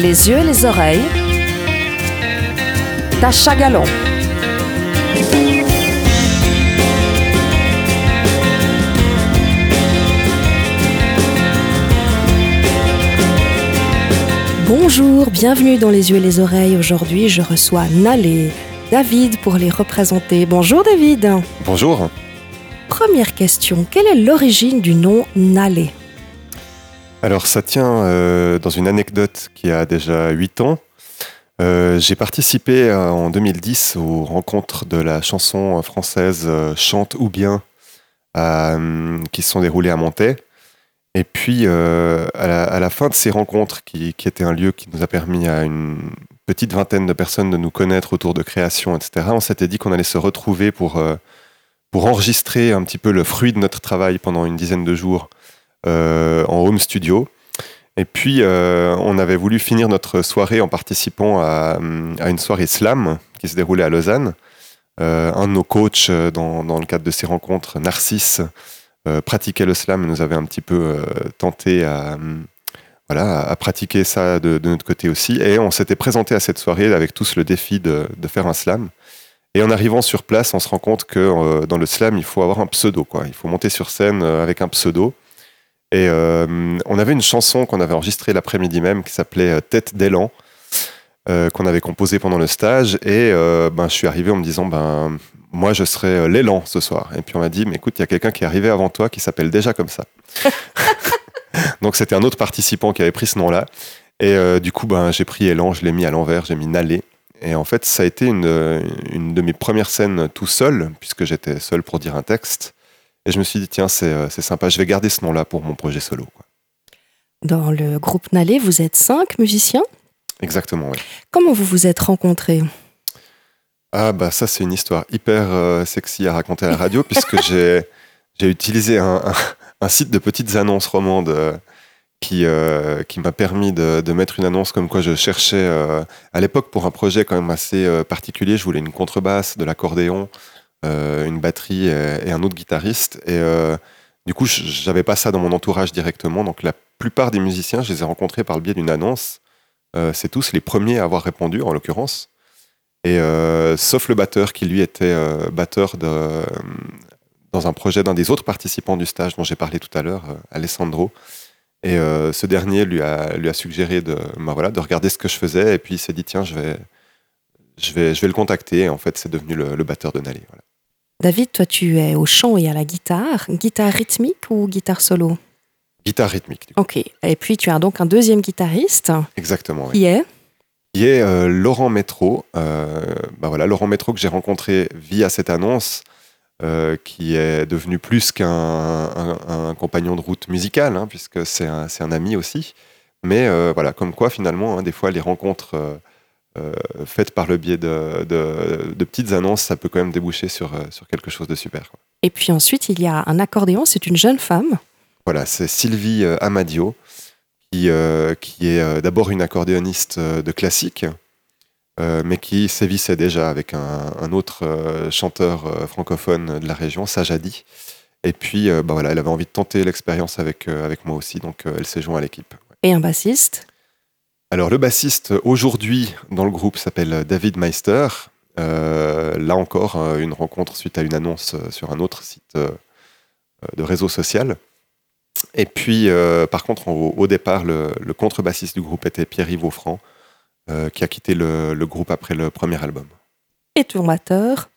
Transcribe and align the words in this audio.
Les 0.00 0.30
yeux 0.30 0.38
et 0.38 0.44
les 0.44 0.64
oreilles. 0.64 1.02
Tacha 3.20 3.54
Galon. 3.54 3.82
Bonjour, 14.66 15.30
bienvenue 15.30 15.76
dans 15.76 15.90
Les 15.90 16.10
yeux 16.10 16.16
et 16.16 16.20
les 16.20 16.40
oreilles. 16.40 16.78
Aujourd'hui, 16.78 17.28
je 17.28 17.42
reçois 17.42 17.84
Nalé, 17.92 18.52
David 18.90 19.38
pour 19.42 19.56
les 19.56 19.68
représenter. 19.68 20.46
Bonjour 20.46 20.82
David. 20.82 21.30
Bonjour. 21.66 22.08
Première 22.88 23.34
question, 23.34 23.84
quelle 23.90 24.06
est 24.06 24.22
l'origine 24.22 24.80
du 24.80 24.94
nom 24.94 25.26
Nalé 25.36 25.90
Alors 27.22 27.46
ça 27.46 27.60
tient 27.60 28.02
euh, 28.04 28.58
dans 28.58 28.70
une 28.70 28.88
anecdote 28.88 29.50
qui 29.54 29.70
a 29.70 29.84
déjà 29.84 30.30
8 30.30 30.62
ans. 30.62 30.78
Euh, 31.60 31.98
j'ai 31.98 32.14
participé 32.14 32.88
euh, 32.88 33.10
en 33.10 33.28
2010 33.28 33.96
aux 33.96 34.24
rencontres 34.24 34.86
de 34.86 34.96
la 34.96 35.20
chanson 35.20 35.82
française 35.82 36.48
Chante 36.76 37.16
ou 37.18 37.28
bien 37.28 37.62
qui 39.32 39.42
se 39.42 39.50
sont 39.50 39.60
déroulées 39.60 39.90
à 39.90 39.96
Montaix. 39.96 40.36
Et 41.14 41.24
puis, 41.24 41.66
à, 41.66 42.78
la, 42.78 42.90
fin 42.90 43.08
de 43.08 43.14
ces 43.14 43.30
rencontres, 43.30 43.82
qui, 43.82 44.14
qui 44.14 44.28
était 44.28 44.44
un 44.44 44.52
lieu 44.52 44.70
qui 44.70 44.88
nous 44.92 45.02
a 45.02 45.08
permis 45.08 45.48
à 45.48 45.64
une 45.64 46.12
petite 46.46 46.72
vingtaine 46.72 47.06
de 47.06 47.12
personnes 47.12 47.50
de 47.50 47.56
nous 47.56 47.72
connaître 47.72 48.12
autour 48.12 48.32
de 48.32 48.42
création, 48.44 48.96
etc., 48.96 49.26
on 49.30 49.40
s'était 49.40 49.66
dit 49.66 49.78
qu'on 49.78 49.90
allait 49.90 50.04
se 50.04 50.16
retrouver 50.16 50.70
pour, 50.70 51.02
pour 51.90 52.06
enregistrer 52.06 52.70
un 52.72 52.84
petit 52.84 52.98
peu 52.98 53.10
le 53.10 53.24
fruit 53.24 53.52
de 53.52 53.58
notre 53.58 53.80
travail 53.80 54.18
pendant 54.18 54.46
une 54.46 54.56
dizaine 54.56 54.84
de 54.84 54.94
jours 54.94 55.28
en 55.86 56.66
home 56.66 56.78
studio. 56.78 57.28
Et 57.96 58.04
puis, 58.04 58.42
on 58.44 59.18
avait 59.18 59.36
voulu 59.36 59.58
finir 59.58 59.88
notre 59.88 60.22
soirée 60.22 60.60
en 60.60 60.68
participant 60.68 61.40
à, 61.40 61.78
à, 62.20 62.30
une 62.30 62.38
soirée 62.38 62.66
slam 62.66 63.18
qui 63.38 63.48
se 63.48 63.56
déroulait 63.56 63.84
à 63.84 63.88
Lausanne. 63.88 64.34
un 64.98 65.46
de 65.46 65.52
nos 65.52 65.64
coachs 65.64 66.10
dans, 66.10 66.64
dans 66.64 66.78
le 66.78 66.86
cadre 66.86 67.04
de 67.04 67.10
ces 67.10 67.26
rencontres, 67.26 67.78
Narcisse, 67.78 68.42
euh, 69.08 69.22
pratiquait 69.22 69.64
le 69.64 69.72
slam 69.72 70.04
nous 70.06 70.20
avait 70.20 70.34
un 70.34 70.44
petit 70.44 70.60
peu 70.60 70.74
euh, 70.74 71.04
tenté 71.38 71.86
à, 71.86 72.18
voilà, 73.08 73.40
à 73.40 73.56
pratiquer 73.56 74.04
ça 74.04 74.38
de, 74.40 74.60
notre 74.62 74.84
côté 74.84 75.08
aussi. 75.08 75.40
Et 75.40 75.58
on 75.58 75.70
s'était 75.70 75.96
présenté 75.96 76.34
à 76.34 76.40
cette 76.40 76.58
soirée 76.58 76.92
avec 76.92 77.14
tous 77.14 77.34
le 77.36 77.44
défi 77.44 77.80
de, 77.80 78.06
de, 78.14 78.28
faire 78.28 78.46
un 78.46 78.52
slam. 78.52 78.90
Et 79.54 79.62
en 79.62 79.70
arrivant 79.70 80.02
sur 80.02 80.22
place, 80.22 80.52
on 80.52 80.60
se 80.60 80.68
rend 80.68 80.78
compte 80.78 81.04
que 81.04 81.18
euh, 81.18 81.66
dans 81.66 81.78
le 81.78 81.86
slam, 81.86 82.18
il 82.18 82.24
faut 82.24 82.42
avoir 82.42 82.60
un 82.60 82.66
pseudo. 82.66 83.04
Quoi. 83.04 83.24
Il 83.26 83.32
faut 83.32 83.48
monter 83.48 83.70
sur 83.70 83.88
scène 83.88 84.22
avec 84.22 84.60
un 84.60 84.68
pseudo. 84.68 85.14
Et 85.92 86.08
on 86.10 86.98
avait 86.98 87.12
une 87.12 87.22
chanson 87.22 87.66
qu'on 87.66 87.80
avait 87.80 87.94
enregistrée 87.94 88.32
l'après-midi 88.32 88.80
même 88.80 89.02
qui 89.02 89.12
s'appelait 89.12 89.60
Tête 89.60 89.96
d'élan. 89.96 90.30
qu'on 91.26 91.66
avait 91.66 91.80
composé 91.80 92.18
pendant 92.18 92.38
le 92.38 92.46
stage 92.46 92.94
et 93.02 93.32
ben, 93.72 93.88
je 93.88 93.94
suis 93.94 94.06
arrivé 94.06 94.30
en 94.30 94.36
me 94.36 94.44
disant 94.44 94.66
ben 94.66 95.18
moi 95.52 95.72
je 95.72 95.84
serai 95.84 96.08
euh, 96.08 96.28
l'élan 96.28 96.62
ce 96.64 96.80
soir. 96.80 97.10
Et 97.16 97.22
puis 97.22 97.36
on 97.36 97.40
m'a 97.40 97.48
dit, 97.48 97.64
mais 97.66 97.76
écoute, 97.76 97.94
il 97.98 98.00
y 98.00 98.02
a 98.02 98.06
quelqu'un 98.06 98.30
qui 98.30 98.44
est 98.44 98.46
arrivé 98.46 98.68
avant 98.68 98.88
toi 98.88 99.08
qui 99.08 99.20
s'appelle 99.20 99.50
déjà 99.50 99.72
comme 99.72 99.88
ça. 99.88 100.04
Donc 101.82 101.96
c'était 101.96 102.14
un 102.14 102.22
autre 102.22 102.36
participant 102.36 102.92
qui 102.92 103.02
avait 103.02 103.12
pris 103.12 103.26
ce 103.26 103.38
nom-là. 103.38 103.66
Et 104.20 104.34
euh, 104.34 104.60
du 104.60 104.72
coup, 104.72 104.86
ben, 104.86 105.10
j'ai 105.12 105.24
pris 105.24 105.48
élan, 105.48 105.72
je 105.72 105.84
l'ai 105.84 105.92
mis 105.92 106.06
à 106.06 106.10
l'envers, 106.10 106.44
j'ai 106.44 106.54
mis 106.54 106.66
Nalé. 106.66 107.02
Et 107.42 107.54
en 107.54 107.64
fait, 107.64 107.86
ça 107.86 108.02
a 108.02 108.06
été 108.06 108.26
une, 108.26 108.82
une, 109.10 109.32
de 109.32 109.40
mes 109.40 109.54
premières 109.54 109.88
scènes 109.88 110.28
tout 110.28 110.46
seul, 110.46 110.90
puisque 111.00 111.24
j'étais 111.24 111.58
seul 111.58 111.82
pour 111.82 111.98
dire 111.98 112.14
un 112.14 112.22
texte. 112.22 112.74
Et 113.26 113.32
je 113.32 113.38
me 113.38 113.44
suis 113.44 113.60
dit, 113.60 113.68
tiens, 113.68 113.88
c'est 113.88 114.06
euh, 114.06 114.28
sympa, 114.28 114.68
je 114.68 114.78
vais 114.78 114.86
garder 114.86 115.08
ce 115.08 115.24
nom-là 115.24 115.44
pour 115.44 115.62
mon 115.62 115.74
projet 115.74 116.00
solo. 116.00 116.26
Quoi. 116.34 116.46
Dans 117.44 117.70
le 117.70 117.98
groupe 117.98 118.32
Nalé, 118.32 118.58
vous 118.58 118.82
êtes 118.82 118.96
cinq 118.96 119.38
musiciens? 119.38 119.82
Exactement, 120.42 120.90
oui. 120.90 120.98
Comment 121.30 121.52
vous 121.52 121.64
vous 121.64 121.86
êtes 121.86 122.00
rencontrés? 122.00 122.62
Ah 123.92 124.12
bah 124.12 124.30
ça 124.30 124.46
c'est 124.46 124.62
une 124.62 124.72
histoire 124.72 125.04
hyper 125.10 125.48
euh, 125.50 125.84
sexy 125.84 126.28
à 126.28 126.32
raconter 126.32 126.64
à 126.64 126.70
la 126.70 126.76
radio 126.76 127.02
puisque 127.02 127.40
j'ai 127.48 127.84
utilisé 128.40 128.98
un, 128.98 129.20
un, 129.80 129.88
site 129.88 130.10
de 130.10 130.18
petites 130.18 130.54
annonces 130.54 130.86
romandes 130.86 131.28
euh, 131.28 131.56
qui 132.20 132.44
euh, 132.44 133.02
qui 133.02 133.18
m'a 133.18 133.32
permis 133.32 133.72
de, 133.72 134.00
de, 134.00 134.12
mettre 134.12 134.38
une 134.38 134.44
annonce 134.44 134.70
comme 134.70 134.88
quoi 134.88 135.00
je 135.00 135.16
cherchais 135.16 135.68
à 136.32 136.40
l'époque 136.40 136.70
pour 136.70 136.86
un 136.86 136.92
projet 136.92 137.24
quand 137.24 137.34
même 137.34 137.50
assez 137.50 138.04
particulier 138.08 138.56
je 138.56 138.64
voulais 138.64 138.78
une 138.78 138.92
contrebasse 138.92 139.58
de 139.58 139.64
l'accordéon 139.64 140.28
une 140.82 141.40
batterie 141.40 141.88
et, 141.88 142.32
un 142.32 142.42
autre 142.42 142.54
guitariste 142.54 143.20
et 143.26 143.40
du 144.26 144.34
coup 144.34 144.46
j'avais 144.46 145.02
pas 145.02 145.16
ça 145.16 145.30
dans 145.30 145.38
mon 145.38 145.52
entourage 145.52 145.92
directement 145.92 146.42
donc 146.42 146.62
la 146.62 146.72
plupart 146.98 147.30
des 147.30 147.38
musiciens 147.38 147.82
je 147.82 147.92
les 147.92 148.00
ai 148.00 148.04
rencontrés 148.04 148.44
par 148.44 148.56
le 148.56 148.62
biais 148.62 148.74
d'une 148.74 148.90
annonce 148.90 149.40
c'est 150.14 150.28
tous 150.30 150.52
les 150.52 150.60
premiers 150.60 150.98
à 150.98 151.04
avoir 151.04 151.22
répondu 151.22 151.60
en 151.62 151.72
l'occurrence 151.72 152.30
et 153.04 153.18
euh, 153.18 153.76
sauf 153.76 154.08
le 154.08 154.14
batteur 154.14 154.52
qui 154.52 154.66
lui 154.66 154.80
était 154.80 155.04
euh, 155.04 155.50
batteur 155.50 155.96
de, 155.96 156.42
dans 157.52 157.66
un 157.66 157.72
projet 157.72 158.02
d'un 158.02 158.14
des 158.14 158.30
autres 158.30 158.44
participants 158.44 158.96
du 158.96 159.06
stage 159.06 159.36
dont 159.36 159.44
j'ai 159.44 159.56
parlé 159.56 159.78
tout 159.78 159.96
à 159.96 160.02
l'heure, 160.02 160.24
euh, 160.28 160.34
Alessandro. 160.50 161.10
Et 161.82 161.96
ce 161.96 162.44
dernier 162.44 162.84
lui 162.84 163.00
a, 163.00 163.38
lui 163.38 163.48
a 163.48 163.54
suggéré 163.54 164.02
de, 164.02 164.14
bah 164.36 164.52
voilà, 164.52 164.70
de 164.70 164.78
regarder 164.80 165.08
ce 165.08 165.16
que 165.16 165.28
je 165.28 165.36
faisais 165.36 165.76
et 165.76 165.78
puis 165.78 165.94
il 165.94 165.98
s'est 165.98 166.12
dit 166.12 166.24
tiens 166.24 166.44
je 166.44 166.54
vais, 166.54 166.76
je 167.78 167.94
vais, 167.94 168.14
je 168.14 168.20
vais 168.20 168.26
le 168.26 168.34
contacter. 168.34 168.80
Et 168.80 168.88
en 168.90 168.98
fait 168.98 169.16
c'est 169.16 169.30
devenu 169.30 169.54
le, 169.54 169.82
batteur 169.82 170.12
de 170.12 170.20
Nalé. 170.20 170.42
Voilà. 170.50 170.62
David, 171.20 171.52
toi 171.52 171.66
tu 171.66 171.98
es 171.98 172.14
au 172.14 172.24
chant 172.24 172.56
et 172.56 172.68
à 172.68 172.72
la 172.72 172.84
guitare. 172.84 173.44
Guitare 173.50 173.92
rythmique 173.92 174.48
ou 174.48 174.66
guitare 174.66 175.02
solo? 175.02 175.36
Guitare 176.06 176.30
rythmique. 176.30 176.72
Ok. 176.76 176.96
Et 176.96 177.36
puis 177.36 177.58
tu 177.58 177.68
as 177.68 177.78
donc 177.78 178.00
un 178.00 178.06
deuxième 178.06 178.40
guitariste. 178.40 179.12
Exactement. 179.36 179.90
Qui 179.90 180.06
est? 180.06 180.24
Qui 180.94 181.06
est 181.06 181.20
euh, 181.20 181.46
Laurent 181.46 181.90
Métro. 181.90 182.46
Euh, 182.56 183.04
bah 183.38 183.48
voilà, 183.48 183.66
Laurent 183.66 183.86
Métro 183.86 184.14
que 184.14 184.18
j'ai 184.18 184.28
rencontré 184.28 184.88
via 184.94 185.28
cette 185.28 185.50
annonce, 185.50 186.04
euh, 186.62 186.96
qui 187.04 187.36
est 187.36 187.66
devenu 187.66 187.98
plus 187.98 188.32
qu'un 188.32 189.74
compagnon 189.78 190.16
de 190.16 190.22
route 190.22 190.48
musical, 190.48 190.96
hein, 190.96 191.06
puisque 191.06 191.44
c'est 191.44 191.66
un, 191.66 191.86
un, 192.00 192.12
ami 192.12 192.34
aussi. 192.34 192.74
Mais 193.22 193.46
voilà, 193.74 193.92
comme 193.92 194.14
quoi 194.14 194.30
finalement, 194.30 194.78
hein, 194.78 194.82
des 194.82 194.92
fois, 194.92 195.10
les 195.10 195.20
rencontres 195.20 196.00
faites 197.06 197.30
par 197.30 197.46
le 197.46 197.56
biais 197.56 197.76
de, 197.76 198.24
de, 198.24 199.04
petites 199.04 199.32
annonces, 199.32 199.62
ça 199.62 199.76
peut 199.76 199.88
quand 199.88 200.00
même 200.00 200.12
déboucher 200.12 200.48
sur, 200.48 200.72
sur 200.90 201.06
quelque 201.06 201.30
chose 201.30 201.46
de 201.46 201.54
super. 201.54 201.90
Et 202.22 202.30
puis 202.30 202.52
ensuite, 202.52 202.88
il 202.88 203.00
y 203.00 203.06
a 203.06 203.22
un 203.26 203.38
accordéon, 203.38 203.84
c'est 203.84 204.06
une 204.06 204.16
jeune 204.16 204.38
femme. 204.38 204.78
Voilà, 205.24 205.46
c'est 205.46 205.68
Sylvie 205.68 206.24
Amadio 206.40 206.94
qui, 207.72 207.88
euh, 207.88 208.34
qui 208.34 208.68
est 208.68 208.80
euh, 208.80 209.00
d'abord 209.00 209.30
une 209.30 209.42
accordéoniste 209.42 210.18
euh, 210.18 210.42
de 210.42 210.52
classique, 210.52 211.06
mais 212.24 212.38
qui 212.38 212.70
sévissait 212.70 213.16
déjà 213.16 213.50
avec 213.50 213.74
un, 213.74 214.32
autre 214.32 215.08
chanteur 215.10 215.86
francophone 215.86 216.58
de 216.58 216.66
la 216.66 216.72
région, 216.72 217.04
Sajadi. 217.04 217.66
Et 218.24 218.32
puis, 218.32 218.70
bah 218.70 218.94
voilà, 218.94 219.10
elle 219.10 219.18
avait 219.18 219.28
envie 219.28 219.44
de 219.44 219.50
tenter 219.50 219.84
l'expérience 219.84 220.38
avec, 220.38 220.66
avec 220.66 221.04
moi 221.04 221.14
aussi, 221.14 221.40
donc 221.40 221.64
elle 221.66 221.84
s'est 221.84 222.00
jointe 222.00 222.16
à 222.16 222.22
l'équipe. 222.22 222.54
Et 222.82 222.94
un 222.94 223.00
bassiste 223.00 223.66
Alors, 224.50 224.70
le 224.70 224.78
bassiste 224.78 225.32
aujourd'hui 225.44 226.14
dans 226.30 226.44
le 226.44 226.50
groupe 226.50 226.76
s'appelle 226.76 227.24
David 227.24 227.56
Meister. 227.56 228.08
là 228.56 229.56
encore, 229.56 229.96
une 230.18 230.32
rencontre 230.32 230.76
suite 230.76 230.98
à 230.98 231.02
une 231.02 231.14
annonce 231.14 231.54
sur 231.70 231.92
un 231.92 232.00
autre 232.00 232.22
site 232.22 232.56
de 233.76 233.82
réseau 233.82 234.08
social. 234.08 234.56
Et 235.54 235.64
puis, 235.64 236.08
euh, 236.08 236.46
par 236.46 236.64
contre, 236.64 236.88
au, 236.88 237.26
départ, 237.26 237.64
le, 237.64 237.92
contrebassiste 238.16 238.74
du 238.74 238.82
groupe 238.82 239.06
était 239.06 239.24
Pierre-Yves 239.24 239.64
Offrand, 239.64 239.98
euh, 240.68 240.90
qui 240.90 241.04
a 241.04 241.08
quitté 241.08 241.34
le, 241.34 241.74
groupe 241.86 242.10
après 242.10 242.34
le 242.34 242.50
premier 242.50 242.82
album. 242.82 243.06
Et 243.76 243.84
ton 243.84 244.04
batteur 244.04 244.68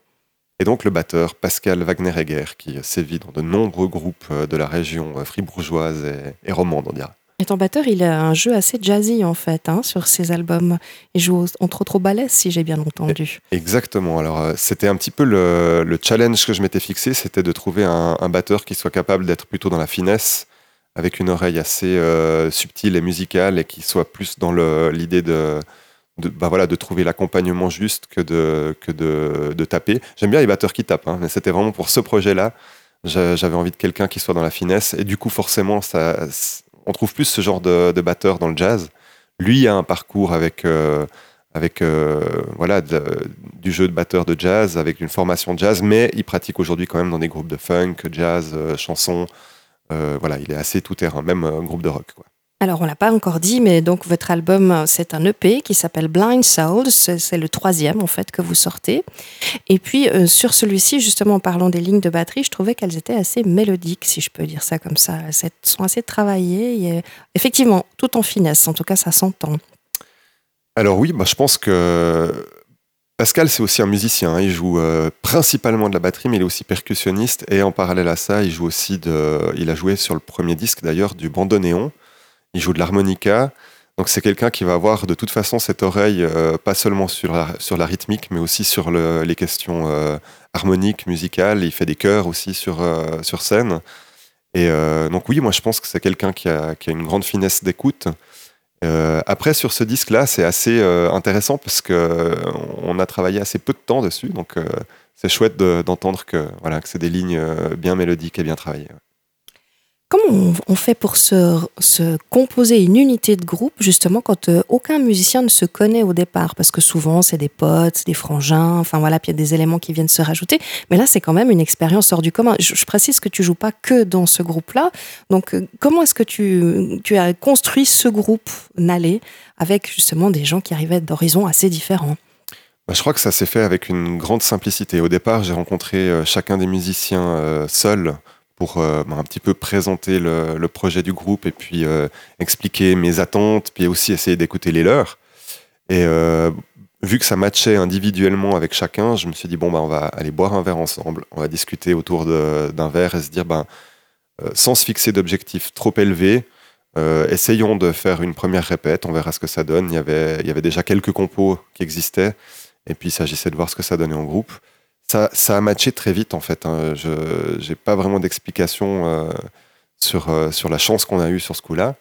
Et 0.59 0.63
donc 0.63 0.83
le 0.83 0.91
batteur 0.91 1.35
Pascal 1.35 1.81
Wagner-Egger, 1.83 2.55
qui 2.57 2.77
sévit 2.83 3.19
dans 3.19 3.31
de 3.31 3.41
nombreux 3.41 3.87
groupes 3.87 4.25
euh, 4.31 4.47
de 4.47 4.57
la 4.57 4.67
région 4.67 5.23
fribourgeoise 5.25 6.05
et, 6.05 6.49
et 6.49 6.51
romande, 6.51 6.87
on 6.87 6.93
dirait. 6.93 7.09
Ton 7.45 7.57
batteur, 7.57 7.87
il 7.87 8.03
a 8.03 8.21
un 8.21 8.33
jeu 8.33 8.53
assez 8.53 8.77
jazzy 8.81 9.23
en 9.23 9.33
fait 9.33 9.69
hein, 9.69 9.81
sur 9.83 10.07
ses 10.07 10.31
albums. 10.31 10.77
Il 11.13 11.21
joue 11.21 11.45
entre 11.59 11.81
autres 11.81 11.95
au 11.95 11.99
ballet, 11.99 12.25
si 12.29 12.51
j'ai 12.51 12.63
bien 12.63 12.79
entendu. 12.79 13.39
Exactement. 13.51 14.19
Alors 14.19 14.53
c'était 14.55 14.87
un 14.87 14.95
petit 14.95 15.11
peu 15.11 15.23
le, 15.23 15.99
challenge 16.01 16.45
que 16.45 16.53
je 16.53 16.61
m'étais 16.61 16.79
fixé, 16.79 17.13
c'était 17.13 17.43
de 17.43 17.51
trouver 17.51 17.83
un, 17.83 18.29
batteur 18.29 18.65
qui 18.65 18.75
soit 18.75 18.91
capable 18.91 19.25
d'être 19.25 19.45
plutôt 19.45 19.69
dans 19.69 19.77
la 19.77 19.87
finesse 19.87 20.47
avec 20.95 21.19
une 21.19 21.29
oreille 21.29 21.59
assez 21.59 21.85
euh, 21.85 22.51
subtile 22.51 22.95
et 22.95 23.01
musicale 23.01 23.59
et 23.59 23.63
qui 23.63 23.81
soit 23.81 24.11
plus 24.11 24.37
dans 24.37 24.51
l'idée 24.89 25.21
de, 25.21 25.59
bah 26.17 26.49
voilà, 26.49 26.67
de 26.67 26.75
trouver 26.75 27.03
l'accompagnement 27.03 27.69
juste 27.69 28.07
que 28.07 28.21
de, 28.21 28.75
que 28.79 28.91
de 28.91 29.65
taper. 29.65 29.99
J'aime 30.17 30.31
bien 30.31 30.39
les 30.39 30.47
batteurs 30.47 30.73
qui 30.73 30.83
tapent, 30.83 31.07
hein, 31.07 31.17
mais 31.21 31.29
c'était 31.29 31.51
vraiment 31.51 31.71
pour 31.71 31.89
ce 31.89 31.99
projet-là. 31.99 32.53
J'avais 33.03 33.55
envie 33.55 33.71
de 33.71 33.75
quelqu'un 33.75 34.07
qui 34.07 34.21
soit 34.21 34.33
dans 34.33 34.41
la 34.41 34.49
finesse 34.49 34.93
et 34.93 35.03
du 35.03 35.17
coup, 35.17 35.29
forcément, 35.29 35.81
ça, 35.81 36.25
on 36.85 36.91
trouve 36.91 37.13
plus 37.13 37.25
ce 37.25 37.41
genre 37.41 37.61
de, 37.61 38.01
batteur 38.01 38.39
dans 38.39 38.49
le 38.49 38.57
jazz. 38.57 38.89
Lui 39.39 39.67
a 39.67 39.75
un 39.75 39.83
parcours 39.83 40.33
avec. 40.33 40.65
Euh, 40.65 41.05
euh, 41.81 42.21
voilà 42.57 42.81
du 42.81 43.71
jeu 43.71 43.87
de 43.87 43.93
batteur 43.93 44.25
de 44.25 44.35
jazz, 44.37 44.77
avec 44.77 44.99
une 44.99 45.09
formation 45.09 45.53
de 45.53 45.59
jazz, 45.59 45.83
mais 45.83 46.09
il 46.15 46.23
pratique 46.23 46.59
aujourd'hui 46.59 46.87
quand 46.87 46.97
même 46.97 47.11
dans 47.11 47.19
des 47.19 47.27
groupes 47.27 47.47
de 47.47 47.57
funk, 47.57 47.97
jazz, 48.11 48.57
chansons, 48.75 49.27
euh, 49.91 50.17
voilà, 50.19 50.39
il 50.39 50.51
est 50.51 50.55
assez 50.55 50.81
tout 50.81 50.95
terrain, 50.95 51.21
même 51.21 51.47
groupe 51.63 51.83
de 51.83 51.89
rock. 51.89 52.07
Quoi. 52.15 52.25
Alors, 52.63 52.79
on 52.79 52.85
l'a 52.85 52.95
pas 52.95 53.11
encore 53.11 53.41
dit, 53.41 53.59
mais 53.59 53.81
donc 53.81 54.05
votre 54.05 54.31
album, 54.31 54.85
c'est 54.87 55.13
un 55.13 55.25
EP 55.25 55.61
qui 55.61 55.73
s'appelle 55.73 56.07
Blind 56.07 56.45
Souls. 56.45 56.89
C'est 56.89 57.37
le 57.37 57.49
troisième, 57.49 58.01
en 58.01 58.07
fait, 58.07 58.31
que 58.31 58.41
vous 58.41 58.55
sortez. 58.55 59.03
Et 59.67 59.79
puis, 59.79 60.07
euh, 60.07 60.27
sur 60.27 60.53
celui-ci, 60.53 61.01
justement, 61.01 61.35
en 61.35 61.39
parlant 61.41 61.69
des 61.69 61.81
lignes 61.81 61.99
de 61.99 62.09
batterie, 62.09 62.45
je 62.45 62.49
trouvais 62.49 62.73
qu'elles 62.73 62.95
étaient 62.95 63.15
assez 63.15 63.43
mélodiques, 63.43 64.05
si 64.05 64.21
je 64.21 64.29
peux 64.29 64.45
dire 64.45 64.63
ça 64.63 64.79
comme 64.79 64.95
ça. 64.95 65.17
Elles 65.27 65.49
sont 65.61 65.83
assez 65.83 66.01
travaillées. 66.01 66.87
Et, 66.87 67.01
effectivement, 67.35 67.85
tout 67.97 68.15
en 68.15 68.21
finesse. 68.21 68.65
En 68.65 68.73
tout 68.73 68.85
cas, 68.85 68.95
ça 68.95 69.11
s'entend. 69.11 69.57
Alors 70.77 70.97
oui, 70.97 71.11
je 71.25 71.35
pense 71.35 71.57
que 71.57 72.31
Pascal, 73.17 73.49
c'est 73.49 73.61
aussi 73.61 73.81
un 73.81 73.87
musicien. 73.87 74.39
Il 74.39 74.51
joue 74.51 74.79
euh, 74.79 75.09
principalement 75.21 75.89
de 75.89 75.95
la 75.95 75.99
batterie, 75.99 76.29
mais 76.29 76.37
il 76.37 76.41
est 76.43 76.45
aussi 76.45 76.63
percussionniste. 76.63 77.43
Et 77.51 77.61
en 77.61 77.73
parallèle 77.73 78.07
à 78.07 78.15
ça, 78.15 78.41
il 78.41 78.51
joue 78.51 78.65
aussi 78.65 78.99
de. 78.99 79.51
Il 79.57 79.69
a 79.69 79.75
joué 79.75 79.97
sur 79.97 80.13
le 80.13 80.21
premier 80.21 80.55
disque 80.55 80.81
d'ailleurs 80.81 81.13
du 81.13 81.27
bandoneon. 81.27 81.91
Il 82.53 82.61
joue 82.61 82.73
de 82.73 82.79
l'harmonica. 82.79 83.51
Donc 83.97 84.09
c'est 84.09 84.21
quelqu'un 84.21 84.49
qui 84.49 84.63
va 84.63 84.73
avoir 84.73 85.05
de 85.05 85.13
toute 85.13 85.29
façon 85.29 85.59
cette 85.59 85.83
oreille, 85.83 86.23
euh, 86.23 86.57
pas 86.57 86.73
seulement 86.73 87.07
sur 87.07 87.33
la, 87.33 87.49
sur 87.59 87.77
rythmique, 87.77 88.29
mais 88.31 88.39
aussi 88.39 88.63
sur 88.63 88.89
les 88.91 89.35
questions 89.35 89.89
euh, 89.89 90.17
harmoniques, 90.53 91.05
musicales. 91.07 91.63
Il 91.63 91.71
fait 91.71 91.85
des 91.85 91.95
chœurs 91.95 92.27
aussi 92.27 92.53
sur, 92.53 92.83
sur 93.21 93.41
scène. 93.41 93.79
Et 94.55 94.69
donc 95.09 95.29
oui, 95.29 95.39
moi 95.39 95.51
je 95.51 95.61
pense 95.61 95.79
que 95.79 95.87
c'est 95.87 95.99
quelqu'un 95.99 96.31
qui 96.31 96.47
a, 96.47 96.75
une 96.87 97.03
grande 97.03 97.23
finesse 97.23 97.63
d'écoute. 97.63 98.07
Euh, 98.83 99.21
après, 99.25 99.53
sur 99.53 99.71
ce 99.71 99.83
disque-là, 99.83 100.25
c'est 100.25 100.43
assez 100.43 100.79
euh, 100.79 101.09
intéressant 101.11 101.57
parce 101.57 101.81
qu'on 101.81 101.93
euh, 101.93 102.99
a 102.99 103.05
travaillé 103.05 103.39
assez 103.39 103.59
peu 103.59 103.73
de 103.73 103.77
temps 103.77 104.01
dessus, 104.01 104.29
donc 104.29 104.55
c'est 105.15 105.29
chouette 105.29 105.57
d'entendre 105.57 106.25
que, 106.25 106.47
voilà, 106.61 106.81
que 106.81 106.89
c'est 106.89 106.99
des 106.99 107.09
lignes 107.09 107.41
bien 107.77 107.95
mélodiques 107.95 108.39
et 108.39 108.43
bien 108.43 108.55
travaillées. 108.55 108.89
Comment 110.13 110.53
on, 110.67 110.75
fait 110.75 110.93
pour 110.93 111.17
se, 111.17 111.57
composer 112.29 112.83
une 112.83 112.97
unité 112.97 113.35
de 113.35 113.43
groupe, 113.43 113.73
justement, 113.79 114.21
quand 114.21 114.47
euh, 114.47 114.61
aucun 114.69 114.99
musicien 114.99 115.41
ne 115.41 115.47
se 115.47 115.65
connaît 115.65 116.03
au 116.03 116.13
départ? 116.13 116.53
Parce 116.53 116.69
que 116.69 116.81
souvent, 116.81 117.23
c'est 117.23 117.39
des 117.39 117.49
potes, 117.49 118.03
des 118.05 118.13
frangins, 118.13 118.77
enfin 118.77 118.99
voilà, 118.99 119.19
puis 119.19 119.31
il 119.31 119.33
y 119.33 119.37
a 119.41 119.43
des 119.43 119.55
éléments 119.55 119.79
qui 119.79 119.91
viennent 119.91 120.07
se 120.07 120.21
rajouter. 120.21 120.59
Mais 120.91 120.97
là, 120.97 121.07
c'est 121.07 121.19
quand 121.19 121.33
même 121.33 121.49
une 121.49 121.59
expérience 121.59 122.13
hors 122.13 122.21
du 122.21 122.31
commun. 122.31 122.55
Je, 122.59 122.85
précise 122.85 123.19
que 123.19 123.27
tu 123.27 123.41
joues 123.41 123.55
pas 123.55 123.71
que 123.71 124.03
dans 124.03 124.27
ce 124.27 124.43
groupe-là. 124.43 124.91
Donc, 125.31 125.55
euh, 125.55 125.67
comment 125.79 126.03
est-ce 126.03 126.13
que 126.13 126.21
tu, 126.21 127.17
as 127.17 127.33
construit 127.33 127.87
ce 127.87 128.07
groupe 128.07 128.51
Nalé 128.77 129.19
avec 129.57 129.91
justement 129.91 130.29
des 130.29 130.45
gens 130.45 130.61
qui 130.61 130.75
arrivaient 130.75 131.01
d'horizons 131.01 131.47
assez 131.47 131.71
différents? 131.71 132.17
Bah, 132.87 132.93
je 132.93 133.01
crois 133.01 133.13
que 133.13 133.19
ça 133.19 133.31
s'est 133.31 133.47
fait 133.47 133.61
avec 133.61 133.89
une 133.89 134.19
grande 134.19 134.43
simplicité. 134.43 135.01
Au 135.01 135.09
départ, 135.09 135.43
j'ai 135.43 135.53
rencontré 135.53 135.97
euh, 135.97 136.23
chacun 136.23 136.59
des 136.59 136.67
musiciens 136.67 137.65
seuls 137.67 138.13
pour 138.63 138.77
euh, 138.77 139.03
bah, 139.03 139.17
un 139.17 139.23
petit 139.23 139.41
peu 139.41 139.53
présenter 139.53 140.19
le, 140.19 140.67
projet 140.67 141.03
du 141.03 141.11
groupe 141.11 141.45
et 141.45 141.51
puis 141.51 141.83
euh, 141.83 142.07
expliquer 142.39 142.95
mes 142.95 143.19
attentes, 143.19 143.71
puis 143.73 143.87
aussi 143.87 144.13
essayer 144.13 144.37
d'écouter 144.37 144.71
les 144.71 144.83
leurs. 144.83 145.17
Et 145.89 146.05
euh, 146.05 146.49
vu 147.01 147.19
que 147.19 147.25
ça 147.25 147.35
matchait 147.35 147.75
individuellement 147.75 148.55
avec 148.55 148.73
chacun, 148.73 149.17
je 149.17 149.27
me 149.27 149.33
suis 149.33 149.49
dit, 149.49 149.57
bon, 149.57 149.69
bah, 149.69 149.81
on 149.81 149.87
va 149.87 150.05
aller 150.05 150.31
boire 150.31 150.53
un 150.53 150.61
verre 150.61 150.77
ensemble, 150.77 151.25
on 151.31 151.41
va 151.41 151.49
discuter 151.49 151.93
autour 151.93 152.25
d'un 152.25 152.87
verre 152.87 153.15
et 153.15 153.21
se 153.21 153.29
dire, 153.29 153.43
ben, 153.43 153.65
sans 154.53 154.75
se 154.75 154.85
fixer 154.85 155.11
d'objectifs 155.11 155.73
trop 155.73 155.93
élevés, 155.97 156.45
essayons 157.29 157.75
de 157.75 157.91
faire 157.91 158.21
une 158.21 158.33
première 158.33 158.63
répète, 158.63 159.05
on 159.05 159.11
verra 159.11 159.33
ce 159.33 159.39
que 159.39 159.47
ça 159.47 159.65
donne. 159.65 159.91
Il 159.91 159.95
y 159.95 159.97
avait, 159.97 160.37
il 160.39 160.47
y 160.47 160.51
avait 160.51 160.61
déjà 160.61 160.83
quelques 160.83 161.11
compos 161.11 161.59
qui 161.73 161.83
existaient, 161.83 162.33
et 162.87 162.93
puis 162.93 163.09
il 163.09 163.11
s'agissait 163.11 163.49
de 163.49 163.57
voir 163.57 163.69
ce 163.69 163.75
que 163.75 163.83
ça 163.83 163.97
donnait 163.97 164.15
en 164.15 164.23
groupe 164.23 164.53
ça, 165.31 165.57
a 165.57 165.61
matché 165.61 165.91
très 165.91 166.13
vite 166.13 166.33
en 166.33 166.39
fait. 166.39 166.65
Hein. 166.65 166.93
Je 166.95 167.69
n'ai 167.69 167.75
pas 167.75 167.95
vraiment 167.95 168.19
d'explication 168.19 169.05
euh, 169.05 169.31
sur, 169.97 170.29
euh, 170.29 170.51
sur 170.51 170.69
la 170.69 170.77
chance 170.77 171.05
qu'on 171.05 171.19
a 171.19 171.29
eue 171.29 171.39
sur 171.39 171.55
ce 171.55 171.61
coup-là. 171.61 171.95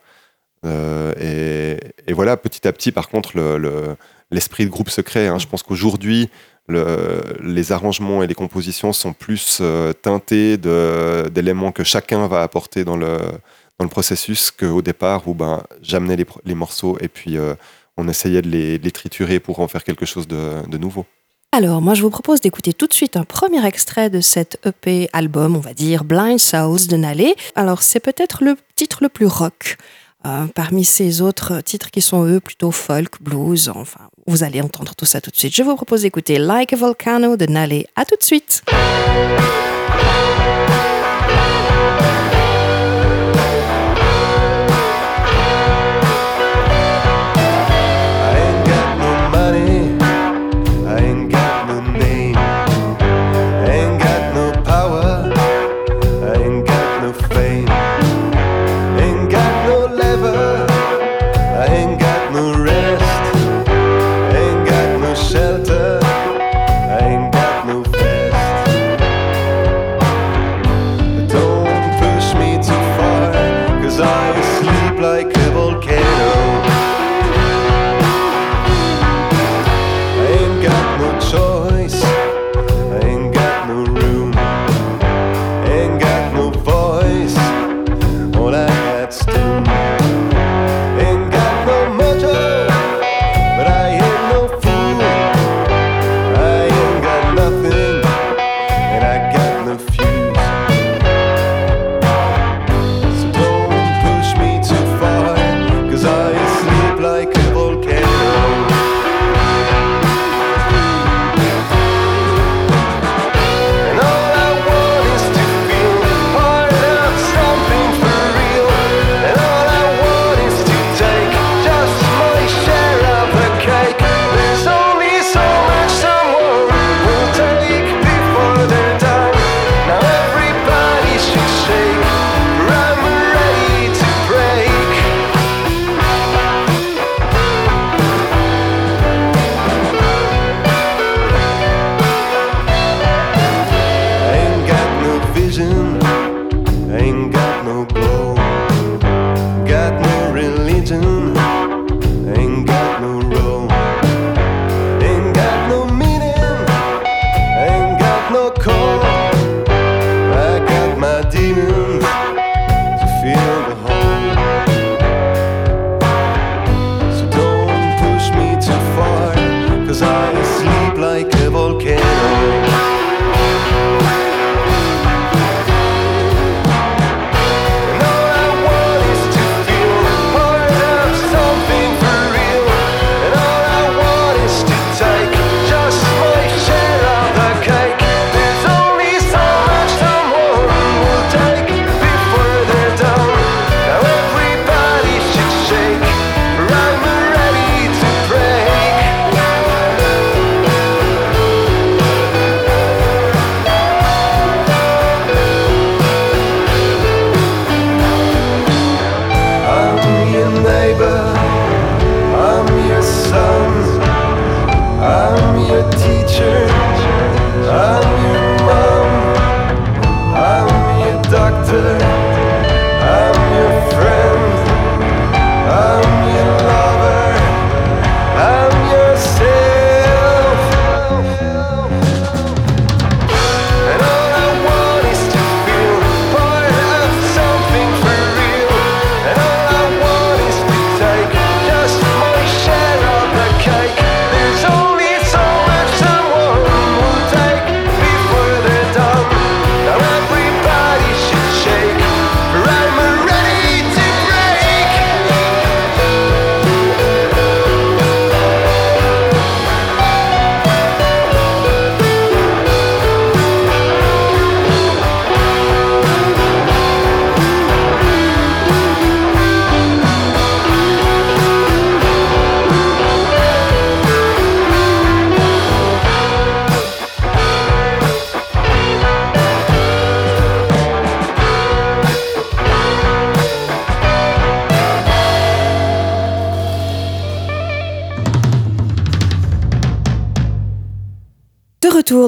Euh, 0.65 1.77
et, 2.07 2.13
voilà, 2.13 2.37
petit 2.37 2.67
à 2.69 2.73
petit, 2.73 2.93
par 2.93 3.09
contre, 3.09 3.37
l'esprit 4.31 4.65
le, 4.65 4.69
de 4.69 4.73
groupe 4.73 4.91
secret. 4.91 5.27
Hein. 5.27 5.39
Je 5.39 5.47
pense 5.47 5.63
qu'aujourd'hui, 5.63 6.31
les 6.69 7.73
arrangements 7.73 8.23
et 8.23 8.27
les 8.27 8.35
compositions 8.35 8.93
sont 8.93 9.13
plus 9.13 9.61
teintés 10.01 10.57
d'éléments 10.57 11.73
que 11.73 11.85
chacun 11.85 12.29
va 12.29 12.43
apporter 12.43 12.85
dans 12.85 12.97
le, 12.97 13.19
dans 13.79 13.85
le 13.85 13.89
processus 13.89 14.51
qu'au 14.53 14.81
départ 14.81 15.27
où 15.27 15.35
ben, 15.35 15.65
j'amenais 15.83 16.17
les, 16.45 16.55
morceaux 16.55 16.97
et 17.01 17.09
puis 17.09 17.37
on 17.97 18.09
essayait 18.09 18.43
de 18.43 18.49
les, 18.49 18.91
triturer 18.93 19.41
pour 19.41 19.59
en 19.59 19.67
faire 19.67 19.83
quelque 19.83 20.07
chose 20.07 20.29
de 20.29 20.79
nouveau. 20.79 21.05
Alors, 21.55 21.83
moi, 21.83 21.93
je 21.93 22.01
vous 22.01 22.09
propose 22.09 22.41
d'écouter 22.41 22.73
tout 22.73 22.87
de 22.87 22.95
suite 22.95 23.15
un 23.15 23.25
premier 23.25 23.63
extrait 23.67 24.09
de 24.09 24.23
cet 24.23 24.59
EP 24.65 25.11
album, 25.13 25.55
on 25.55 25.61
va 25.61 25.75
dire 25.75 26.03
Blind 26.03 26.39
Souls 26.39 26.87
de 26.89 26.97
Nalé. 26.97 27.35
Alors, 27.55 27.83
c'est 27.83 28.01
peut-être 28.01 28.43
le 28.43 28.57
titre 28.75 29.01
le 29.03 29.11
plus 29.11 29.27
rock 29.27 29.77
euh, 30.25 30.47
parmi 30.55 30.83
ces 30.83 31.21
autres 31.21 31.61
titres 31.61 31.91
qui 31.91 32.01
sont 32.01 32.25
eux 32.25 32.41
plutôt 32.41 32.71
folk, 32.71 33.21
blues. 33.21 33.71
Enfin, 33.75 34.01
vous 34.27 34.45
allez 34.45 34.63
entendre 34.63 34.95
tout 34.95 35.05
ça 35.05 35.21
tout 35.21 35.31
de 35.31 35.37
suite. 35.37 35.55
Je 35.55 35.63
vous 35.63 35.77
propose 35.77 36.03
d'écouter 36.03 36.39
Like 36.39 36.73
a 36.73 36.77
Volcano 36.77 37.37
de 37.37 37.45
Nalé. 37.45 37.87
À 37.97 38.07
tout 38.07 38.17
de 38.17 38.25
suite. 38.25 38.63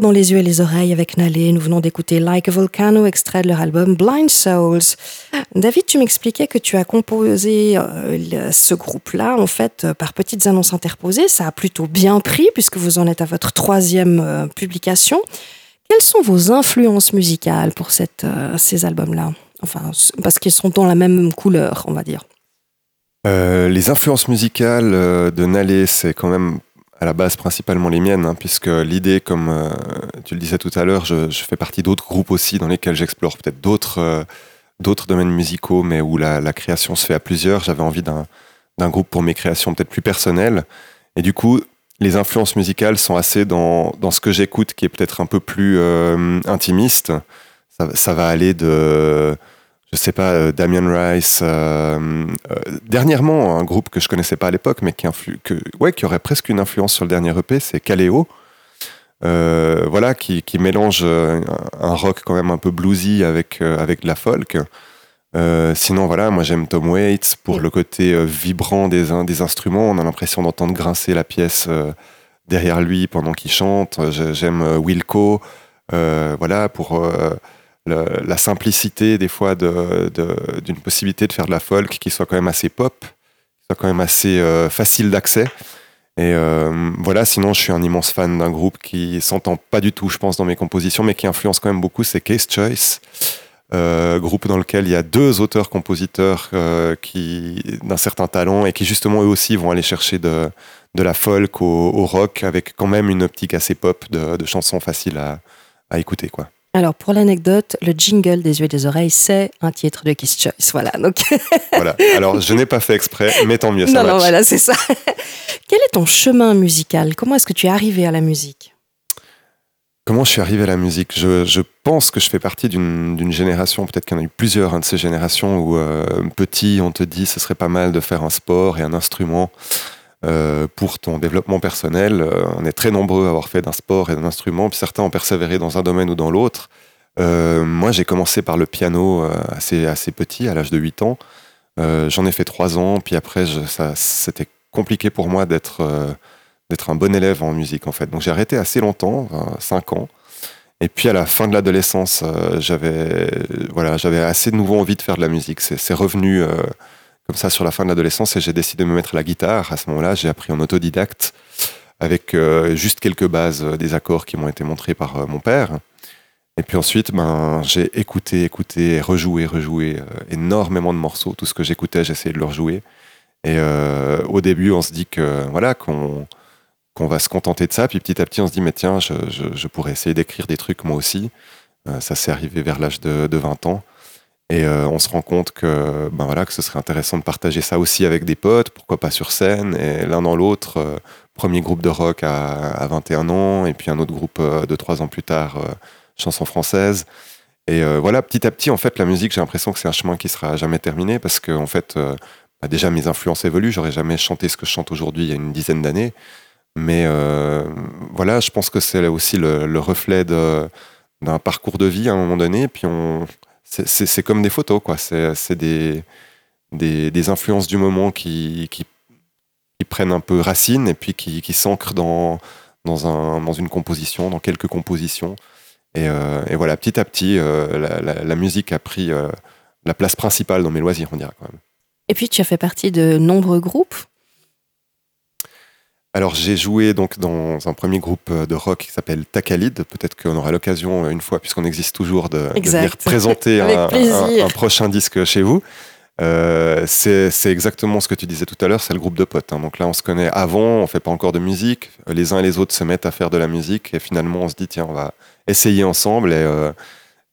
Dans 0.01 0.11
les 0.11 0.33
yeux 0.33 0.39
et 0.39 0.43
les 0.43 0.61
oreilles 0.61 0.93
avec 0.93 1.17
Nalé. 1.17 1.53
Nous 1.53 1.61
venons 1.61 1.81
d'écouter 1.81 2.21
Like 2.21 2.49
a 2.49 2.51
Volcano, 2.51 3.07
extrait 3.07 3.43
de 3.43 3.49
leur 3.49 3.61
album 3.61 3.95
Blind 3.95 4.31
Souls. 4.31 4.97
David, 5.55 5.87
tu 5.87 5.99
m'expliquais 5.99 6.47
que 6.47 6.59
tu 6.59 6.77
as 6.77 6.85
composé 6.85 7.77
euh, 7.77 8.51
ce 8.51 8.75
groupe-là, 8.75 9.37
en 9.39 9.47
fait, 9.47 9.85
euh, 9.85 9.95
par 9.95 10.13
petites 10.13 10.47
annonces 10.47 10.73
interposées. 10.73 11.29
Ça 11.29 11.47
a 11.47 11.53
plutôt 11.53 11.87
bien 11.87 12.21
pris 12.21 12.49
puisque 12.55 12.77
vous 12.77 12.99
en 12.99 13.07
êtes 13.07 13.21
à 13.21 13.25
votre 13.25 13.53
troisième 13.53 14.21
euh, 14.21 14.47
publication. 14.47 15.21
Quelles 15.89 16.03
sont 16.03 16.23
vos 16.23 16.51
influences 16.51 17.13
musicales 17.13 17.73
pour 17.73 17.91
ces 17.91 18.85
albums-là? 18.85 19.33
Enfin, 19.63 19.91
parce 20.23 20.39
qu'ils 20.39 20.53
sont 20.53 20.71
dans 20.71 20.87
la 20.87 20.95
même 20.95 21.33
couleur, 21.33 21.85
on 21.89 21.93
va 21.93 22.03
dire. 22.03 22.23
les 23.27 23.91
influences 23.91 24.29
musicales 24.29 24.91
de 24.91 25.45
Nalé, 25.45 25.87
c'est 25.87 26.15
quand 26.15 26.29
même 26.29 26.61
la 27.05 27.13
base 27.13 27.37
principalement 27.37 27.89
les 27.89 28.01
miennes, 28.01 28.25
hein, 28.25 28.35
puisque 28.35 28.67
l'idée, 28.67 29.21
comme 29.21 29.49
euh, 29.49 29.71
tu 30.25 30.35
le 30.35 30.41
disais 30.41 30.59
tout 30.59 30.71
à 30.75 30.85
l'heure, 30.85 31.05
je, 31.05 31.29
fais 31.31 31.57
partie 31.57 31.83
d'autres 31.83 32.05
groupes 32.05 32.31
aussi 32.31 32.59
dans 32.59 32.69
lesquels 32.69 32.95
j'explore 32.95 33.37
peut-être 33.37 33.61
d'autres 33.61 33.99
euh, 33.99 34.25
domaines 35.09 35.31
musicaux, 35.31 35.83
mais 35.83 36.01
où 36.01 36.17
la, 36.17 36.53
création 36.53 36.95
se 36.95 37.07
fait 37.07 37.15
à 37.15 37.21
plusieurs. 37.21 37.65
J'avais 37.65 37.83
envie 37.83 38.03
d'un 38.03 38.27
groupe 38.91 39.09
pour 39.09 39.23
mes 39.23 39.35
créations 39.35 39.75
peut-être 39.75 39.91
plus 39.91 40.03
personnelles. 40.03 40.65
Et 41.17 41.23
du 41.23 41.33
coup, 41.33 41.61
les 42.01 42.17
influences 42.17 42.57
musicales 42.57 42.99
sont 42.99 43.17
assez 43.17 43.45
dans, 43.45 43.93
dans 44.01 44.11
ce 44.11 44.21
que 44.21 44.33
j'écoute, 44.33 44.75
qui 44.75 44.85
est 44.85 44.89
peut-être 44.89 45.21
un 45.21 45.27
peu 45.27 45.41
plus 45.41 45.79
euh, 45.79 46.41
intimiste. 46.47 47.13
Ça, 47.95 48.15
va 48.15 48.29
aller 48.29 48.55
de 48.55 49.37
je 49.95 49.99
sais 50.01 50.13
pas, 50.13 50.33
euh, 50.33 50.53
Damien 50.53 51.13
Rice. 51.13 51.41
Euh, 51.43 52.27
euh, 52.51 52.55
dernièrement, 52.89 53.59
un 53.59 53.63
groupe 53.63 53.91
que 53.91 54.01
je 54.01 54.09
connaissais 54.09 54.37
pas 54.37 54.49
à 54.49 54.51
l'époque, 54.51 54.79
mais 54.83 54.93
qui, 54.93 55.07
aurait 56.05 56.19
presque 56.19 56.49
une 56.49 56.59
influence 56.59 56.93
sur 56.95 57.05
le 57.05 57.09
dernier 57.09 57.31
EP, 57.39 57.61
c'est 57.61 57.79
Kaleo. 57.79 58.27
voilà, 59.23 60.15
qui, 60.15 60.43
qui 60.43 60.59
mélange 60.59 61.05
un, 61.05 61.95
rock 61.95 62.23
quand 62.25 62.35
même 62.35 62.51
un 62.51 62.59
peu 62.59 62.73
bluesy 62.73 63.23
avec, 63.23 63.63
avec 63.63 64.03
de 64.03 64.09
la 64.09 64.17
folk. 64.17 64.59
sinon, 65.75 66.07
voilà, 66.07 66.31
moi 66.31 66.43
j'aime 66.43 66.67
Tom 66.67 66.91
Waits 66.91 67.37
pour 67.45 67.61
le 67.61 67.71
côté 67.71 68.25
vibrant 68.27 68.89
des, 68.89 69.07
des 69.25 69.43
instruments. 69.43 69.91
On 69.91 69.99
a 69.99 70.05
l'impression 70.05 70.43
d'entendre 70.43 70.75
grincer 70.75 71.15
la 71.15 71.25
pièce 71.25 71.69
derrière 72.49 72.81
lui 72.81 73.07
pendant 73.07 73.33
qu'il 73.33 73.53
chante. 73.53 74.01
J'aime 74.11 74.63
Wilco, 74.79 75.41
voilà, 75.91 76.69
pour 76.69 77.01
la 77.87 78.37
simplicité 78.37 79.19
des 79.19 79.29
fois 79.29 79.55
d'une 79.55 80.77
possibilité 80.83 81.27
de 81.27 81.33
faire 81.33 81.47
de 81.47 81.51
la 81.51 81.61
folk 81.61 81.99
qui 81.99 82.11
soit 82.11 82.27
quand 82.27 82.37
même 82.37 82.49
assez 82.49 82.69
pop, 82.69 82.95
qui 83.01 83.67
soit 83.67 83.77
quand 83.77 83.89
même 83.89 84.01
assez 84.01 84.39
euh, 84.41 84.71
facile 84.71 85.11
d'accès. 85.11 85.45
Et 86.17 86.33
euh, 86.33 86.91
voilà, 86.99 87.25
sinon 87.25 87.53
je 87.53 87.61
suis 87.61 87.73
un 87.73 87.83
immense 87.83 88.13
fan 88.13 88.39
d'un 88.39 88.51
groupe 88.51 88.79
qui 88.79 89.21
s'entend 89.21 89.57
pas 89.57 89.81
du 89.81 89.93
tout, 89.93 90.09
je 90.09 90.19
pense, 90.19 90.37
dans 90.37 90.45
mes 90.45 90.57
compositions, 90.57 91.03
mais 91.03 91.15
qui 91.15 91.27
influence 91.27 91.59
quand 91.61 91.69
même 91.69 91.81
beaucoup, 91.81 92.05
c'est 92.05 92.21
Case 92.21 92.47
Choice. 92.49 93.01
Euh, 93.73 94.21
groupe 94.21 94.47
dans 94.47 94.59
lequel 94.59 94.87
il 94.87 94.91
y 94.91 94.95
a 94.95 95.03
deux 95.03 95.41
auteurs-compositeurs 95.41 96.51
qui 97.01 97.63
d'un 97.83 97.97
certain 97.97 98.29
talent 98.29 98.67
et 98.67 98.73
qui 98.73 98.85
justement 98.85 99.23
eux 99.23 99.27
aussi 99.27 99.57
vont 99.57 99.71
aller 99.71 99.83
chercher 99.83 100.19
de, 100.19 100.49
la 100.95 101.15
folk 101.15 101.61
au, 101.61 102.07
rock 102.07 102.45
avec 102.45 102.75
quand 102.77 102.87
même 102.87 103.11
une 103.11 103.23
optique 103.23 103.55
assez 103.55 103.75
pop 103.75 104.05
de, 104.11 104.37
de 104.37 104.45
chansons 104.45 104.81
faciles 104.81 105.19
à, 105.19 105.41
à 105.91 105.99
écouter 105.99 106.29
quoi. 106.29 106.49
Alors, 106.77 106.93
pour 106.93 107.13
l'anecdote, 107.13 107.77
le 107.83 107.93
jingle 107.97 108.43
des 108.43 108.59
yeux 108.59 108.65
et 108.65 108.69
des 108.69 108.85
oreilles, 108.85 109.09
c'est 109.09 109.53
un 109.61 109.71
titre 109.71 110.05
de 110.05 110.13
Kiss 110.13 110.37
Choice. 110.41 110.73
Voilà. 110.73 110.91
Donc... 110.99 111.19
voilà. 111.73 111.97
Alors, 112.17 112.41
je 112.41 112.53
n'ai 112.53 112.67
pas 112.67 112.81
fait 112.81 112.95
exprès, 112.95 113.33
mais 113.47 113.59
tant 113.59 113.71
mieux. 113.71 113.87
Ça 113.87 114.03
non, 114.03 114.15
non, 114.15 114.19
voilà, 114.19 114.43
c'est 114.43 114.59
ça. 114.59 114.73
Quel 115.69 115.79
est 115.79 115.93
ton 115.93 116.05
chemin 116.05 116.53
musical? 116.53 117.15
Comment 117.15 117.37
est-ce 117.37 117.47
que 117.47 117.53
tu 117.53 117.67
es 117.67 117.71
arrivé 117.71 118.09
à 118.09 118.11
la 118.11 118.21
musique? 118.21 118.75
Comment 120.05 120.25
je 120.25 120.33
suis 120.33 120.41
arrivé 120.41 120.65
à 120.65 120.67
la 120.67 120.77
musique? 120.77 121.13
Je, 121.17 121.63
pense 121.85 122.11
que 122.11 122.19
je 122.19 122.29
fais 122.29 122.41
partie 122.41 122.69
d'une 122.69 123.33
génération, 123.33 123.87
peut-être 123.87 124.05
qu'il 124.05 124.17
y 124.17 124.21
en 124.21 124.23
a 124.23 124.27
eu 124.27 124.29
plusieurs 124.29 124.75
hein, 124.75 124.81
de 124.81 124.85
ces 124.85 124.99
générations 124.99 125.59
où 125.59 125.77
euh, 125.77 126.05
petit, 126.35 126.81
on 126.83 126.91
te 126.91 127.05
dit 127.05 127.25
ce 127.25 127.39
serait 127.39 127.55
pas 127.55 127.69
mal 127.69 127.93
de 127.93 128.01
faire 128.01 128.25
un 128.25 128.31
sport 128.31 128.79
et 128.79 128.83
un 128.83 128.95
instrument. 128.95 129.51
Euh, 130.25 130.67
pour 130.75 130.99
ton 130.99 131.19
développement 131.19 131.61
personnel. 131.61 132.23
Euh, 132.23 132.45
on 132.57 132.65
est 132.65 132.73
très 132.73 132.91
nombreux 132.91 133.27
à 133.27 133.29
avoir 133.29 133.49
fait 133.49 133.61
d'un 133.61 133.73
sport 133.73 134.09
et 134.09 134.15
d'un 134.15 134.25
instrument, 134.25 134.71
puis 134.71 134.79
certains 134.79 135.03
ont 135.03 135.11
persévéré 135.11 135.59
dans 135.59 135.77
un 135.77 135.83
domaine 135.83 136.09
ou 136.09 136.15
dans 136.15 136.31
l'autre. 136.31 136.71
Euh, 137.21 137.63
moi, 137.63 137.93
j'ai 137.93 138.07
commencé 138.07 138.41
par 138.41 138.57
le 138.57 138.65
piano 138.65 139.29
assez, 139.49 139.85
assez 139.87 140.13
petit, 140.13 140.49
à 140.49 140.55
l'âge 140.55 140.71
de 140.71 140.79
8 140.79 141.03
ans. 141.03 141.19
J'en 141.77 142.25
ai 142.25 142.33
fait 142.33 142.45
3 142.45 142.79
ans, 142.79 143.01
puis 143.01 143.17
après, 143.17 143.45
c'était 143.97 144.47
compliqué 144.71 145.11
pour 145.11 145.29
moi 145.29 145.45
d'être 145.45 145.83
d'être 146.71 146.89
un 146.89 146.95
bon 146.95 147.15
élève 147.15 147.43
en 147.43 147.53
musique, 147.53 147.87
en 147.87 147.93
fait. 147.93 148.09
Donc 148.09 148.23
j'ai 148.23 148.31
arrêté 148.31 148.57
assez 148.57 148.81
longtemps, 148.81 149.29
5 149.59 149.93
ans. 149.93 150.09
Et 150.81 150.89
puis 150.89 151.09
à 151.09 151.13
la 151.13 151.27
fin 151.27 151.49
de 151.49 151.53
l'adolescence, 151.53 152.25
j'avais 152.59 153.29
voilà, 153.75 153.97
j'avais 153.97 154.21
assez 154.21 154.51
de 154.51 154.57
nouveau 154.57 154.79
envie 154.79 154.97
de 154.97 155.03
faire 155.03 155.17
de 155.17 155.21
la 155.21 155.29
musique. 155.29 155.61
C'est 155.61 155.95
revenu 155.95 156.43
comme 157.27 157.37
ça 157.37 157.51
sur 157.51 157.65
la 157.65 157.71
fin 157.71 157.85
de 157.85 157.89
l'adolescence 157.89 158.37
et 158.37 158.41
j'ai 158.41 158.53
décidé 158.53 158.85
de 158.85 158.89
me 158.89 158.95
mettre 158.95 159.15
à 159.15 159.19
la 159.19 159.25
guitare. 159.25 159.73
À 159.73 159.77
ce 159.77 159.89
moment-là, 159.91 160.15
j'ai 160.15 160.29
appris 160.29 160.53
en 160.53 160.61
autodidacte 160.61 161.35
avec 162.01 162.35
euh, 162.35 162.77
juste 162.77 163.01
quelques 163.01 163.27
bases 163.27 163.65
euh, 163.65 163.77
des 163.77 163.95
accords 163.95 164.27
qui 164.27 164.37
m'ont 164.37 164.49
été 164.49 164.65
montrés 164.65 164.95
par 164.95 165.17
euh, 165.17 165.27
mon 165.27 165.41
père. 165.41 165.79
Et 166.59 166.63
puis 166.63 166.77
ensuite, 166.77 167.13
ben, 167.13 167.63
j'ai 167.63 167.99
écouté, 167.99 168.45
écouté, 168.45 169.01
rejoué, 169.01 169.47
rejoué 169.47 170.01
énormément 170.31 170.93
de 170.93 170.99
morceaux. 170.99 171.35
Tout 171.37 171.47
ce 171.47 171.55
que 171.55 171.65
j'écoutais, 171.65 172.05
j'essayais 172.05 172.33
de 172.33 172.39
le 172.39 172.45
rejouer. 172.45 172.83
Et 173.43 173.59
au 174.29 174.41
début, 174.41 174.71
on 174.71 174.81
se 174.81 174.93
dit 174.93 175.05
que 175.05 175.45
voilà 175.51 175.75
qu'on 175.75 176.27
va 176.97 177.19
se 177.19 177.29
contenter 177.29 177.67
de 177.67 177.73
ça. 177.73 177.89
Puis 177.89 177.99
petit 177.99 178.23
à 178.23 178.25
petit, 178.25 178.41
on 178.41 178.47
se 178.47 178.53
dit 178.53 178.61
mais 178.61 178.71
tiens, 178.71 179.01
je, 179.01 179.67
pourrais 179.67 179.91
essayer 179.91 180.15
d'écrire 180.15 180.47
des 180.47 180.57
trucs 180.57 180.85
moi 180.85 180.97
aussi. 180.97 181.33
ça 181.99 182.15
s'est 182.15 182.31
arrivé 182.31 182.63
vers 182.63 182.79
l'âge 182.79 183.01
de 183.01 183.37
20 183.37 183.67
ans. 183.67 183.83
Et 184.51 184.65
euh, 184.65 184.87
on 184.89 184.99
se 184.99 185.09
rend 185.09 185.23
compte 185.23 185.53
que, 185.53 186.09
ben 186.13 186.27
voilà, 186.27 186.45
que 186.45 186.53
ce 186.53 186.61
serait 186.61 186.79
intéressant 186.79 187.17
de 187.19 187.23
partager 187.23 187.63
ça 187.63 187.79
aussi 187.79 188.05
avec 188.05 188.25
des 188.25 188.35
potes, 188.35 188.71
pourquoi 188.71 188.99
pas 188.99 189.11
sur 189.11 189.33
scène. 189.33 189.75
Et 189.77 190.05
l'un 190.07 190.21
dans 190.23 190.37
l'autre, 190.37 190.79
euh, 190.79 190.99
premier 191.35 191.63
groupe 191.63 191.81
de 191.81 191.89
rock 191.89 192.23
à, 192.23 192.87
21 192.89 193.31
ans, 193.31 193.67
et 193.67 193.73
puis 193.75 193.91
un 193.91 193.99
autre 193.99 194.13
groupe 194.13 194.39
euh, 194.41 194.67
de 194.67 194.77
trois 194.77 195.01
ans 195.01 195.09
plus 195.09 195.23
tard, 195.23 195.59
chanson 196.17 196.45
française. 196.45 197.07
Et 197.67 197.83
voilà, 197.99 198.21
petit 198.21 198.47
à 198.47 198.51
petit, 198.51 198.71
en 198.71 198.77
fait, 198.77 198.99
la 198.99 199.07
musique, 199.07 199.33
j'ai 199.33 199.41
l'impression 199.41 199.73
que 199.73 199.79
c'est 199.79 199.89
un 199.89 199.93
chemin 199.93 200.19
qui 200.19 200.29
sera 200.29 200.57
jamais 200.57 200.79
terminé 200.79 201.19
parce 201.19 201.41
que, 201.41 201.51
en 201.51 201.67
fait, 201.67 201.95
bah, 202.61 202.69
déjà 202.69 202.91
mes 202.91 203.07
influences 203.09 203.47
évoluent. 203.47 203.73
J'aurais 203.73 203.93
jamais 203.93 204.19
chanté 204.19 204.51
ce 204.51 204.59
que 204.59 204.67
je 204.67 204.71
chante 204.71 204.93
aujourd'hui 204.93 205.25
il 205.25 205.29
y 205.31 205.33
a 205.33 205.37
une 205.37 205.53
dizaine 205.53 205.81
d'années. 205.81 206.13
Mais 206.77 207.07
voilà, 208.13 208.41
je 208.41 208.51
pense 208.51 208.69
que 208.69 208.81
c'est 208.81 209.07
aussi 209.07 209.39
le, 209.39 209.67
le 209.67 209.79
reflet 209.79 210.25
d'un 210.25 211.39
parcours 211.43 211.79
de 211.79 211.87
vie 211.87 212.11
à 212.11 212.13
un 212.13 212.17
moment 212.17 212.37
donné. 212.37 212.69
Puis 212.69 212.87
on, 212.87 213.27
c'est 213.65 214.23
comme 214.23 214.43
des 214.43 214.51
photos, 214.51 214.81
quoi. 214.83 214.97
C'est 214.97 215.55
des, 215.57 217.29
influences 217.29 217.67
du 217.67 217.77
moment 217.77 218.11
qui, 218.11 218.69
prennent 219.91 220.13
un 220.13 220.21
peu 220.21 220.41
racine 220.41 220.89
et 220.89 220.95
puis 220.95 221.15
qui, 221.15 221.53
s'ancrent 221.53 221.95
dans 221.95 222.39
une 222.87 223.69
composition, 223.69 224.31
dans 224.31 224.41
quelques 224.41 224.69
compositions. 224.69 225.37
Et, 225.95 226.09
euh, 226.09 226.43
voilà, 226.53 226.77
petit 226.77 226.99
à 226.99 227.05
petit, 227.05 227.39
euh, 227.39 228.01
la, 228.03 228.37
musique 228.37 228.73
a 228.73 228.79
pris 228.79 229.13
euh, 229.13 229.29
la 229.85 229.95
place 229.95 230.17
principale 230.17 230.63
dans 230.63 230.71
mes 230.71 230.81
loisirs, 230.81 231.09
on 231.13 231.17
dirait 231.17 231.31
quand 231.39 231.47
même. 231.47 231.61
Et 232.09 232.15
puis, 232.15 232.29
tu 232.29 232.41
as 232.41 232.45
fait 232.45 232.59
partie 232.59 232.91
de 232.91 233.17
nombreux 233.17 233.61
groupes 233.61 233.95
alors 236.15 236.37
j'ai 236.37 236.57
joué 236.57 236.95
donc 236.95 237.19
dans 237.19 237.59
un 237.69 237.73
premier 237.75 237.99
groupe 237.99 238.31
euh, 238.31 238.47
de 238.47 238.55
rock 238.55 238.79
qui 238.79 238.93
s'appelle 238.93 239.27
Takalid. 239.27 239.83
Peut-être 239.83 240.15
qu'on 240.15 240.37
aura 240.37 240.53
l'occasion 240.53 241.05
euh, 241.05 241.11
une 241.11 241.21
fois, 241.21 241.41
puisqu'on 241.41 241.65
existe 241.65 241.95
toujours, 241.95 242.29
de, 242.29 242.51
venir 242.55 242.97
présenter 242.97 243.61
un, 244.41 244.49
prochain 244.49 244.89
disque 244.89 245.25
chez 245.25 245.43
vous. 245.43 245.61
Euh, 246.21 246.85
c'est 246.87 247.51
exactement 247.51 247.99
ce 247.99 248.07
que 248.07 248.15
tu 248.15 248.27
disais 248.27 248.47
tout 248.47 248.65
à 248.65 248.69
l'heure, 248.69 248.81
c'est 248.81 248.95
le 248.95 249.01
groupe 249.01 249.19
de 249.19 249.25
potes. 249.25 249.53
Hein. 249.53 249.59
Donc 249.59 249.81
là, 249.81 249.89
on 249.89 249.93
se 249.93 250.05
connaît 250.05 250.31
avant, 250.33 250.61
on 250.61 250.87
fait 250.87 251.01
pas 251.01 251.11
encore 251.11 251.33
de 251.33 251.41
musique. 251.41 251.91
Les 252.07 252.33
uns 252.33 252.39
et 252.39 252.43
les 252.43 252.59
autres 252.59 252.73
se 252.73 252.85
mettent 252.85 253.07
à 253.07 253.11
faire 253.11 253.29
de 253.29 253.37
la 253.37 253.49
musique 253.49 253.93
et 253.93 253.99
finalement, 253.99 254.43
on 254.43 254.49
se 254.49 254.55
dit 254.55 254.69
tiens, 254.69 254.87
on 254.89 254.93
va 254.93 255.15
essayer 255.49 255.83
ensemble 255.83 256.33
et, 256.33 256.71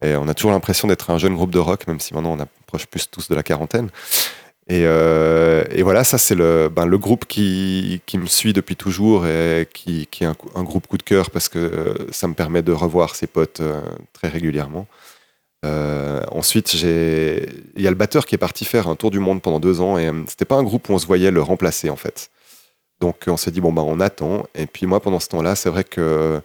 et 0.04 0.16
on 0.16 0.28
a 0.28 0.34
toujours 0.34 0.52
l'impression 0.52 0.88
d'être 0.88 1.12
un 1.12 1.20
jeune 1.20 1.36
groupe 1.36 1.52
de 1.52 1.60
rock, 1.60 1.86
même 1.86 2.00
si 2.00 2.16
maintenant 2.16 2.32
on 2.32 2.40
approche 2.40 2.88
plus 2.88 3.08
tous 3.12 3.30
de 3.30 3.36
la 3.36 3.44
quarantaine. 3.44 3.90
Euh, 4.72 5.66
et, 5.72 5.84
voilà, 5.84 6.04
ça 6.04 6.18
c'est 6.18 6.36
le, 6.36 6.70
ben, 6.70 6.86
le 6.86 6.98
groupe 6.98 7.26
qui, 7.26 8.02
qui, 8.06 8.18
me 8.18 8.26
suit 8.26 8.54
depuis 8.54 8.76
toujours 8.76 9.26
et 9.26 9.68
qui, 9.74 10.08
qui 10.08 10.24
est 10.24 10.28
un, 10.28 10.64
groupe 10.64 10.88
coup 10.88 10.98
de 10.98 11.04
cœur 11.04 11.30
parce 11.32 11.50
que 11.50 11.60
euh, 11.60 11.94
ça 12.12 12.28
me 12.28 12.34
permet 12.34 12.62
de 12.62 12.72
revoir 12.72 13.16
ses 13.16 13.28
potes 13.28 13.60
euh, 13.60 13.82
très 14.14 14.30
régulièrement. 14.30 14.88
ensuite, 16.32 16.74
il 16.74 17.82
y 17.82 17.88
a 17.88 17.90
le 17.90 17.96
batteur 17.96 18.26
qui 18.26 18.36
est 18.36 18.38
parti 18.38 18.66
faire 18.66 18.88
un 18.88 18.96
tour 18.96 19.12
du 19.12 19.20
monde 19.20 19.42
pendant 19.42 19.60
deux 19.60 19.82
ans 19.82 19.98
et 19.98 20.10
c'était 20.28 20.46
pas 20.46 20.56
un 20.56 20.64
groupe 20.64 20.90
où 20.90 20.94
on 20.94 21.00
se 21.00 21.08
voyait 21.08 21.32
le 21.32 21.42
remplacer 21.42 21.90
en 21.90 21.98
fait. 21.98 22.30
Donc 23.00 23.24
on 23.28 23.38
s'est 23.38 23.52
dit 23.52 23.62
bon 23.62 23.74
ben 23.74 23.84
on 23.86 24.00
attend. 24.00 24.46
Et 24.56 24.68
puis 24.68 24.86
moi 24.86 25.00
pendant 25.02 25.20
ce 25.20 25.28
temps-là, 25.30 25.56
c'est 25.56 25.70
vrai 25.70 25.84
que 25.84 26.42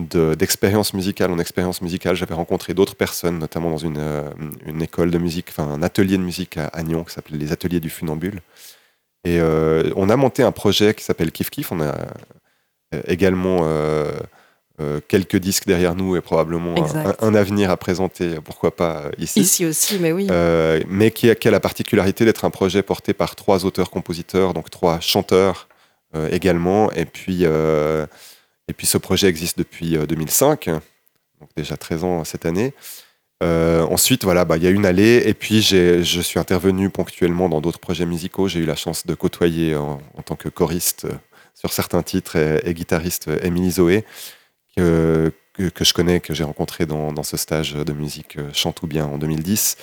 d'expérience 0.00 0.94
musicale 0.94 1.30
en 1.30 1.38
expérience 1.38 1.82
musicale, 1.82 2.16
j'avais 2.16 2.34
rencontré 2.34 2.74
d'autres 2.74 2.94
personnes, 2.94 3.38
notamment 3.38 3.70
dans 3.70 3.78
une, 3.78 3.98
euh, 3.98 4.28
une, 4.66 4.82
école 4.82 5.10
de 5.10 5.18
musique, 5.18 5.48
enfin 5.50 5.64
un 5.64 5.82
atelier 5.82 6.16
de 6.16 6.22
musique 6.22 6.56
à 6.56 6.66
Agnon 6.68 7.04
qui 7.04 7.14
s'appelait 7.14 7.38
les 7.38 7.52
Ateliers 7.52 7.80
du 7.80 7.90
Funambule. 7.90 8.40
Et 9.24 9.38
euh, 9.40 9.90
on 9.96 10.08
a 10.08 10.16
monté 10.16 10.42
un 10.42 10.52
projet 10.52 10.94
qui 10.94 11.04
s'appelle 11.04 11.30
Kif 11.30 11.50
Kif. 11.50 11.72
On 11.72 11.80
a 11.80 11.94
euh, 12.94 13.02
également 13.06 13.66
quelques 15.08 15.36
disques 15.36 15.66
derrière 15.66 15.94
nous 15.94 16.16
et 16.16 16.22
probablement 16.22 16.74
un, 17.20 17.34
avenir 17.34 17.70
à 17.70 17.76
présenter, 17.76 18.36
pourquoi 18.42 18.74
pas 18.74 19.10
ici. 19.18 19.40
Ici 19.40 19.66
aussi, 19.66 19.98
mais 19.98 20.10
oui. 20.10 20.26
mais 20.88 21.10
qui 21.10 21.28
a, 21.28 21.34
qui 21.34 21.48
a, 21.48 21.50
la 21.50 21.60
particularité 21.60 22.24
d'être 22.24 22.46
un 22.46 22.50
projet 22.50 22.82
porté 22.82 23.12
par 23.12 23.36
trois 23.36 23.66
auteurs-compositeurs, 23.66 24.54
donc 24.54 24.70
trois 24.70 24.98
chanteurs 25.00 25.68
également. 26.30 26.90
Et 26.92 27.04
puis, 27.04 27.44
et 28.70 28.72
puis 28.72 28.86
ce 28.86 28.96
projet 28.98 29.26
existe 29.26 29.58
depuis 29.58 29.98
2005, 29.98 30.66
donc 30.66 31.50
déjà 31.56 31.76
13 31.76 32.04
ans 32.04 32.24
cette 32.24 32.46
année. 32.46 32.72
Euh, 33.42 33.82
ensuite, 33.86 34.24
voilà, 34.24 34.44
bah, 34.44 34.58
il 34.58 34.62
y 34.62 34.66
a 34.66 34.70
une 34.70 34.84
allée, 34.84 35.22
et 35.24 35.34
puis 35.34 35.62
je 35.62 36.20
suis 36.20 36.38
intervenu 36.38 36.90
ponctuellement 36.90 37.48
dans 37.48 37.60
d'autres 37.60 37.78
projets 37.78 38.04
musicaux. 38.04 38.48
J'ai 38.48 38.60
eu 38.60 38.66
la 38.66 38.76
chance 38.76 39.06
de 39.06 39.14
côtoyer 39.14 39.74
en, 39.76 39.98
tant 40.24 40.36
que 40.36 40.48
choriste 40.48 41.06
euh, 41.06 41.14
sur 41.54 41.72
certains 41.72 42.02
titres 42.02 42.36
et, 42.36 42.74
guitariste 42.74 43.28
euh, 43.28 43.38
Émilie 43.42 43.72
Zoé, 43.72 44.04
que, 44.76 45.32
je 45.84 45.92
connais, 45.92 46.20
que 46.20 46.32
j'ai 46.32 46.44
rencontré 46.44 46.86
dans, 46.86 47.12
dans, 47.12 47.22
ce 47.22 47.36
stage 47.36 47.74
de 47.74 47.92
musique 47.92 48.38
Chante 48.54 48.82
ou 48.82 48.86
bien 48.86 49.04
en 49.04 49.18
2010. 49.18 49.76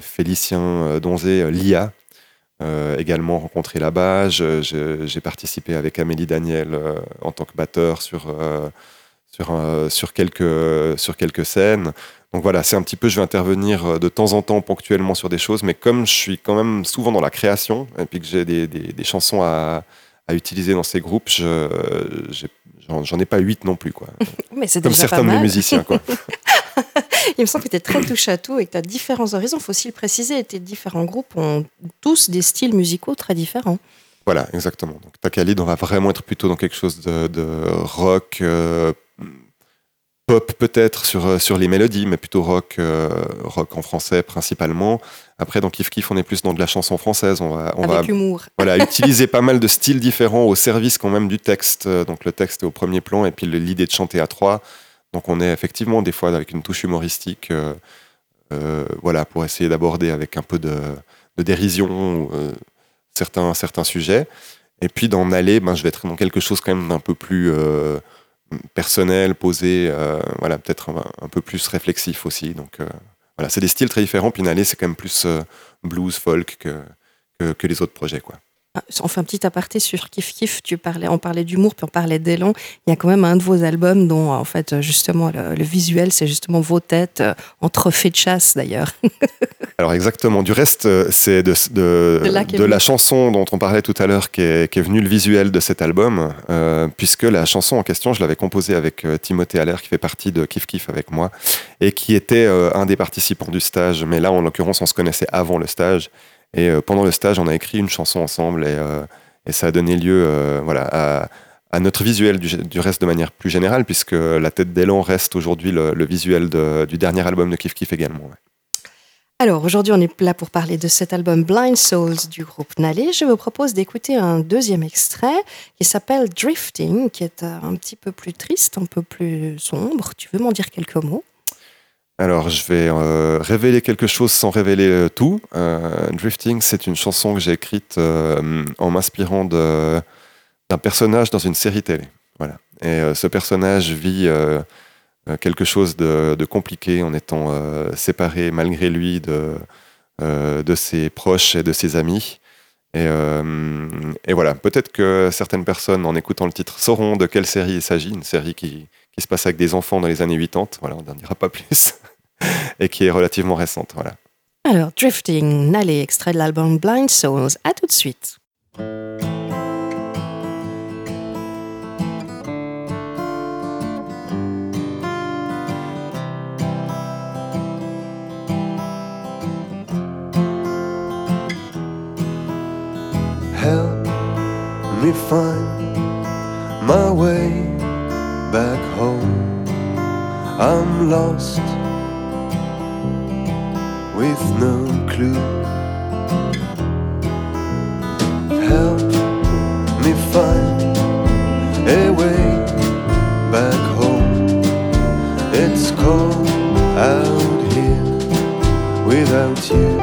Félicien 0.00 0.98
Donzé, 1.00 1.48
Lia, 1.50 1.92
également 2.98 3.38
rencontré 3.38 3.78
là-bas. 3.78 4.28
J'ai 4.28 5.20
participé 5.22 5.74
avec 5.74 5.98
Amélie 5.98 6.26
Daniel 6.26 6.78
en 7.20 7.32
tant 7.32 7.44
que 7.44 7.54
batteur 7.54 8.00
sur, 8.00 8.34
sur, 9.30 9.60
sur, 9.90 10.12
quelques, 10.12 10.98
sur 10.98 11.16
quelques 11.16 11.44
scènes. 11.44 11.92
Donc 12.34 12.42
voilà, 12.42 12.64
c'est 12.64 12.74
un 12.74 12.82
petit 12.82 12.96
peu, 12.96 13.08
je 13.08 13.14
vais 13.14 13.22
intervenir 13.22 13.86
euh, 13.86 13.98
de 14.00 14.08
temps 14.08 14.32
en 14.32 14.42
temps 14.42 14.60
ponctuellement 14.60 15.14
sur 15.14 15.28
des 15.28 15.38
choses, 15.38 15.62
mais 15.62 15.72
comme 15.72 16.04
je 16.04 16.12
suis 16.12 16.36
quand 16.36 16.56
même 16.56 16.84
souvent 16.84 17.12
dans 17.12 17.20
la 17.20 17.30
création, 17.30 17.86
et 17.96 18.06
puis 18.06 18.18
que 18.18 18.26
j'ai 18.26 18.44
des, 18.44 19.04
chansons 19.04 19.40
à, 19.42 19.84
utiliser 20.32 20.72
dans 20.72 20.82
ces 20.82 21.00
groupes, 21.00 21.28
j'en 21.28 23.18
ai 23.20 23.24
pas 23.24 23.38
huit 23.38 23.64
non 23.64 23.76
plus. 23.76 23.92
Quoi. 23.92 24.08
mais 24.56 24.66
Comme 24.82 24.92
certains 24.92 25.22
de 25.22 25.28
mes 25.28 25.38
musiciens. 25.38 25.84
Quoi. 25.84 26.00
Il 27.38 27.42
me 27.42 27.46
semble 27.46 27.64
que 27.64 27.70
tu 27.70 27.76
es 27.76 27.80
très 27.80 28.00
touche 28.00 28.28
à 28.28 28.38
tout 28.38 28.58
et 28.58 28.66
que 28.66 28.72
tu 28.72 28.76
as 28.76 28.82
différents 28.82 29.32
horizons. 29.34 29.58
Il 29.58 29.62
faut 29.62 29.70
aussi 29.70 29.88
le 29.88 29.92
préciser, 29.92 30.42
tes 30.44 30.58
différents 30.58 31.04
groupes 31.04 31.36
ont 31.36 31.64
tous 32.00 32.30
des 32.30 32.42
styles 32.42 32.74
musicaux 32.74 33.14
très 33.14 33.34
différents. 33.34 33.78
Voilà, 34.26 34.46
exactement. 34.52 34.98
Donc 35.02 35.20
Takalid, 35.20 35.60
on 35.60 35.64
va 35.64 35.74
vraiment 35.74 36.10
être 36.10 36.22
plutôt 36.22 36.48
dans 36.48 36.56
quelque 36.56 36.76
chose 36.76 37.00
de, 37.00 37.66
rock, 37.68 38.38
euh, 38.40 38.92
pop 40.26 40.52
peut-être 40.54 41.04
sur, 41.04 41.26
euh, 41.26 41.38
sur 41.38 41.58
les 41.58 41.68
mélodies, 41.68 42.06
mais 42.06 42.16
plutôt 42.16 42.42
rock, 42.42 42.76
euh, 42.78 43.10
rock 43.42 43.76
en 43.76 43.82
français 43.82 44.22
principalement. 44.22 45.00
Après, 45.38 45.60
dans 45.60 45.68
Kif 45.68 45.90
Kif, 45.90 46.10
on 46.10 46.16
est 46.16 46.22
plus 46.22 46.40
dans 46.40 46.54
de 46.54 46.60
la 46.60 46.66
chanson 46.66 46.96
française. 46.96 47.42
On 47.42 47.50
va, 47.50 47.74
on 47.76 47.88
Avec 47.88 48.08
humour. 48.08 48.44
Voilà, 48.58 48.78
utiliser 48.78 49.26
pas 49.26 49.42
mal 49.42 49.60
de 49.60 49.68
styles 49.68 50.00
différents 50.00 50.44
au 50.44 50.54
service 50.54 50.96
quand 50.96 51.10
même 51.10 51.28
du 51.28 51.38
texte. 51.38 51.86
Donc 51.86 52.24
le 52.24 52.32
texte 52.32 52.62
est 52.62 52.66
au 52.66 52.70
premier 52.70 53.02
plan 53.02 53.26
et 53.26 53.30
puis 53.30 53.46
l'idée 53.46 53.84
de 53.84 53.92
chanter 53.92 54.20
à 54.20 54.26
trois. 54.26 54.62
Donc 55.14 55.30
on 55.30 55.40
est 55.40 55.50
effectivement 55.50 56.02
des 56.02 56.12
fois 56.12 56.28
avec 56.28 56.50
une 56.50 56.62
touche 56.62 56.84
humoristique, 56.84 57.50
euh, 57.50 58.84
voilà, 59.02 59.24
pour 59.24 59.44
essayer 59.44 59.70
d'aborder 59.70 60.10
avec 60.10 60.36
un 60.36 60.42
peu 60.42 60.58
de, 60.58 60.78
dérision 61.38 62.28
certains, 63.14 63.54
certains 63.54 63.84
sujets. 63.84 64.26
Et 64.82 64.88
puis 64.88 65.08
d'en 65.08 65.32
aller, 65.32 65.60
ben, 65.60 65.74
je 65.74 65.82
vais 65.82 65.88
être 65.88 66.06
dans 66.06 66.16
quelque 66.16 66.40
chose 66.40 66.60
quand 66.60 66.74
même 66.74 66.88
d'un 66.88 66.98
peu 66.98 67.14
plus 67.14 67.50
personnel, 68.74 69.34
posé, 69.34 69.88
euh, 69.90 70.20
voilà, 70.38 70.58
peut-être 70.58 70.90
un, 71.20 71.28
peu 71.28 71.40
plus 71.40 71.66
réflexif 71.68 72.26
aussi. 72.26 72.54
Donc 72.54 72.80
euh, 72.80 72.88
voilà, 73.36 73.48
c'est 73.48 73.60
des 73.60 73.68
styles 73.68 73.88
très 73.88 74.00
différents. 74.00 74.30
Puis 74.30 74.42
Nalé, 74.42 74.64
c'est 74.64 74.76
quand 74.76 74.86
même 74.86 74.96
plus 74.96 75.24
euh, 75.26 75.42
blues, 75.82 76.16
folk 76.16 76.56
que, 76.58 76.82
que, 77.54 77.66
les 77.66 77.82
autres 77.82 77.92
projets, 77.92 78.20
quoi. 78.20 78.36
Ah, 78.74 78.82
on 79.02 79.08
fait 79.08 79.20
un 79.20 79.24
petit 79.24 79.46
aparté 79.46 79.78
sur 79.78 80.10
Kif 80.10 80.32
Kif. 80.32 80.62
Tu 80.62 80.78
parlais, 80.78 81.08
on 81.08 81.18
parlait 81.18 81.44
d'humour, 81.44 81.74
puis 81.74 81.84
on 81.84 81.88
parlait 81.88 82.18
d'élan. 82.18 82.52
Il 82.86 82.90
y 82.90 82.92
a 82.92 82.96
quand 82.96 83.08
même 83.08 83.24
un 83.24 83.36
de 83.36 83.42
vos 83.42 83.62
albums 83.62 84.08
dont, 84.08 84.32
en 84.32 84.44
fait, 84.44 84.80
justement, 84.80 85.30
le, 85.30 85.62
visuel, 85.64 86.12
c'est 86.12 86.26
justement 86.26 86.60
vos 86.60 86.80
têtes 86.80 87.22
en 87.60 87.68
trophée 87.68 88.10
de 88.10 88.16
chasse, 88.16 88.54
d'ailleurs. 88.56 88.92
Alors 89.78 89.92
exactement. 89.92 90.42
Du 90.42 90.52
reste, 90.52 90.88
c'est 91.10 91.42
de, 91.42 91.54
de, 91.72 92.64
la 92.64 92.78
chanson 92.78 93.30
dont 93.30 93.44
on 93.52 93.58
parlait 93.58 93.82
tout 93.82 93.94
à 93.98 94.06
l'heure 94.06 94.30
qui 94.30 94.40
est, 94.40 94.78
venu 94.78 95.00
le 95.00 95.08
visuel 95.08 95.50
de 95.50 95.60
cet 95.60 95.82
album, 95.82 96.32
euh, 96.50 96.88
puisque 96.96 97.22
la 97.22 97.44
chanson 97.44 97.76
en 97.76 97.82
question, 97.82 98.12
je 98.12 98.20
l'avais 98.20 98.36
composée 98.36 98.74
avec 98.74 99.04
euh, 99.04 99.16
Timothée 99.16 99.58
Allaire, 99.58 99.82
qui 99.82 99.88
fait 99.88 99.98
partie 99.98 100.32
de 100.32 100.44
Kif 100.44 100.66
Kif 100.66 100.88
avec 100.88 101.10
moi, 101.10 101.30
et 101.80 101.92
qui 101.92 102.14
était 102.14 102.44
euh, 102.46 102.70
un 102.74 102.86
des 102.86 102.96
participants 102.96 103.50
du 103.50 103.60
stage. 103.60 104.04
Mais 104.04 104.20
là, 104.20 104.32
en 104.32 104.40
l'occurrence, 104.40 104.80
on 104.82 104.86
se 104.86 104.94
connaissait 104.94 105.26
avant 105.32 105.58
le 105.58 105.66
stage. 105.66 106.10
Et 106.54 106.68
euh, 106.68 106.80
pendant 106.80 107.04
le 107.04 107.10
stage, 107.10 107.38
on 107.38 107.46
a 107.46 107.54
écrit 107.54 107.78
une 107.78 107.88
chanson 107.88 108.20
ensemble 108.20 108.64
et, 108.64 108.76
euh, 108.78 109.04
ça 109.50 109.66
a 109.66 109.70
donné 109.72 109.96
lieu 109.96 110.24
euh, 110.26 110.60
voilà, 110.64 111.28
à, 111.70 111.80
notre 111.80 112.04
visuel 112.04 112.38
du, 112.38 112.80
reste 112.80 113.00
de 113.00 113.06
manière 113.06 113.32
plus 113.32 113.50
générale, 113.50 113.84
puisque 113.84 114.12
La 114.12 114.50
tête 114.50 114.72
d'élan 114.72 115.02
reste 115.02 115.36
aujourd'hui 115.36 115.72
le, 115.72 116.04
visuel 116.04 116.48
du 116.48 116.98
dernier 116.98 117.26
album 117.26 117.50
de 117.50 117.56
Kif 117.56 117.74
Kif 117.74 117.92
également. 117.92 118.30
Alors 119.40 119.64
aujourd'hui, 119.64 119.92
on 119.92 120.00
est 120.00 120.20
là 120.20 120.32
pour 120.32 120.50
parler 120.50 120.78
de 120.78 120.86
cet 120.86 121.12
album 121.12 121.42
Blind 121.42 121.76
Souls 121.76 122.28
du 122.30 122.44
groupe 122.44 122.78
Nalé. 122.78 123.12
Je 123.12 123.24
vous 123.24 123.36
propose 123.36 123.74
d'écouter 123.74 124.14
un 124.14 124.38
deuxième 124.38 124.84
extrait 124.84 125.42
qui 125.76 125.84
s'appelle 125.84 126.28
Drifting, 126.28 127.10
qui 127.10 127.24
est 127.24 127.42
un 127.42 127.74
petit 127.74 127.96
peu 127.96 128.12
plus 128.12 128.32
triste, 128.32 128.78
un 128.78 128.86
peu 128.86 129.02
plus 129.02 129.58
sombre. 129.58 130.12
Tu 130.16 130.28
veux 130.32 130.38
m'en 130.38 130.52
dire 130.52 130.70
quelques 130.70 131.02
mots? 131.02 131.24
Alors, 132.16 132.48
je 132.48 132.64
vais 132.66 132.88
euh, 132.88 133.38
révéler 133.40 133.82
quelque 133.82 134.06
chose 134.06 134.32
sans 134.32 134.50
révéler 134.50 134.88
euh, 134.88 135.08
tout. 135.08 135.40
Euh, 135.56 136.10
Drifting, 136.12 136.60
c'est 136.60 136.86
une 136.86 136.94
chanson 136.94 137.34
que 137.34 137.40
j'ai 137.40 137.52
écrite 137.52 137.98
en 137.98 138.90
m'inspirant 138.90 139.44
d'un 139.44 140.02
personnage 140.80 141.30
dans 141.30 141.38
une 141.38 141.54
série 141.54 141.82
télé. 141.82 142.04
Voilà. 142.38 142.58
Et 142.82 143.14
ce 143.14 143.26
personnage 143.26 143.92
vit 143.92 144.28
quelque 145.40 145.64
chose 145.64 145.96
de, 145.96 146.44
compliqué 146.44 147.02
en 147.02 147.14
étant 147.14 147.52
séparé 147.96 148.50
malgré 148.50 148.90
lui 148.90 149.20
de, 149.20 150.74
ses 150.76 151.10
proches 151.10 151.56
et 151.56 151.62
de 151.62 151.72
ses 151.72 151.96
amis. 151.96 152.40
Et, 152.94 153.06
et 154.26 154.32
voilà, 154.32 154.54
peut-être 154.54 154.92
que 154.92 155.30
certaines 155.32 155.64
personnes, 155.64 156.06
en 156.06 156.14
écoutant 156.14 156.46
le 156.46 156.52
titre, 156.52 156.78
sauront 156.78 157.16
de 157.16 157.26
quelle 157.26 157.46
série 157.46 157.74
il 157.74 157.82
s'agit. 157.82 158.10
Une 158.10 158.22
série 158.22 158.54
qui, 158.54 158.88
qui 159.16 159.22
se 159.22 159.28
passe 159.28 159.46
avec 159.46 159.56
des 159.56 159.74
enfants 159.74 160.00
dans 160.00 160.08
les 160.08 160.22
années 160.22 160.38
80. 160.38 160.78
Voilà, 160.80 160.96
on 160.96 161.02
n'en 161.02 161.14
dira 161.14 161.34
pas 161.34 161.48
plus. 161.48 161.94
et 162.80 162.88
qui 162.88 163.06
est 163.06 163.10
relativement 163.10 163.54
récente. 163.54 163.92
Voilà. 163.94 164.12
Alors, 164.66 164.90
Drifting, 164.96 165.70
Nally, 165.70 166.00
extrait 166.00 166.32
de 166.32 166.38
l'album 166.38 166.78
Blind 166.78 167.10
Souls. 167.10 167.50
À 167.64 167.74
tout 167.74 167.86
de 167.86 167.92
suite. 167.92 168.38
Help 183.62 184.06
me 185.02 185.12
find 185.28 185.74
my 186.86 187.10
way 187.10 187.50
back 188.50 188.80
home. 188.98 189.44
I'm 190.58 191.10
lost 191.10 191.60
with 194.16 194.42
no 194.60 194.76
clue. 195.08 195.34
Help 198.68 199.02
me 200.04 200.12
find 200.32 200.96
a 201.88 202.10
way 202.12 202.42
back 203.50 203.82
home. 203.98 204.62
It's 205.52 205.90
cold 205.92 206.46
out 206.96 207.72
here 207.72 209.06
without 209.06 209.70
you. 209.70 209.93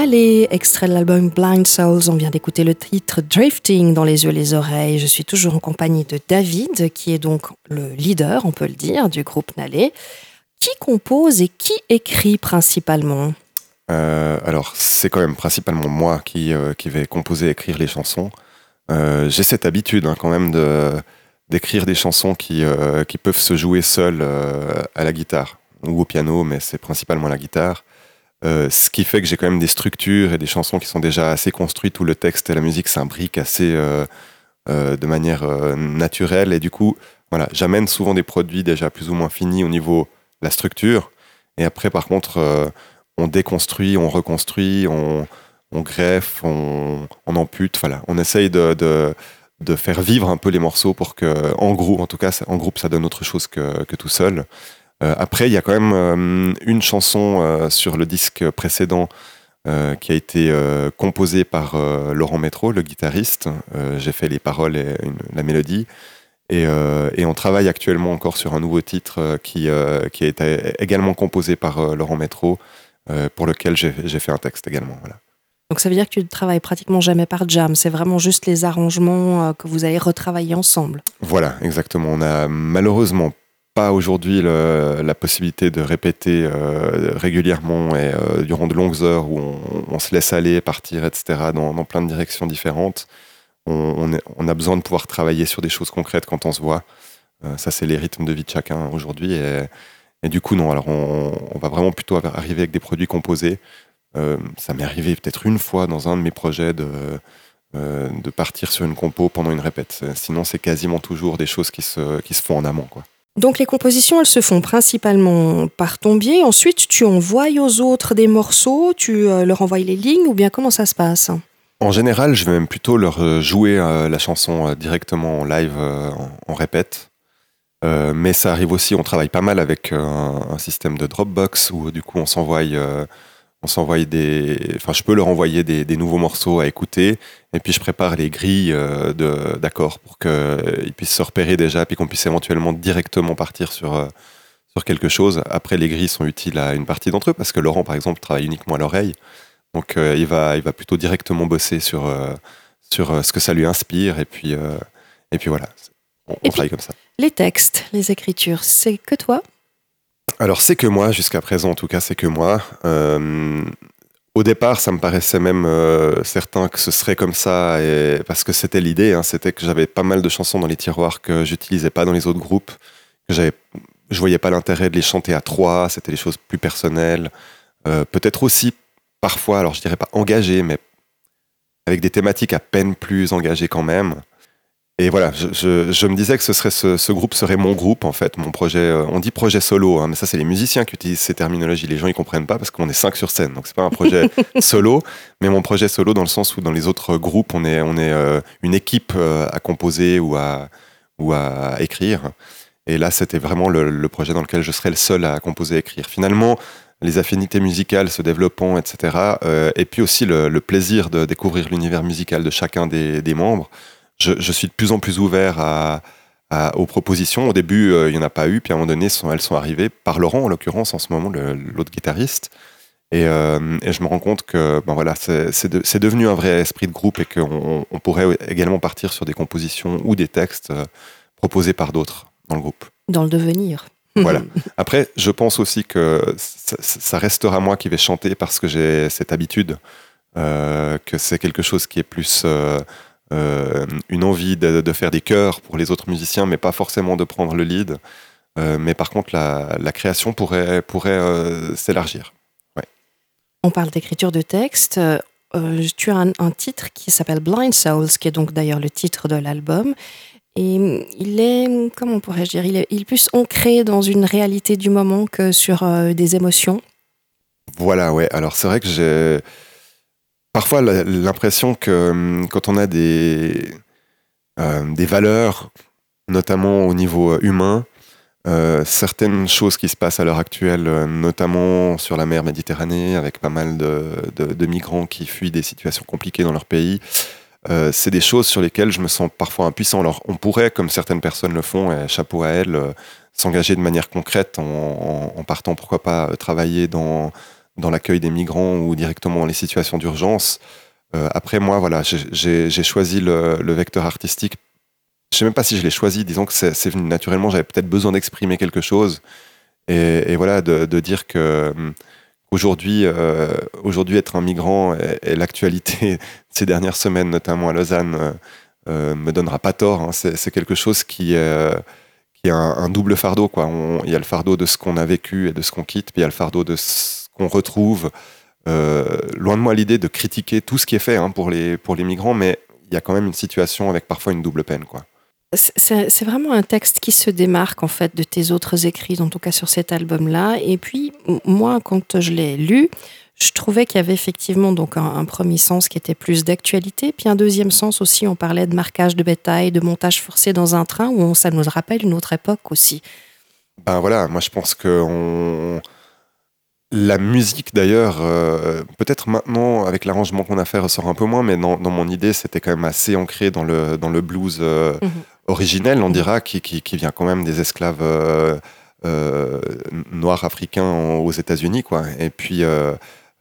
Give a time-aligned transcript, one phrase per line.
[0.00, 4.30] Nalé, extrait de l'album Blind Souls, on vient d'écouter le titre Drifting dans les yeux
[4.30, 4.98] les oreilles.
[4.98, 8.72] Je suis toujours en compagnie de David, qui est donc le leader, on peut le
[8.72, 9.92] dire, du groupe Nalé.
[10.58, 13.34] Qui compose et qui écrit principalement?
[13.90, 17.86] Euh, alors, c'est quand même principalement moi qui, euh, qui vais composer et écrire les
[17.86, 18.30] chansons.
[18.90, 20.50] Euh, J'ai cette habitude hein, quand même
[21.50, 22.64] d'écrire des chansons qui,
[23.06, 24.26] qui peuvent se jouer seules
[24.94, 27.84] à la guitare ou au piano, mais c'est principalement la guitare.
[28.42, 31.00] Euh, ce qui fait que j'ai quand même des structures et des chansons qui sont
[31.00, 34.06] déjà assez construites où le texte et la musique s'imbriquent assez euh,
[34.68, 35.44] euh, de manière
[35.76, 36.52] naturelle.
[36.52, 36.96] Et du coup,
[37.30, 40.08] voilà, j'amène souvent des produits déjà plus ou moins finis au niveau
[40.40, 41.12] de la structure.
[41.58, 42.72] Et après, par contre,
[43.18, 45.26] on déconstruit, on reconstruit, on,
[45.72, 47.78] on greffe, on, on ampute.
[47.78, 49.14] Voilà, on essaye de, de,
[49.60, 52.56] de faire vivre un peu les morceaux pour que, en groupe, en tout cas, en
[52.56, 54.46] groupe, ça donne autre chose que, que tout seul.
[55.02, 59.08] Euh, après, il y a quand même euh, une chanson euh, sur le disque précédent
[60.00, 60.50] qui a été
[60.96, 61.76] composée par
[62.14, 63.46] Laurent Métro, le guitariste.
[63.98, 65.86] J'ai fait les paroles et une- la mélodie.
[66.48, 70.28] Et, euh, et on travaille actuellement encore sur un nouveau titre qui, euh, qui a
[70.28, 72.58] été également composé par euh, Laurent Métro,
[73.36, 74.96] pour lequel j'ai fait un texte également.
[75.00, 75.16] Voilà.
[75.70, 78.46] Donc ça veut dire que tu ne travailles pratiquement jamais par jam, c'est vraiment juste
[78.46, 81.02] les arrangements que vous allez retravailler ensemble.
[81.20, 82.08] Voilà, exactement.
[82.08, 83.32] On a malheureusement
[83.74, 89.38] pas aujourd'hui la possibilité de répéter euh, régulièrement et euh, durant de longues heures où
[89.88, 93.06] on, se laisse aller, partir, etc., dans, plein de directions différentes.
[93.66, 96.82] On, a besoin de pouvoir travailler sur des choses concrètes quand on se voit.
[97.44, 99.34] Euh, ça, c'est les rythmes de vie de chacun aujourd'hui.
[100.22, 103.58] Et, du coup, non, alors on, va vraiment plutôt arriver avec des produits composés.
[104.56, 106.88] Ça m'est arrivé peut-être une fois dans un de mes projets de,
[107.74, 110.04] de partir sur une compo pendant une répète.
[110.16, 112.88] Sinon, c'est quasiment toujours des choses qui se, qui se font en amont.
[112.90, 113.04] Quoi.
[113.40, 116.42] Donc les compositions, elles se font principalement par ton biais.
[116.42, 120.50] Ensuite, tu envoies aux autres des morceaux, tu euh, leur envoies les lignes ou bien
[120.50, 121.30] comment ça se passe?
[121.80, 125.72] En général, je vais même plutôt leur euh, jouer euh, la chanson directement en live,
[126.48, 127.10] en, répète.
[127.82, 132.02] Mais ça arrive aussi, on travaille pas mal avec un, système de Dropbox où du
[132.02, 132.60] coup on s'envoie,
[133.62, 137.18] on s'envoie des, enfin je peux leur envoyer des, des nouveaux morceaux à écouter
[137.52, 141.84] et puis je prépare les grilles euh, de- d'accords pour qu'ils puissent se repérer déjà
[141.86, 144.06] puis qu'on puisse éventuellement directement partir sur euh,
[144.72, 145.42] sur quelque chose.
[145.50, 148.20] Après, les grilles sont utiles à une partie d'entre eux parce que Laurent, par exemple,
[148.20, 149.14] travaille uniquement à l'oreille.
[149.74, 152.32] Donc, euh, il, va, il va plutôt directement bosser sur, euh,
[152.88, 154.20] sur euh, ce que ça lui inspire.
[154.20, 154.78] Et puis, euh,
[155.32, 155.68] et puis voilà,
[156.28, 156.92] on, on puis- travaille comme ça.
[157.18, 159.42] Les textes, les écritures, c'est que toi?
[160.38, 162.62] Alors, c'est que moi, jusqu'à présent, en tout cas, c'est que moi.
[162.84, 163.62] Euh,
[164.34, 167.78] au départ, ça me paraissait même euh, certain que ce serait comme ça,
[168.26, 169.12] parce que c'était l'idée.
[169.12, 172.12] Hein, c'était que j'avais pas mal de chansons dans les tiroirs que j'utilisais pas dans
[172.12, 172.70] les autres groupes.
[173.28, 173.52] Que j'avais,
[174.10, 175.88] je voyais pas l'intérêt de les chanter à trois.
[175.88, 177.30] C'était des choses plus personnelles.
[177.86, 178.74] Euh, peut-être aussi
[179.20, 180.78] parfois, alors je dirais pas engagées, mais
[181.86, 184.14] avec des thématiques à peine plus engagées quand même.
[185.00, 188.36] Et voilà, je, me disais que ce, serait ce, groupe serait mon groupe en fait,
[188.36, 188.80] mon projet.
[188.80, 191.86] Euh, on dit projet solo, hein, mais ça c'est les musiciens qui utilisent ces terminologies.
[191.86, 193.88] Les gens ils comprennent pas parce qu'on est cinq sur scène, donc c'est pas un
[193.88, 194.28] projet
[194.60, 195.02] solo,
[195.40, 197.96] mais mon projet solo dans le sens où dans les autres groupes on est on
[197.96, 200.68] est euh, une équipe euh, à composer ou à
[201.18, 202.32] ou à écrire.
[202.86, 205.78] Et là c'était vraiment le, projet dans lequel je serais le seul à composer et
[205.78, 206.04] écrire.
[206.10, 206.58] Finalement,
[207.00, 209.16] les affinités musicales se développant, etc.
[209.76, 213.70] et puis aussi le, plaisir de découvrir l'univers musical de chacun des, des membres
[214.20, 216.02] je, suis de plus en plus ouvert à,
[216.74, 217.48] aux propositions.
[217.48, 219.40] Au début, euh, il n'y en a pas eu, puis à un moment donné, elles
[219.40, 222.50] sont arrivées par Laurent, en l'occurrence, en ce moment, l'autre guitariste.
[223.12, 226.92] Euh, et, je me rends compte que ben voilà, c'est devenu un vrai esprit de
[226.92, 230.84] groupe et qu'on on pourrait également partir sur des compositions ou des textes euh,
[231.34, 232.84] proposés par d'autres dans le groupe.
[233.08, 233.86] Dans le devenir.
[234.16, 234.42] Voilà.
[234.76, 239.32] Après, je pense aussi que ça, restera moi qui vais chanter parce que j'ai cette
[239.32, 239.78] habitude,
[240.34, 242.44] que c'est quelque chose qui est plus
[243.32, 247.24] euh, une envie de, faire des chœurs pour les autres musiciens, mais pas forcément de
[247.24, 247.98] prendre le lead.
[248.58, 252.32] Euh, mais par contre, la, création pourrait, pourrait euh, s'élargir.
[253.62, 254.98] On parle d'écriture de texte.
[255.96, 259.36] tu as un, titre qui s'appelle Blind Souls, qui est donc d'ailleurs le titre de
[259.36, 259.94] l'album.
[260.56, 264.76] Et il est, comment pourrais-je dire, il est, il est, plus ancré dans une réalité
[264.76, 266.80] du moment que sur des émotions.
[267.76, 268.28] Voilà, ouais.
[268.32, 269.40] Alors c'est vrai que j'ai
[270.52, 273.74] parfois l'impression que hum, quand on a des,
[274.58, 275.70] euh, des valeurs,
[276.28, 277.86] notamment au niveau euh, humain,
[278.46, 283.38] euh, certaines choses qui se passent à l'heure actuelle, notamment sur la mer Méditerranée, avec
[283.38, 287.00] pas mal de, migrants qui fuient des situations compliquées dans leur pays,
[287.92, 290.00] c'est des choses sur lesquelles je me sens parfois impuissant.
[290.00, 292.94] Alors on pourrait, comme certaines personnes le font, et chapeau à elles,
[293.34, 297.32] s'engager de manière concrète en, partant, pourquoi pas, travailler dans
[297.80, 300.60] dans l'accueil des migrants ou directement dans les situations d'urgence.
[301.14, 304.54] Euh, après, moi, voilà, j'ai choisi le, vecteur artistique.
[305.32, 306.24] Je sais même pas si je l'ai choisi.
[306.24, 307.50] Disons que c'est venu naturellement.
[307.50, 309.20] J'avais peut-être besoin d'exprimer quelque chose
[309.88, 311.94] et, voilà, de, dire que hum,
[312.50, 316.18] aujourd'hui, euh, aujourd'hui, être un migrant et, l'actualité
[316.50, 318.36] ces dernières semaines, notamment à Lausanne,
[318.88, 320.02] euh, me donnera pas tort.
[320.02, 320.12] Hein.
[320.12, 321.74] C'est quelque chose qui est
[322.42, 323.50] qui a un, double fardeau.
[324.04, 326.12] Il y a le fardeau de ce qu'on a vécu et de ce qu'on quitte,
[326.12, 326.74] puis il y a le fardeau de
[327.40, 328.10] qu'on retrouve.
[328.68, 329.04] Euh,
[329.36, 331.96] loin de moi l'idée de critiquer tout ce qui est fait hein, pour, les, pour
[331.96, 332.58] les migrants, mais
[332.90, 334.84] il y a quand même une situation avec parfois une double peine.
[334.84, 335.04] quoi.
[335.56, 339.40] C'est vraiment un texte qui se démarque en fait de tes autres écrits, en tout
[339.40, 340.58] cas sur cet album-là.
[340.62, 341.12] Et puis
[341.44, 342.88] moi, quand je l'ai lu,
[343.34, 347.28] je trouvais qu'il y avait effectivement donc un, premier sens qui était plus d'actualité, puis
[347.28, 348.28] un deuxième sens aussi.
[348.28, 351.62] On parlait de marquage de bétail, de montage forcé dans un train, où ça nous
[351.66, 353.02] rappelle une autre époque aussi.
[353.86, 355.69] Ben voilà, moi je pense que on
[356.92, 361.42] la musique d'ailleurs, euh, peut-être maintenant avec l'arrangement qu'on a fait ressort un peu moins,
[361.42, 364.94] mais dans, mon idée c'était quand même assez ancré dans le, dans le blues euh,
[365.00, 365.10] mhm.
[365.46, 368.58] originel, on dira, qui, qui, vient quand même des esclaves euh,
[370.10, 372.04] noirs africains aux États-Unis, quoi.
[372.18, 372.62] Et puis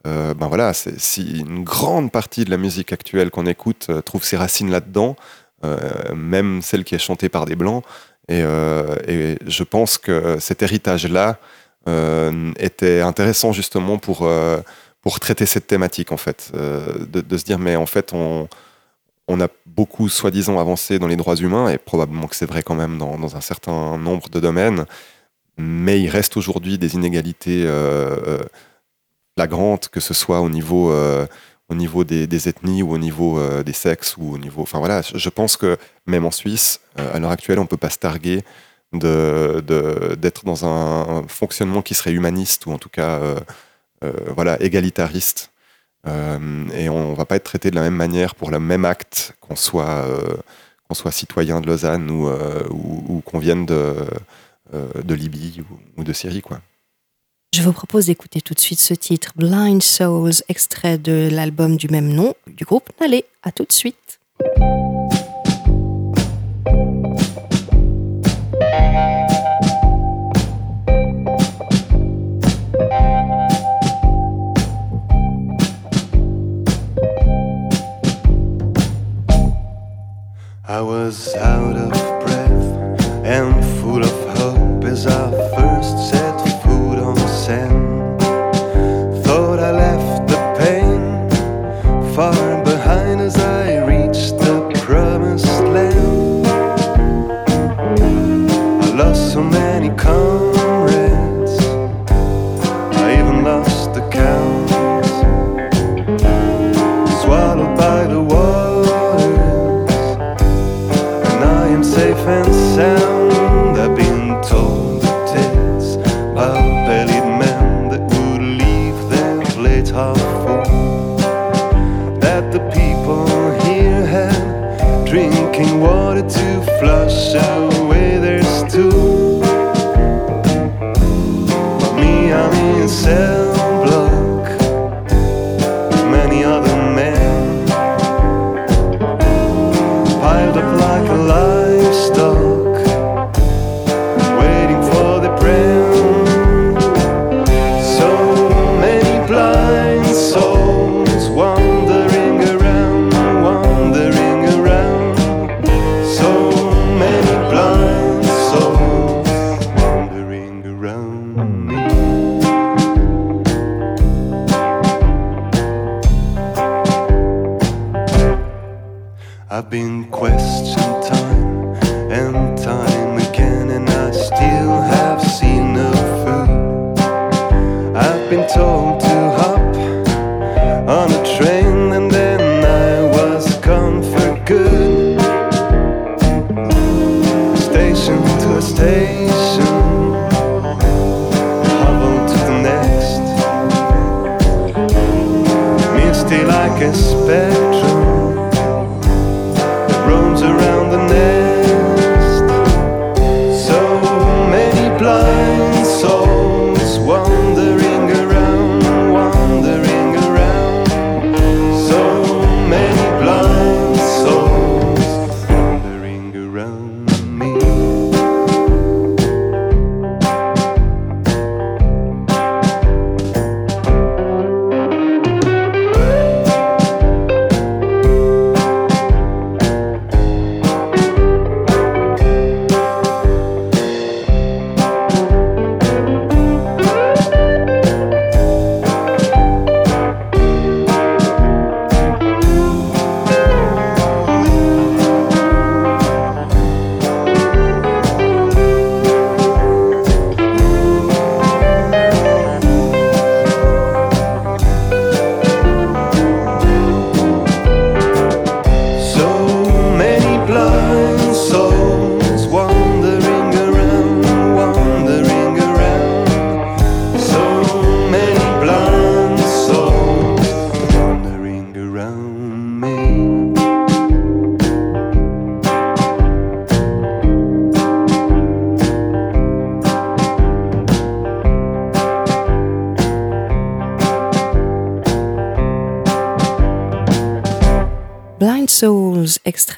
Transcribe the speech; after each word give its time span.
ben 0.05 0.47
voilà, 0.47 0.73
si 0.73 1.39
une 1.39 1.63
grande 1.63 2.11
partie 2.11 2.45
de 2.45 2.51
la 2.51 2.57
musique 2.57 2.93
actuelle 2.93 3.31
qu'on 3.31 3.45
écoute 3.47 3.89
trouve 4.05 4.23
ses 4.23 4.37
racines 4.37 4.69
là-dedans, 4.69 5.15
même 6.15 6.61
celle 6.61 6.83
qui 6.83 6.93
est 6.93 6.99
chantée 6.99 7.29
par 7.29 7.45
des 7.45 7.55
blancs, 7.55 7.83
et, 8.27 8.41
et 9.07 9.37
je 9.47 9.63
pense 9.63 9.97
que 9.97 10.37
cet 10.39 10.61
héritage-là 10.61 11.39
euh, 11.39 11.58
était 12.57 13.01
intéressant 13.01 13.53
justement 13.53 13.97
pour, 13.97 14.23
euh, 14.23 14.59
pour 15.01 15.19
traiter 15.19 15.45
cette 15.45 15.67
thématique 15.67 16.11
en 16.11 16.17
fait, 16.17 16.51
euh, 16.55 17.05
de, 17.05 17.37
se 17.37 17.43
dire 17.43 17.59
mais 17.59 17.75
en 17.75 17.85
fait 17.85 18.13
on, 18.13 18.47
on 19.27 19.41
a 19.41 19.47
beaucoup 19.65 20.09
soi-disant 20.09 20.59
avancé 20.59 20.99
dans 20.99 21.07
les 21.07 21.15
droits 21.15 21.35
humains, 21.35 21.69
et 21.69 21.77
probablement 21.77 22.27
que 22.27 22.35
c'est 22.35 22.45
vrai 22.45 22.63
quand 22.63 22.75
même 22.75 22.97
dans, 22.97 23.35
un 23.35 23.41
certain 23.41 23.97
nombre 23.97 24.29
de 24.29 24.39
domaines, 24.39 24.85
mais 25.57 26.01
il 26.01 26.09
reste 26.09 26.37
aujourd'hui 26.37 26.77
des 26.77 26.95
inégalités 26.95 27.69
flagrantes, 29.37 29.89
que 29.89 29.99
ce 29.99 30.13
soit 30.13 30.41
au 30.41 30.49
niveau, 30.49 30.91
au 31.69 31.75
niveau 31.75 32.03
des, 32.03 32.25
des, 32.25 32.49
ethnies 32.49 32.81
ou 32.81 32.91
au 32.91 32.97
niveau 32.97 33.39
des 33.61 33.73
sexes, 33.73 34.17
ou 34.17 34.33
au 34.33 34.37
niveau... 34.39 34.63
Enfin 34.63 34.79
voilà, 34.79 35.01
je 35.01 35.29
pense 35.29 35.57
que 35.57 35.77
même 36.07 36.25
en 36.25 36.31
Suisse, 36.31 36.81
à 36.95 37.19
l'heure 37.19 37.31
actuelle, 37.31 37.59
on 37.59 37.63
ne 37.63 37.67
peut 37.67 37.77
pas 37.77 37.91
se 37.91 37.99
targuer 37.99 38.41
de, 38.93 40.15
d'être 40.15 40.45
dans 40.45 40.65
un, 40.65 41.27
fonctionnement 41.27 41.81
qui 41.81 41.95
serait 41.95 42.11
humaniste 42.11 42.65
ou 42.65 42.71
en 42.71 42.77
tout 42.77 42.89
cas 42.89 43.19
euh, 43.19 43.39
euh, 44.03 44.11
voilà, 44.35 44.61
égalitariste. 44.61 45.51
Euh, 46.07 46.67
et 46.73 46.89
on 46.89 47.11
ne 47.11 47.15
va 47.15 47.25
pas 47.25 47.35
être 47.35 47.43
traité 47.43 47.71
de 47.71 47.75
la 47.75 47.81
même 47.81 47.95
manière 47.95 48.35
pour 48.35 48.51
le 48.51 48.59
même 48.59 48.85
acte, 48.85 49.35
qu'on 49.41 49.55
soit, 49.55 50.05
qu'on 50.87 50.93
soit 50.93 51.11
citoyen 51.11 51.61
de 51.61 51.67
Lausanne 51.67 52.09
ou, 52.09 52.29
ou, 52.69 53.21
qu'on 53.21 53.39
vienne 53.39 53.65
de, 53.65 53.95
de 54.73 55.13
Libye 55.13 55.61
ou, 55.97 56.03
de 56.03 56.13
Syrie. 56.13 56.41
Quoi. 56.41 56.61
Je 57.53 57.61
vous 57.61 57.73
propose 57.73 58.05
d'écouter 58.05 58.39
tout 58.39 58.53
de 58.53 58.59
suite 58.61 58.79
ce 58.79 58.93
titre, 58.93 59.33
Blind 59.35 59.83
Souls, 59.83 60.31
extrait 60.47 60.97
de 60.97 61.27
l'album 61.29 61.75
du 61.75 61.89
même 61.89 62.07
nom 62.07 62.33
du 62.47 62.63
groupe 62.63 62.89
Allez, 63.01 63.25
à 63.43 63.51
tout 63.51 63.65
de 63.65 63.73
suite. 63.73 64.19
I 68.71 69.25
was 80.81 81.35
out 81.35 81.75
of 81.75 81.89
breath 82.23 82.51
and 83.25 83.65
full 83.81 84.03
of 84.03 84.37
hope 84.37 84.83
as 84.83 85.07
I 85.07 85.28
haven't 112.29 112.53
sound. 112.75 113.77
I've 113.79 113.95
been 113.95 114.41
told 114.43 115.01
the 115.01 115.13
tales 115.33 115.97
by 116.35 116.53
bellied 116.85 117.29
men 117.41 117.89
that 117.89 118.03
would 118.13 118.43
leave 118.63 118.99
their 119.09 119.41
plate 119.53 119.89
half 119.89 120.17
full. 120.43 121.17
That 122.19 122.51
the 122.51 122.61
people 122.79 123.25
here 123.63 124.05
had 124.05 125.05
drinking 125.07 125.81
water 125.81 126.21
to 126.37 126.47
flush 126.79 127.33
away 127.33 128.19
their 128.19 128.43
stool. 128.43 129.08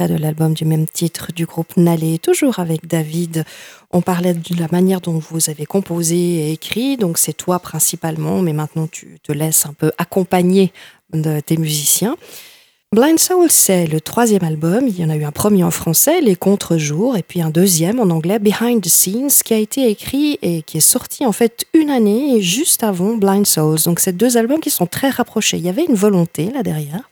De 0.08 0.16
l'album 0.16 0.54
du 0.54 0.66
même 0.66 0.88
titre 0.88 1.32
du 1.34 1.46
groupe 1.46 1.78
Nalé, 1.78 2.20
toujours 2.20 2.60
avec 2.60 2.88
David. 2.88 3.46
On 3.92 4.02
parlait 4.02 4.34
de 4.34 4.60
la 4.60 4.68
manière 4.72 5.02
dont 5.02 5.20
vous 5.30 5.50
avez 5.50 5.66
composé 5.66 6.16
et 6.16 6.52
écrit, 6.52 6.98
donc 6.98 7.18
c'est 7.18 7.34
toi 7.34 7.60
principalement, 7.60 8.42
mais 8.42 8.54
maintenant 8.54 8.88
tu 8.88 9.20
te 9.24 9.32
laisses 9.32 9.66
un 9.66 9.74
peu 9.74 9.92
accompagner 9.98 10.72
de 11.14 11.40
tes 11.40 11.58
musiciens. 11.58 12.16
Blind 12.94 13.20
Souls, 13.20 13.50
c'est 13.50 13.88
le 13.88 14.02
troisième 14.02 14.44
album. 14.44 14.86
Il 14.86 15.00
y 15.00 15.06
en 15.06 15.10
a 15.10 15.16
eu 15.16 15.24
un 15.24 15.32
premier 15.32 15.64
en 15.64 15.72
français, 15.72 16.20
Les 16.20 16.36
Contre-jours, 16.36 17.16
et 17.16 17.24
puis 17.24 17.42
un 17.42 17.50
deuxième 17.50 18.02
en 18.02 18.10
anglais, 18.10 18.38
Behind 18.38 18.82
the 18.82 18.90
Scenes, 18.90 19.30
qui 19.46 19.54
a 19.54 19.58
été 19.58 19.90
écrit 19.90 20.38
et 20.42 20.62
qui 20.62 20.80
est 20.80 20.82
sorti 20.82 21.26
en 21.26 21.32
fait 21.32 21.64
une 21.74 21.90
année 21.90 22.42
juste 22.42 22.84
avant 22.84 23.16
Blind 23.16 23.48
Souls. 23.48 23.80
Donc 23.86 24.02
c'est 24.02 24.18
deux 24.18 24.36
albums 24.36 24.60
qui 24.60 24.70
sont 24.70 24.88
très 24.88 25.10
rapprochés. 25.10 25.56
Il 25.56 25.64
y 25.64 25.70
avait 25.70 25.86
une 25.86 25.96
volonté 25.96 26.52
là 26.52 26.64
derrière. 26.64 27.11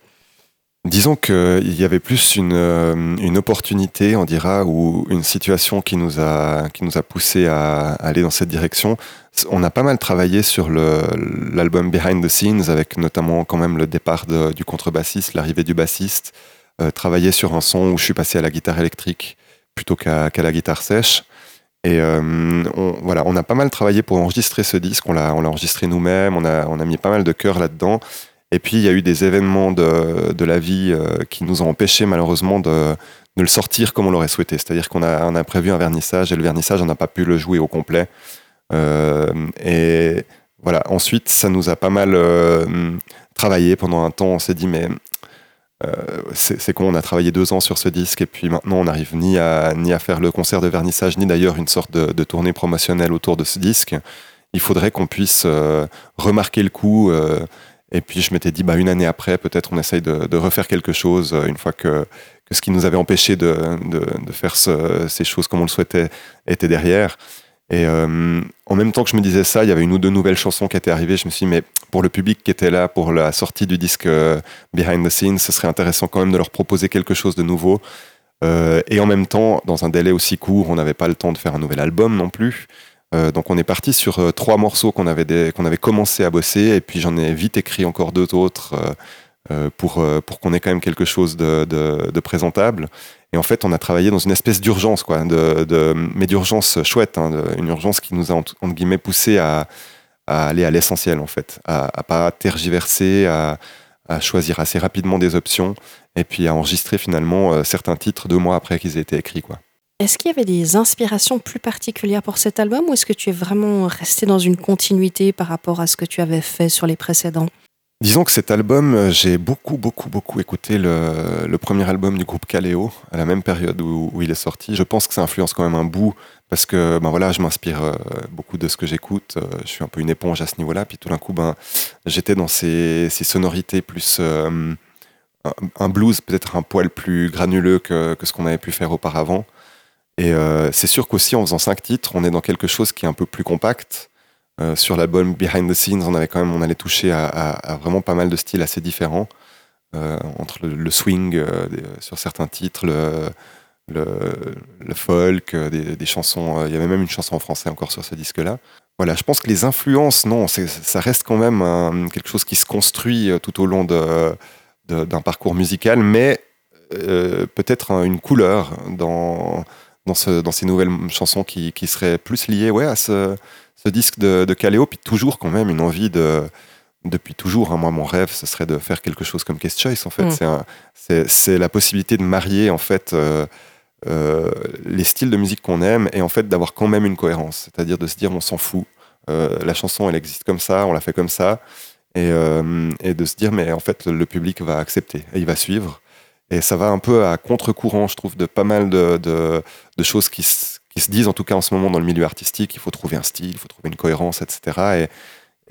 Disons 0.85 1.17
qu'il 1.17 1.75
y 1.75 1.83
avait 1.83 1.99
plus 1.99 2.37
une, 2.37 2.53
euh, 2.53 2.95
une 3.17 3.37
opportunité, 3.37 4.15
on 4.15 4.23
dira, 4.23 4.63
ou 4.63 5.05
une 5.09 5.23
situation 5.23 5.81
qui 5.81 5.97
nous 5.97 6.21
a, 6.21 6.69
qui 6.69 6.85
nous 6.85 6.97
a 6.97 7.03
poussé 7.03 7.47
à 7.47 7.91
aller 7.95 8.21
dans 8.21 8.29
cette 8.29 8.47
direction. 8.47 8.95
On 9.49 9.61
a 9.63 9.69
pas 9.69 9.83
mal 9.83 9.97
travaillé 9.97 10.41
sur 10.41 10.69
l'album 10.69 11.91
Behind 11.91 12.23
the 12.23 12.29
Scenes, 12.29 12.69
avec 12.69 12.97
notamment 12.97 13.43
quand 13.43 13.57
même 13.57 13.77
le 13.77 13.87
départ 13.87 14.25
du 14.25 14.63
contrebassiste, 14.63 15.33
l'arrivée 15.33 15.65
du 15.65 15.73
bassiste, 15.73 16.33
euh, 16.81 16.91
travailler 16.91 17.33
sur 17.33 17.55
un 17.55 17.61
son 17.61 17.91
où 17.91 17.97
je 17.97 18.05
suis 18.05 18.13
passé 18.13 18.37
à 18.37 18.41
la 18.41 18.49
guitare 18.49 18.79
électrique 18.79 19.37
plutôt 19.75 19.97
qu'à 19.97 20.31
la 20.35 20.51
guitare 20.51 20.81
sèche. 20.81 21.23
Et 21.83 21.99
euh, 21.99 22.63
on, 22.73 22.97
voilà, 23.01 23.23
on 23.25 23.35
a 23.35 23.43
pas 23.43 23.55
mal 23.55 23.69
travaillé 23.69 24.01
pour 24.01 24.17
enregistrer 24.17 24.63
ce 24.63 24.77
disque, 24.77 25.07
on 25.07 25.13
l'a 25.13 25.33
enregistré 25.33 25.87
nous-mêmes, 25.87 26.35
on 26.35 26.43
a, 26.45 26.67
on 26.67 26.79
a 26.79 26.85
mis 26.85 26.97
pas 26.97 27.09
mal 27.09 27.23
de 27.23 27.31
cœur 27.31 27.59
là-dedans. 27.59 27.99
Et 28.51 28.59
puis, 28.59 28.77
il 28.77 28.83
y 28.83 28.89
a 28.89 28.91
eu 28.91 29.01
des 29.01 29.23
événements 29.25 29.71
de, 29.71 30.33
de 30.33 30.45
la 30.45 30.59
vie 30.59 30.91
euh, 30.91 31.23
qui 31.29 31.43
nous 31.43 31.61
ont 31.61 31.69
empêchés, 31.69 32.05
malheureusement, 32.05 32.59
de, 32.59 32.95
de 33.37 33.41
le 33.41 33.47
sortir 33.47 33.93
comme 33.93 34.07
on 34.07 34.11
l'aurait 34.11 34.27
souhaité. 34.27 34.57
C'est-à-dire 34.57 34.89
qu'on 34.89 35.03
a, 35.03 35.25
on 35.25 35.35
a 35.35 35.43
prévu 35.43 35.71
un 35.71 35.77
vernissage 35.77 36.31
et 36.31 36.35
le 36.35 36.43
vernissage, 36.43 36.81
on 36.81 36.85
n'a 36.85 36.95
pas 36.95 37.07
pu 37.07 37.25
le 37.25 37.37
jouer 37.37 37.59
au 37.59 37.67
complet. 37.67 38.07
Euh, 38.73 39.47
et 39.63 40.23
voilà, 40.61 40.83
ensuite, 40.89 41.29
ça 41.29 41.49
nous 41.49 41.69
a 41.69 41.75
pas 41.75 41.89
mal 41.89 42.13
euh, 42.13 42.97
travaillé 43.33 43.75
pendant 43.75 44.03
un 44.03 44.11
temps. 44.11 44.27
On 44.27 44.39
s'est 44.39 44.53
dit, 44.53 44.67
mais 44.67 44.87
euh, 45.85 46.21
c'est 46.33 46.73
con, 46.73 46.85
on 46.89 46.95
a 46.95 47.01
travaillé 47.01 47.31
deux 47.31 47.53
ans 47.53 47.61
sur 47.61 47.77
ce 47.77 47.87
disque 47.87 48.21
et 48.21 48.25
puis 48.25 48.49
maintenant, 48.49 48.77
on 48.77 48.83
n'arrive 48.83 49.15
ni 49.15 49.37
à, 49.37 49.73
ni 49.73 49.93
à 49.93 49.99
faire 49.99 50.19
le 50.19 50.31
concert 50.31 50.59
de 50.61 50.67
vernissage, 50.67 51.17
ni 51.17 51.25
d'ailleurs 51.25 51.55
une 51.55 51.69
sorte 51.69 51.91
de, 51.91 52.23
tournée 52.23 52.53
promotionnelle 52.53 53.13
autour 53.13 53.37
de 53.37 53.45
ce 53.45 53.59
disque. 53.59 53.95
Il 54.51 54.59
faudrait 54.59 54.91
qu'on 54.91 55.07
puisse 55.07 55.45
remarquer 56.17 56.63
le 56.63 56.69
coup. 56.69 57.11
Et 57.91 58.01
puis 58.01 58.21
je 58.21 58.33
m'étais 58.33 58.51
dit, 58.51 58.63
bah, 58.63 58.75
une 58.75 58.89
année 58.89 59.05
après, 59.05 59.37
peut-être 59.37 59.69
on 59.73 59.77
essaye 59.77 60.01
de, 60.01 60.37
refaire 60.37 60.67
quelque 60.67 60.91
chose, 60.91 61.33
euh, 61.33 61.47
une 61.47 61.57
fois 61.57 61.73
que, 61.73 62.05
ce 62.51 62.61
qui 62.61 62.71
nous 62.71 62.85
avait 62.85 62.97
empêché 62.97 63.35
de, 63.35 63.55
faire 64.31 64.55
ce- 64.55 65.07
ces 65.07 65.23
choses 65.23 65.47
comme 65.47 65.59
on 65.59 65.63
le 65.63 65.69
souhaitait 65.69 66.09
était 66.47 66.67
derrière. 66.67 67.17
Et 67.71 67.85
euh, 67.85 68.41
en 68.65 68.75
même 68.75 68.91
temps 68.91 69.03
que 69.03 69.11
je 69.11 69.15
me 69.15 69.21
disais 69.21 69.43
ça, 69.43 69.63
il 69.63 69.69
y 69.69 69.71
avait 69.71 69.83
une 69.83 69.91
ou 69.91 69.99
deux 69.99 70.09
nouvelles 70.09 70.37
chansons 70.37 70.67
qui 70.67 70.75
étaient 70.75 70.89
arrivées. 70.89 71.17
Je 71.17 71.27
me 71.27 71.31
suis 71.31 71.45
dit, 71.45 71.49
mais 71.51 71.61
pour 71.91 72.01
le 72.01 72.09
public 72.09 72.41
qui 72.43 72.49
était 72.49 72.71
là 72.71 72.87
pour 72.87 73.13
la 73.13 73.31
sortie 73.31 73.67
du 73.67 73.77
disque 73.77 74.07
euh, 74.07 74.41
Behind 74.73 75.05
the 75.05 75.09
Scenes, 75.09 75.37
ce 75.37 75.51
serait 75.51 75.67
intéressant 75.67 76.07
quand 76.07 76.19
même 76.21 76.31
de 76.31 76.37
leur 76.37 76.49
proposer 76.49 76.89
quelque 76.89 77.13
chose 77.13 77.35
de 77.35 77.43
nouveau. 77.43 77.81
Et 78.41 79.01
en 79.01 79.05
même 79.05 79.27
temps, 79.27 79.61
dans 79.65 79.83
un 79.83 79.89
délai 79.89 80.11
aussi 80.11 80.37
court, 80.37 80.69
on 80.69 80.75
n'avait 80.75 80.93
pas 80.93 81.09
le 81.09 81.15
temps 81.15 81.33
de 81.33 81.37
faire 81.37 81.55
un 81.55 81.59
nouvel 81.59 81.81
album 81.81 82.15
non 82.15 82.29
plus. 82.29 82.67
Euh, 83.15 83.31
donc 83.31 83.49
on 83.49 83.57
est 83.57 83.63
parti 83.63 83.91
sur 83.93 84.19
euh, 84.19 84.31
trois 84.31 84.57
morceaux 84.57 84.91
qu'on 84.91 85.07
avait, 85.07 85.51
qu'on 85.51 85.65
avait 85.65 85.77
commencé 85.77 86.23
à 86.23 86.29
bosser, 86.29 86.75
et 86.75 86.81
puis 86.81 86.99
j'en 86.99 87.17
ai 87.17 87.33
vite 87.33 87.57
écrit 87.57 87.85
encore 87.85 88.11
deux 88.11 88.35
autres 88.35 88.75
euh, 89.51 89.69
pour, 89.77 90.05
pour 90.25 90.39
qu'on 90.39 90.53
ait 90.53 90.59
quand 90.59 90.69
même 90.69 90.81
quelque 90.81 91.05
chose 91.05 91.35
de, 91.35 92.19
présentable. 92.19 92.87
Et 93.33 93.37
en 93.37 93.43
fait, 93.43 93.65
on 93.65 93.71
a 93.71 93.77
travaillé 93.77 94.11
dans 94.11 94.19
une 94.19 94.31
espèce 94.31 94.61
d'urgence, 94.61 95.03
quoi, 95.03 95.23
mais 95.23 96.27
d'urgence 96.27 96.83
chouette, 96.83 97.17
hein, 97.17 97.31
une 97.57 97.67
urgence 97.67 97.99
qui 97.99 98.13
nous 98.13 98.31
a 98.31 98.35
entre, 98.35 98.55
guillemets 98.63 98.97
poussé 98.97 99.37
à, 99.37 99.67
aller 100.27 100.65
à 100.65 100.71
l'essentiel 100.71 101.19
en 101.19 101.25
fait, 101.25 101.59
à, 101.65 101.89
à 101.93 102.03
pas 102.03 102.29
tergiverser, 102.31 103.25
à, 103.25 103.57
à 104.07 104.19
choisir 104.19 104.59
assez 104.59 104.77
rapidement 104.77 105.17
des 105.17 105.33
options, 105.35 105.73
et 106.15 106.23
puis 106.23 106.47
à 106.47 106.53
enregistrer 106.53 106.99
finalement 106.99 107.63
certains 107.63 107.95
titres 107.95 108.27
deux 108.27 108.37
mois 108.37 108.55
après 108.55 108.77
qu'ils 108.77 108.97
aient 108.97 109.01
été 109.01 109.17
écrits, 109.17 109.41
quoi. 109.41 109.59
Est-ce 110.01 110.17
qu'il 110.17 110.29
y 110.29 110.33
avait 110.33 110.45
des 110.45 110.77
inspirations 110.77 111.39
plus 111.39 111.59
particulières 111.59 112.23
pour 112.23 112.37
cet 112.37 112.61
album 112.61 112.85
ou 112.87 112.93
est-ce 112.93 113.05
que 113.05 113.11
tu 113.11 113.31
es 113.31 113.33
vraiment 113.33 113.85
resté 113.85 114.25
dans 114.25 114.39
une 114.39 114.55
continuité 114.55 115.33
par 115.33 115.47
rapport 115.47 115.81
à 115.81 115.87
ce 115.87 115.97
que 115.97 116.05
tu 116.05 116.21
avais 116.21 116.39
fait 116.39 116.69
sur 116.69 116.87
les 116.87 116.95
précédents? 116.95 117.47
Disons 118.01 118.23
que 118.23 118.31
cet 118.31 118.49
album, 118.49 118.95
euh, 118.95 119.11
j'ai 119.11 119.37
beaucoup, 119.37 119.75
beaucoup, 119.75 120.07
beaucoup 120.07 120.39
écouté 120.39 120.77
le, 120.77 121.57
premier 121.57 121.83
album 121.83 122.17
du 122.17 122.23
groupe 122.23 122.45
Kaleo 122.45 122.93
à 123.11 123.17
la 123.17 123.25
même 123.25 123.43
période 123.43 123.81
où, 123.81 124.09
où, 124.13 124.21
il 124.21 124.31
est 124.31 124.35
sorti. 124.35 124.73
Je 124.73 124.83
pense 124.83 125.05
que 125.05 125.13
ça 125.13 125.21
influence 125.21 125.51
quand 125.51 125.63
même 125.63 125.75
un 125.75 125.83
bout 125.83 126.15
parce 126.47 126.65
que 126.65 126.97
ben 126.99 127.09
voilà, 127.09 127.33
je 127.33 127.41
m'inspire 127.41 127.83
euh, 127.83 127.93
beaucoup 128.31 128.57
de 128.57 128.69
ce 128.69 128.77
que 128.77 128.87
j'écoute. 128.87 129.33
Euh, 129.35 129.41
je 129.65 129.67
suis 129.67 129.83
un 129.83 129.89
peu 129.89 129.99
une 129.99 130.09
éponge 130.09 130.41
à 130.41 130.47
ce 130.47 130.55
niveau-là. 130.59 130.85
Puis 130.85 130.97
tout 130.97 131.09
d'un 131.09 131.17
coup, 131.17 131.33
ben, 131.33 131.55
j'étais 132.05 132.35
dans 132.35 132.47
ces, 132.47 133.09
sonorités 133.09 133.81
plus 133.81 134.21
un, 134.21 135.89
blues, 135.89 136.21
peut-être 136.21 136.55
un 136.55 136.61
poil 136.61 136.89
plus 136.89 137.29
granuleux 137.29 137.79
que 137.79 138.15
ce 138.23 138.31
qu'on 138.31 138.45
avait 138.45 138.57
pu 138.57 138.71
faire 138.71 138.93
auparavant. 138.93 139.45
Et 140.19 140.33
euh, 140.33 140.69
c'est 140.73 140.85
sûr 140.85 141.07
qu'aussi 141.07 141.37
en 141.37 141.41
faisant 141.41 141.59
cinq 141.59 141.81
titres, 141.81 142.11
on 142.13 142.25
est 142.25 142.29
dans 142.29 142.41
quelque 142.41 142.67
chose 142.67 142.91
qui 142.91 143.05
est 143.05 143.07
un 143.07 143.13
peu 143.13 143.25
plus 143.25 143.45
compact. 143.45 144.09
Euh, 144.59 144.75
sur 144.75 144.97
l'album 144.97 145.33
Behind 145.33 145.69
the 145.69 145.73
Scenes, 145.73 146.03
on 146.03 146.13
avait 146.13 146.27
quand 146.27 146.39
même, 146.39 146.53
on 146.53 146.61
allait 146.61 146.75
toucher 146.75 147.11
à, 147.13 147.79
vraiment 147.81 148.01
pas 148.01 148.13
mal 148.13 148.29
de 148.29 148.35
styles 148.35 148.61
assez 148.61 148.81
différents, 148.81 149.29
euh, 149.95 150.19
entre 150.37 150.67
le, 150.67 150.91
swing 150.91 151.35
euh, 151.35 151.67
sur 152.01 152.19
certains 152.19 152.47
titres, 152.47 152.85
le, 152.85 153.29
folk, 154.93 155.55
des, 155.55 156.05
chansons. 156.05 156.65
Il 156.65 156.73
y 156.73 156.75
avait 156.75 156.87
même 156.87 157.01
une 157.01 157.09
chanson 157.09 157.35
en 157.35 157.39
français 157.39 157.69
encore 157.69 157.93
sur 157.93 158.03
ce 158.03 158.15
disque-là. 158.15 158.57
Voilà, 158.97 159.15
je 159.15 159.23
pense 159.23 159.39
que 159.39 159.47
les 159.47 159.63
influences, 159.63 160.25
non, 160.25 160.47
ça 160.49 160.99
reste 160.99 161.23
quand 161.23 161.37
même 161.37 162.11
quelque 162.11 162.27
chose 162.27 162.43
qui 162.43 162.57
se 162.57 162.65
construit 162.65 163.31
tout 163.41 163.61
au 163.61 163.65
long 163.65 163.85
de, 163.85 164.35
de, 164.89 165.05
d'un 165.05 165.21
parcours 165.21 165.55
musical, 165.55 165.99
mais 165.99 166.43
peut-être 166.89 167.91
une 168.03 168.19
couleur 168.19 168.73
dans, 168.89 169.63
dans, 170.09 170.15
ce, 170.15 170.41
dans 170.41 170.51
ces 170.51 170.65
nouvelles 170.65 170.89
chansons 171.09 171.43
qui, 171.43 171.71
qui 171.71 171.87
seraient 171.87 172.17
plus 172.17 172.47
liées 172.47 172.71
ouais, 172.71 172.85
à 172.85 172.95
ce, 172.95 173.35
ce 173.75 173.89
disque 173.89 174.19
de, 174.19 174.43
de 174.45 174.53
Kaleo, 174.53 174.85
puis 174.85 174.97
toujours 174.97 175.37
quand 175.39 175.49
même 175.49 175.69
une 175.69 175.81
envie 175.81 176.09
de. 176.09 176.43
Depuis 177.05 177.33
toujours, 177.33 177.71
hein, 177.71 177.77
moi, 177.77 177.91
mon 177.91 178.03
rêve, 178.03 178.29
ce 178.29 178.45
serait 178.45 178.65
de 178.65 178.77
faire 178.77 179.01
quelque 179.01 179.23
chose 179.23 179.45
comme 179.45 179.57
Case 179.57 179.79
Choice. 179.79 180.05
En 180.05 180.09
fait, 180.09 180.25
mm. 180.43 181.23
c'est 181.27 181.57
la 181.57 181.69
possibilité 181.69 182.17
de 182.17 182.23
marier 182.23 182.69
en 182.69 182.77
fait 182.77 183.13
euh, 183.13 183.45
euh, 184.05 184.51
les 184.83 185.05
styles 185.05 185.29
de 185.29 185.37
musique 185.37 185.61
qu'on 185.61 185.81
aime 185.81 186.09
et 186.11 186.21
en 186.21 186.27
fait 186.27 186.49
d'avoir 186.49 186.73
quand 186.73 186.89
même 186.89 187.05
une 187.05 187.15
cohérence. 187.15 187.69
C'est-à-dire 187.69 187.97
de 187.97 188.05
se 188.05 188.17
dire, 188.17 188.33
on 188.33 188.41
s'en 188.41 188.57
fout. 188.57 188.83
Euh, 189.29 189.59
la 189.63 189.73
chanson, 189.73 190.09
elle 190.09 190.15
existe 190.15 190.43
comme 190.43 190.59
ça, 190.59 190.85
on 190.87 190.91
la 190.91 190.99
fait 190.99 191.13
comme 191.13 191.29
ça, 191.29 191.61
et, 192.15 192.31
et, 193.01 193.13
de 193.13 193.25
se 193.25 193.35
dire, 193.37 193.53
mais 193.53 193.71
en 193.71 193.79
fait, 193.79 194.07
le 194.07 194.25
public 194.25 194.61
va 194.61 194.79
accepter 194.79 195.19
et 195.33 195.39
il 195.39 195.45
va 195.45 195.55
suivre. 195.55 196.01
Et 196.51 196.61
ça 196.61 196.75
va 196.75 196.87
un 196.87 196.99
peu 196.99 197.25
à 197.25 197.37
contre-courant, 197.37 198.07
je 198.07 198.15
trouve, 198.15 198.35
de 198.35 198.45
pas 198.45 198.63
mal 198.63 198.89
de, 198.89 199.17
de, 199.17 200.03
choses 200.03 200.29
qui, 200.29 200.41
qui 200.89 200.99
se 200.99 201.11
disent 201.11 201.27
en 201.27 201.33
tout 201.33 201.43
cas 201.43 201.55
en 201.55 201.61
ce 201.61 201.73
moment 201.73 201.91
dans 201.91 201.99
le 201.99 202.05
milieu 202.05 202.23
artistique, 202.23 202.73
il 202.75 202.79
faut 202.79 202.91
trouver 202.91 203.17
un 203.17 203.23
style, 203.23 203.51
il 203.51 203.57
faut 203.57 203.67
trouver 203.67 203.89
une 203.89 203.95
cohérence, 203.95 204.41
etc. 204.41 205.07
Et, 205.07 205.09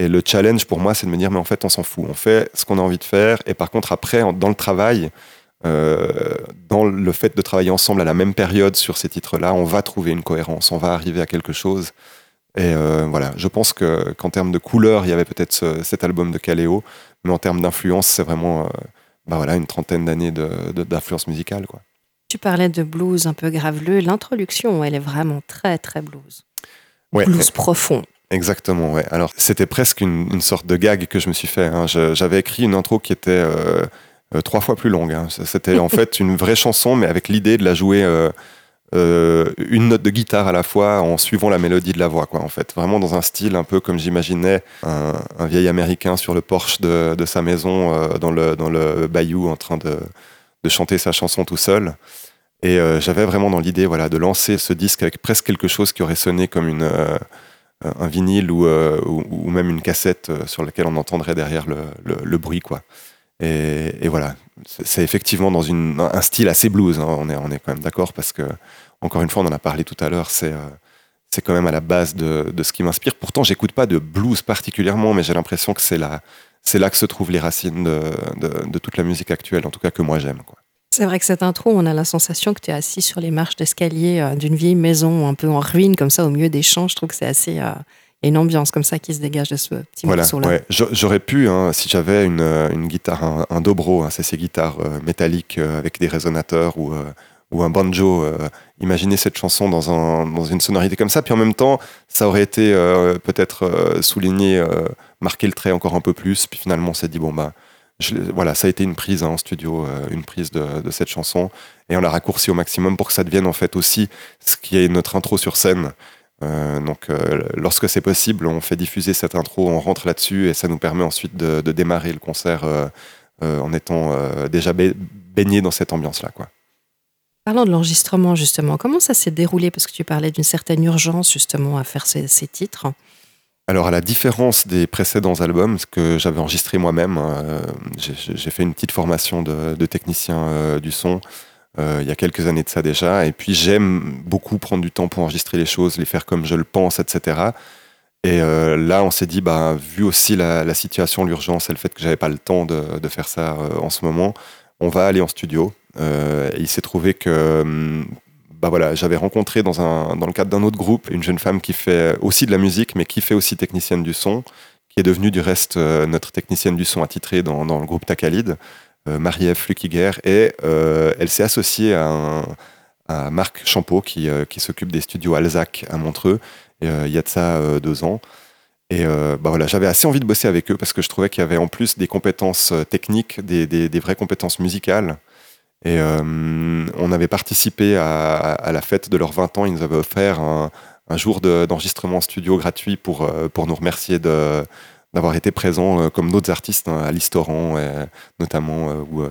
le 0.01 0.23
challenge 0.25 0.65
pour 0.67 0.79
moi, 0.79 0.95
c'est 0.95 1.07
de 1.07 1.11
me 1.11 1.17
dire, 1.17 1.33
mais 1.33 1.41
en 1.41 1.45
fait, 1.45 1.65
on 1.65 1.69
s'en 1.69 1.83
fout. 1.83 2.05
On 2.09 2.15
fait 2.15 2.49
ce 2.55 2.65
qu'on 2.65 2.79
a 2.79 2.83
envie 2.83 2.99
de 2.99 3.05
faire. 3.05 3.39
Et 3.47 3.55
par 3.55 3.69
contre, 3.69 3.91
après, 3.91 4.23
dans 4.33 4.49
le 4.49 4.55
travail, 4.55 5.11
euh, 5.67 6.37
dans 6.69 6.85
le 6.85 7.11
fait 7.11 7.37
de 7.37 7.43
travailler 7.43 7.71
ensemble 7.71 8.01
à 8.01 8.05
la 8.05 8.15
même 8.15 8.33
période 8.33 8.77
sur 8.77 8.97
ces 8.97 9.09
titres-là, 9.09 9.53
on 9.55 9.65
va 9.65 9.83
trouver 9.83 10.13
une 10.13 10.23
cohérence, 10.23 10.71
on 10.71 10.79
va 10.79 10.93
arriver 10.93 11.21
à 11.21 11.27
quelque 11.27 11.53
chose. 11.53 11.91
Et 12.57 12.75
euh, 12.75 13.07
voilà, 13.11 13.33
je 13.37 13.49
pense 13.49 13.73
que 13.73 14.13
qu'en 14.13 14.31
termes 14.31 14.53
de 14.53 14.59
couleur, 14.59 15.05
il 15.05 15.09
y 15.11 15.13
avait 15.13 15.25
peut-être 15.25 15.53
ce, 15.53 15.83
cet 15.83 16.05
album 16.05 16.31
de 16.31 16.39
Kaleo, 16.39 16.85
mais 17.25 17.33
en 17.33 17.39
termes 17.39 17.61
d'influence, 17.61 18.07
c'est 18.07 18.23
vraiment 18.23 18.67
euh, 18.67 18.69
bah 19.29 19.37
voilà, 19.37 19.57
une 19.57 19.67
trentaine 19.67 20.05
d'années 20.05 20.31
d'influence 20.31 21.25
de, 21.25 21.31
de, 21.31 21.31
musicale. 21.31 21.67
Quoi. 21.67 21.81
Tu 22.29 22.39
parlais 22.39 22.69
de 22.69 22.83
blues 22.83 23.27
un 23.27 23.35
peu 23.35 23.51
graveleux. 23.51 24.01
L'introduction, 24.01 24.83
elle 24.85 24.95
est 24.95 25.01
vraiment 25.01 25.41
très, 25.47 25.79
très 25.79 26.03
blues. 26.03 26.43
Ouais, 27.13 27.25
blues 27.25 27.51
profond. 27.51 28.03
Exactement, 28.31 28.93
ouais. 28.93 29.07
Alors, 29.11 29.33
c'était 29.37 29.67
presque 29.67 30.03
une, 30.03 30.29
une, 30.33 30.43
sorte 30.43 30.67
de 30.67 30.77
gag 30.77 31.07
que 31.07 31.19
je 31.19 31.29
me 31.29 31.33
suis 31.33 31.49
fait. 31.49 31.67
Hein. 31.67 31.87
J'avais 31.87 32.39
écrit 32.39 32.65
une 32.65 32.75
intro 32.75 32.99
qui 32.99 33.15
était 33.15 33.31
euh, 33.31 33.83
euh, 34.35 34.43
trois 34.43 34.61
fois 34.61 34.77
plus 34.77 34.91
longue. 34.91 35.13
Hein. 35.13 35.29
C'était 35.31 35.79
en 35.79 35.89
fait 35.89 36.21
une 36.21 36.37
vraie 36.37 36.57
chanson, 36.57 36.97
mais 36.97 37.07
avec 37.07 37.29
l'idée 37.29 37.57
de 37.57 37.65
la 37.65 37.75
jouer 37.75 38.03
euh, 38.03 38.29
euh, 38.95 39.53
une 39.59 39.89
note 39.89 40.03
de 40.03 40.11
guitare 40.11 40.49
à 40.49 40.53
la 40.53 40.63
fois 40.63 41.03
en 41.03 41.19
suivant 41.19 41.51
la 41.51 41.59
mélodie 41.59 41.93
de 41.93 41.99
la 41.99 42.09
voix, 42.09 42.27
quoi. 42.27 42.41
En 42.41 42.49
fait, 42.49 42.73
vraiment 42.75 42.99
dans 42.99 43.15
un 43.15 43.21
style 43.21 43.55
un 43.55 43.65
peu 43.65 43.81
comme 43.81 43.99
j'imaginais 43.99 44.63
un, 44.83 45.47
vieil 45.47 45.69
Américain 45.69 46.17
sur 46.17 46.33
le 46.35 46.41
porche 46.41 46.81
de, 46.81 47.15
de 47.15 47.27
sa 47.27 47.43
maison 47.43 47.93
euh, 47.93 48.19
dans 48.19 48.31
le 48.31 48.57
dans 48.57 48.71
le 48.71 49.07
bayou 49.07 49.49
en 49.49 49.57
train 49.57 49.77
de 49.77 49.99
de 50.65 50.69
chanter 50.69 50.97
sa 50.97 51.13
chanson 51.13 51.45
tout 51.45 51.59
seul. 51.59 51.97
Et 52.63 52.79
euh, 52.79 52.99
j'avais 53.01 53.25
vraiment 53.25 53.51
dans 53.51 53.61
l'idée 53.61 53.87
voilà, 53.87 54.09
de 54.09 54.17
lancer 54.17 54.59
ce 54.59 54.73
disque 54.73 55.03
avec 55.03 55.19
presque 55.19 55.45
quelque 55.45 55.69
chose 55.69 55.93
qui 55.93 56.03
aurait 56.03 56.17
sonné 56.17 56.49
comme 56.49 56.67
une, 56.67 56.91
un 57.85 58.07
vinyle 58.09 58.51
ou, 58.51 58.67
ou, 58.67 59.25
ou, 59.31 59.51
même 59.51 59.69
une 59.71 59.83
cassette 59.83 60.33
sur 60.47 60.65
laquelle 60.65 60.87
on 60.87 60.97
entendrait 60.97 61.37
derrière 61.37 61.67
le, 61.69 61.77
le, 62.05 62.17
le 62.25 62.39
bruit. 62.39 62.61
Quoi. 62.61 62.83
Et, 63.41 64.09
voilà, 64.09 64.35
c'est 64.67 65.03
effectivement 65.03 65.51
dans 65.51 65.65
un 65.71 66.21
style 66.23 66.49
assez 66.49 66.69
blues, 66.69 66.99
hein, 66.99 67.07
on, 67.09 67.31
est, 67.31 67.37
on 67.37 67.51
est 67.51 67.59
quand 67.59 67.73
même 67.73 67.83
d'accord, 67.83 68.13
parce 68.13 68.33
que, 68.33 68.43
encore 69.01 69.23
une 69.23 69.31
fois, 69.31 69.43
on 69.43 69.47
en 69.47 69.53
a 69.53 69.61
parlé 69.61 69.85
tout 69.85 69.97
à 70.01 70.09
l'heure, 70.09 70.31
c'est 70.31 70.53
c'est 71.31 71.43
quand 71.43 71.53
même 71.53 71.67
à 71.67 71.71
la 71.71 71.81
base 71.81 72.15
de, 72.15 72.51
de 72.53 72.63
ce 72.63 72.73
qui 72.73 72.83
m'inspire. 72.83 73.15
Pourtant, 73.15 73.43
j'écoute 73.43 73.73
pas 73.73 73.87
de 73.87 73.99
blues 73.99 74.43
particulièrement, 74.43 75.15
mais 75.15 75.23
j'ai 75.23 75.35
l'impression 75.35 75.75
que 75.75 75.81
c'est 75.81 75.99
là, 75.99 76.23
là 76.75 76.91
que 76.91 76.97
se 76.97 77.07
trouvent 77.07 77.31
les 77.31 77.39
racines 77.39 77.85
de, 77.85 78.01
de, 78.37 78.67
de, 78.67 78.79
toute 78.79 78.97
la 78.97 79.05
musique 79.05 79.31
actuelle, 79.31 79.67
en 79.67 79.71
tout 79.71 79.81
cas 79.81 79.91
que 79.91 80.03
moi 80.03 80.19
j'aime. 80.19 80.41
C'est 80.91 81.05
vrai 81.05 81.19
que 81.19 81.25
cette 81.25 81.43
intro, 81.43 81.71
on 81.73 81.87
a 81.87 81.95
la 81.95 82.05
sensation 82.05 82.55
que 82.55 82.61
tu 82.61 82.71
es 82.71 82.75
assis 82.75 83.03
sur 83.03 83.21
les 83.21 83.31
marches 83.31 83.57
d'escalier 83.57 84.21
euh, 84.21 84.35
d'une 84.35 84.55
vieille 84.55 84.75
maison 84.75 85.29
un 85.29 85.35
peu 85.35 85.49
en 85.49 85.61
ruine, 85.61 85.97
comme 85.97 86.11
ça, 86.11 86.25
au 86.25 86.31
milieu 86.31 86.49
des 86.49 86.63
champs. 86.63 86.89
Je 86.89 86.97
trouve 86.97 87.11
que 87.11 87.15
c'est 87.15 87.27
assez. 87.27 87.59
Euh, 87.59 87.73
une 88.23 88.37
ambiance 88.37 88.71
comme 88.71 88.85
ça 88.85 88.99
qui 88.99 89.15
se 89.15 89.21
dégage 89.21 89.51
de 89.51 89.57
ce 89.57 89.75
petit 89.77 90.07
voilà, 90.07 90.23
morceau-là. 90.23 90.49
Ouais. 90.49 90.65
J'aurais 90.71 91.21
pu, 91.21 91.49
hein, 91.49 91.73
si 91.73 91.89
j'avais 91.89 92.25
une, 92.25 92.41
une, 92.41 92.89
guitare, 92.89 93.23
un, 93.23 93.47
un 93.49 93.61
dobro, 93.61 94.03
hein, 94.03 94.11
c'est 94.11 94.23
ces 94.23 94.37
guitares 94.37 94.79
euh, 94.81 94.99
métalliques 95.07 95.59
euh, 95.59 95.79
avec 95.79 96.01
des 96.01 96.09
résonateurs 96.09 96.77
ou, 96.79 96.93
euh, 96.93 97.05
ou 97.53 97.63
un 97.63 97.71
banjo, 97.71 98.25
euh, 98.25 98.49
imaginer 98.81 99.17
cette 99.17 99.39
chanson 99.39 99.69
dans, 99.69 99.91
un, 99.91 100.27
dans 100.27 100.45
une 100.45 100.61
sonorité 100.61 100.97
comme 100.97 101.11
ça, 101.11 101.23
puis 101.23 101.33
en 101.33 101.37
même 101.37 101.55
temps, 101.55 101.79
ça 102.09 102.27
aurait 102.27 102.43
été 102.43 102.73
peut-être 103.23 103.99
souligné, 104.03 104.63
marquer 105.21 105.47
le 105.47 105.53
trait 105.53 105.71
encore 105.71 105.95
un 105.95 106.01
peu 106.01 106.13
plus, 106.13 106.47
puis 106.47 106.59
finalement 106.59 106.91
on 106.91 106.95
s'est 106.95 107.09
dit, 107.09 107.19
bon, 107.19 107.33
bah, 107.33 107.53
je, 108.01 108.15
voilà, 108.33 108.55
ça 108.55 108.67
a 108.67 108.71
été 108.71 108.85
une 108.85 108.95
prise 108.95 109.23
hein, 109.23 109.29
en 109.29 109.37
studio, 109.37 109.85
euh, 109.85 110.07
une 110.11 110.25
prise 110.25 110.51
de, 110.51 110.81
de, 110.81 110.91
cette 110.91 111.09
chanson, 111.09 111.51
et 111.89 111.97
on 111.97 112.01
l'a 112.01 112.11
raccourci 112.11 112.51
au 112.51 112.55
maximum 112.55 112.97
pour 112.97 113.09
que 113.09 113.13
ça 113.13 113.25
devienne 113.25 113.47
en 113.47 113.53
fait 113.53 113.75
aussi 113.77 114.09
ce 114.41 114.57
qui 114.57 114.79
est 114.79 114.89
notre 114.89 115.17
intro 115.17 115.37
sur 115.37 115.57
scène. 115.57 115.93
Euh, 116.43 116.81
donc, 116.81 117.11
euh, 117.11 117.43
lorsque 117.55 117.89
c'est 117.89 118.01
possible, 118.01 118.47
on 118.47 118.61
fait 118.61 118.77
diffuser 118.77 119.13
cette 119.13 119.35
intro, 119.35 119.69
on 119.69 119.81
rentre 119.81 120.07
là-dessus, 120.07 120.49
et 120.49 120.55
ça 120.55 120.69
nous 120.69 120.79
permet 120.79 121.05
ensuite 121.05 121.37
de, 121.37 121.61
de 121.61 121.73
démarrer 121.73 122.13
le 122.13 122.19
concert 122.19 122.65
en 123.41 123.73
étant 123.73 124.17
déjà 124.49 124.73
baigné 124.73 125.63
dans 125.63 125.71
cette 125.71 125.93
ambiance-là, 125.93 126.31
quoi. 126.31 126.49
Parlant 127.45 127.65
de 127.65 127.71
l'enregistrement, 127.71 128.35
justement, 128.35 128.77
comment 128.77 129.01
ça 129.01 129.15
s'est 129.15 129.31
déroulé? 129.31 129.71
Parce 129.71 129.87
que 129.87 129.93
tu 129.93 130.05
parlais 130.05 130.31
d'une 130.31 130.45
certaine 130.45 130.85
urgence, 130.85 131.33
justement, 131.33 131.79
à 131.79 131.85
faire 131.85 132.05
ces, 132.05 132.29
ces 132.29 132.47
titres. 132.47 132.93
Alors, 133.69 133.87
à 133.87 133.91
la 133.91 134.01
différence 134.01 134.67
des 134.67 134.87
précédents 134.87 135.41
albums 135.41 135.79
que 135.91 136.19
j'avais 136.19 136.41
enregistré 136.41 136.79
moi-même, 136.79 137.19
euh, 137.19 137.61
j'ai 137.97 138.51
fait 138.51 138.63
une 138.63 138.75
petite 138.75 138.93
formation 138.93 139.43
de, 139.43 139.75
de 139.75 139.87
technicien 139.87 140.37
euh, 140.37 140.81
du 140.81 140.91
son 140.91 141.21
euh, 141.79 141.99
il 142.03 142.09
y 142.09 142.11
a 142.11 142.17
quelques 142.17 142.47
années 142.47 142.63
de 142.63 142.69
ça 142.69 142.83
déjà. 142.83 143.27
Et 143.27 143.33
puis, 143.33 143.55
j'aime 143.55 144.23
beaucoup 144.25 144.59
prendre 144.59 144.83
du 144.83 144.91
temps 144.91 145.09
pour 145.09 145.23
enregistrer 145.23 145.59
les 145.59 145.67
choses, 145.67 145.97
les 145.97 146.05
faire 146.05 146.27
comme 146.27 146.45
je 146.45 146.55
le 146.55 146.65
pense, 146.65 146.99
etc. 146.99 147.53
Et 148.25 148.41
euh, 148.43 148.77
là, 148.77 149.05
on 149.05 149.11
s'est 149.11 149.27
dit, 149.27 149.41
bah, 149.41 149.77
vu 149.79 150.03
aussi 150.03 150.35
la, 150.35 150.75
situation, 150.75 151.25
l'urgence 151.25 151.71
et 151.71 151.73
le 151.73 151.79
fait 151.79 151.95
que 151.95 152.01
j'avais 152.01 152.17
pas 152.17 152.29
le 152.29 152.39
temps 152.39 152.65
de, 152.65 153.09
faire 153.09 153.29
ça 153.29 153.53
euh, 153.53 153.79
en 153.81 153.91
ce 153.91 154.05
moment, 154.05 154.35
on 154.81 154.89
va 154.89 155.07
aller 155.07 155.21
en 155.21 155.29
studio. 155.29 155.73
Et 156.01 156.61
il 156.61 156.69
s'est 156.69 156.81
trouvé 156.81 157.13
que 157.13 157.63
hum, 157.63 158.07
bah 158.61 158.69
voilà, 158.69 158.95
j'avais 158.95 159.17
rencontré 159.17 159.65
dans, 159.65 159.73
le 160.15 160.33
cadre 160.33 160.51
d'un 160.51 160.63
autre 160.63 160.79
groupe 160.79 161.09
une 161.11 161.25
jeune 161.25 161.39
femme 161.41 161.61
qui 161.61 161.73
fait 161.73 162.17
aussi 162.21 162.47
de 162.47 162.53
la 162.53 162.59
musique, 162.59 162.95
mais 162.95 163.05
qui 163.05 163.21
fait 163.21 163.35
aussi 163.35 163.57
technicienne 163.57 164.05
du 164.05 164.13
son, 164.13 164.45
qui 164.89 165.01
est 165.01 165.03
devenue 165.03 165.33
du 165.33 165.41
reste 165.41 165.77
notre 165.77 166.31
technicienne 166.31 166.77
du 166.77 166.85
son 166.85 167.03
attitrée 167.03 167.43
dans, 167.43 167.67
dans 167.67 167.81
le 167.81 167.87
groupe 167.87 168.07
Takalid, 168.07 168.57
Marie-Ève 169.17 169.57
Flukiger, 169.57 170.11
et 170.25 170.53
euh, 170.65 171.15
elle 171.19 171.29
s'est 171.29 171.45
associée 171.45 171.95
à, 171.95 172.43
Marc 173.31 173.63
Champeau 173.65 174.03
qui, 174.03 174.29
euh, 174.29 174.45
qui 174.45 174.61
s'occupe 174.61 174.93
des 174.93 175.01
studios 175.01 175.35
Alzac 175.35 175.87
à 175.89 175.97
Montreux, 175.97 176.41
euh, 176.85 177.05
il 177.07 177.13
y 177.13 177.17
a 177.17 177.23
de 177.23 177.29
ça 177.29 177.81
deux 177.81 178.05
ans. 178.05 178.21
Et 178.91 179.05
bah 179.05 179.51
voilà, 179.51 179.67
j'avais 179.67 179.87
assez 179.87 180.07
envie 180.07 180.21
de 180.21 180.25
bosser 180.25 180.49
avec 180.49 180.71
eux 180.71 180.77
parce 180.79 180.95
que 180.95 181.03
je 181.03 181.11
trouvais 181.11 181.29
qu'il 181.29 181.43
y 181.43 181.45
avait 181.45 181.59
en 181.59 181.69
plus 181.69 181.99
des 181.99 182.07
compétences 182.07 182.73
techniques, 182.89 183.45
des, 183.45 183.67
des, 183.67 184.01
vraies 184.01 184.15
compétences 184.15 184.61
musicales 184.61 185.19
et 185.85 185.99
euh, 186.01 186.87
on 186.97 187.13
avait 187.13 187.29
participé 187.29 187.97
à, 187.97 188.71
la 188.73 188.81
fête 188.81 189.11
de 189.11 189.17
leurs 189.17 189.33
20 189.33 189.59
ans. 189.59 189.65
Ils 189.65 189.75
nous 189.75 189.83
avaient 189.83 189.97
offert 189.97 190.41
un, 190.41 190.71
jour 191.17 191.41
d'enregistrement 191.41 192.19
de, 192.19 192.23
studio 192.23 192.57
gratuit 192.59 192.97
pour, 192.97 193.23
euh, 193.23 193.49
pour 193.49 193.67
nous 193.67 193.75
remercier 193.75 194.19
de 194.19 194.65
d'avoir 195.15 195.35
été 195.35 195.51
présents 195.51 196.01
euh, 196.01 196.09
comme 196.11 196.31
d'autres 196.31 196.51
artistes, 196.51 196.89
hein, 196.89 196.99
Alice 197.05 197.31
Torrent, 197.31 197.77
notamment, 198.41 198.89
ou 199.11 199.25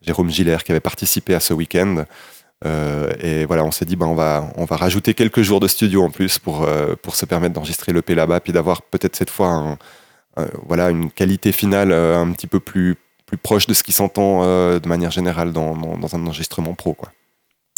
Jérôme 0.00 0.30
Giller, 0.30 0.58
qui 0.64 0.72
avait 0.72 0.80
participé 0.80 1.34
à 1.34 1.40
ce 1.40 1.54
week-end. 1.54 2.04
Euh, 2.64 3.12
et 3.20 3.44
voilà, 3.44 3.64
on 3.64 3.70
s'est 3.70 3.84
dit, 3.84 3.96
ben, 3.96 4.06
on, 4.06 4.14
va, 4.14 4.50
on 4.56 4.64
va 4.64 4.76
rajouter 4.76 5.14
quelques 5.14 5.42
jours 5.42 5.60
de 5.60 5.68
studio 5.68 6.02
en 6.02 6.10
plus 6.10 6.38
pour, 6.38 6.64
euh, 6.64 6.94
pour 7.02 7.14
se 7.14 7.26
permettre 7.26 7.54
d'enregistrer 7.54 7.92
l'EP 7.92 8.14
là-bas, 8.14 8.40
puis 8.40 8.52
d'avoir 8.52 8.82
peut-être 8.82 9.16
cette 9.16 9.30
fois 9.30 9.76
voilà, 10.66 10.90
une 10.90 11.10
qualité 11.10 11.52
finale 11.52 11.92
euh, 11.92 12.18
un 12.18 12.30
petit 12.32 12.46
peu 12.46 12.60
plus, 12.60 12.96
plus 13.26 13.38
proche 13.38 13.66
de 13.66 13.74
ce 13.74 13.82
qui 13.82 13.92
s'entend 13.92 14.42
euh, 14.42 14.78
de 14.78 14.88
manière 14.88 15.10
générale 15.10 15.52
dans, 15.52 15.76
dans, 15.76 15.96
dans 15.96 16.14
un 16.14 16.26
enregistrement 16.26 16.74
pro. 16.74 16.94
Quoi. 16.94 17.10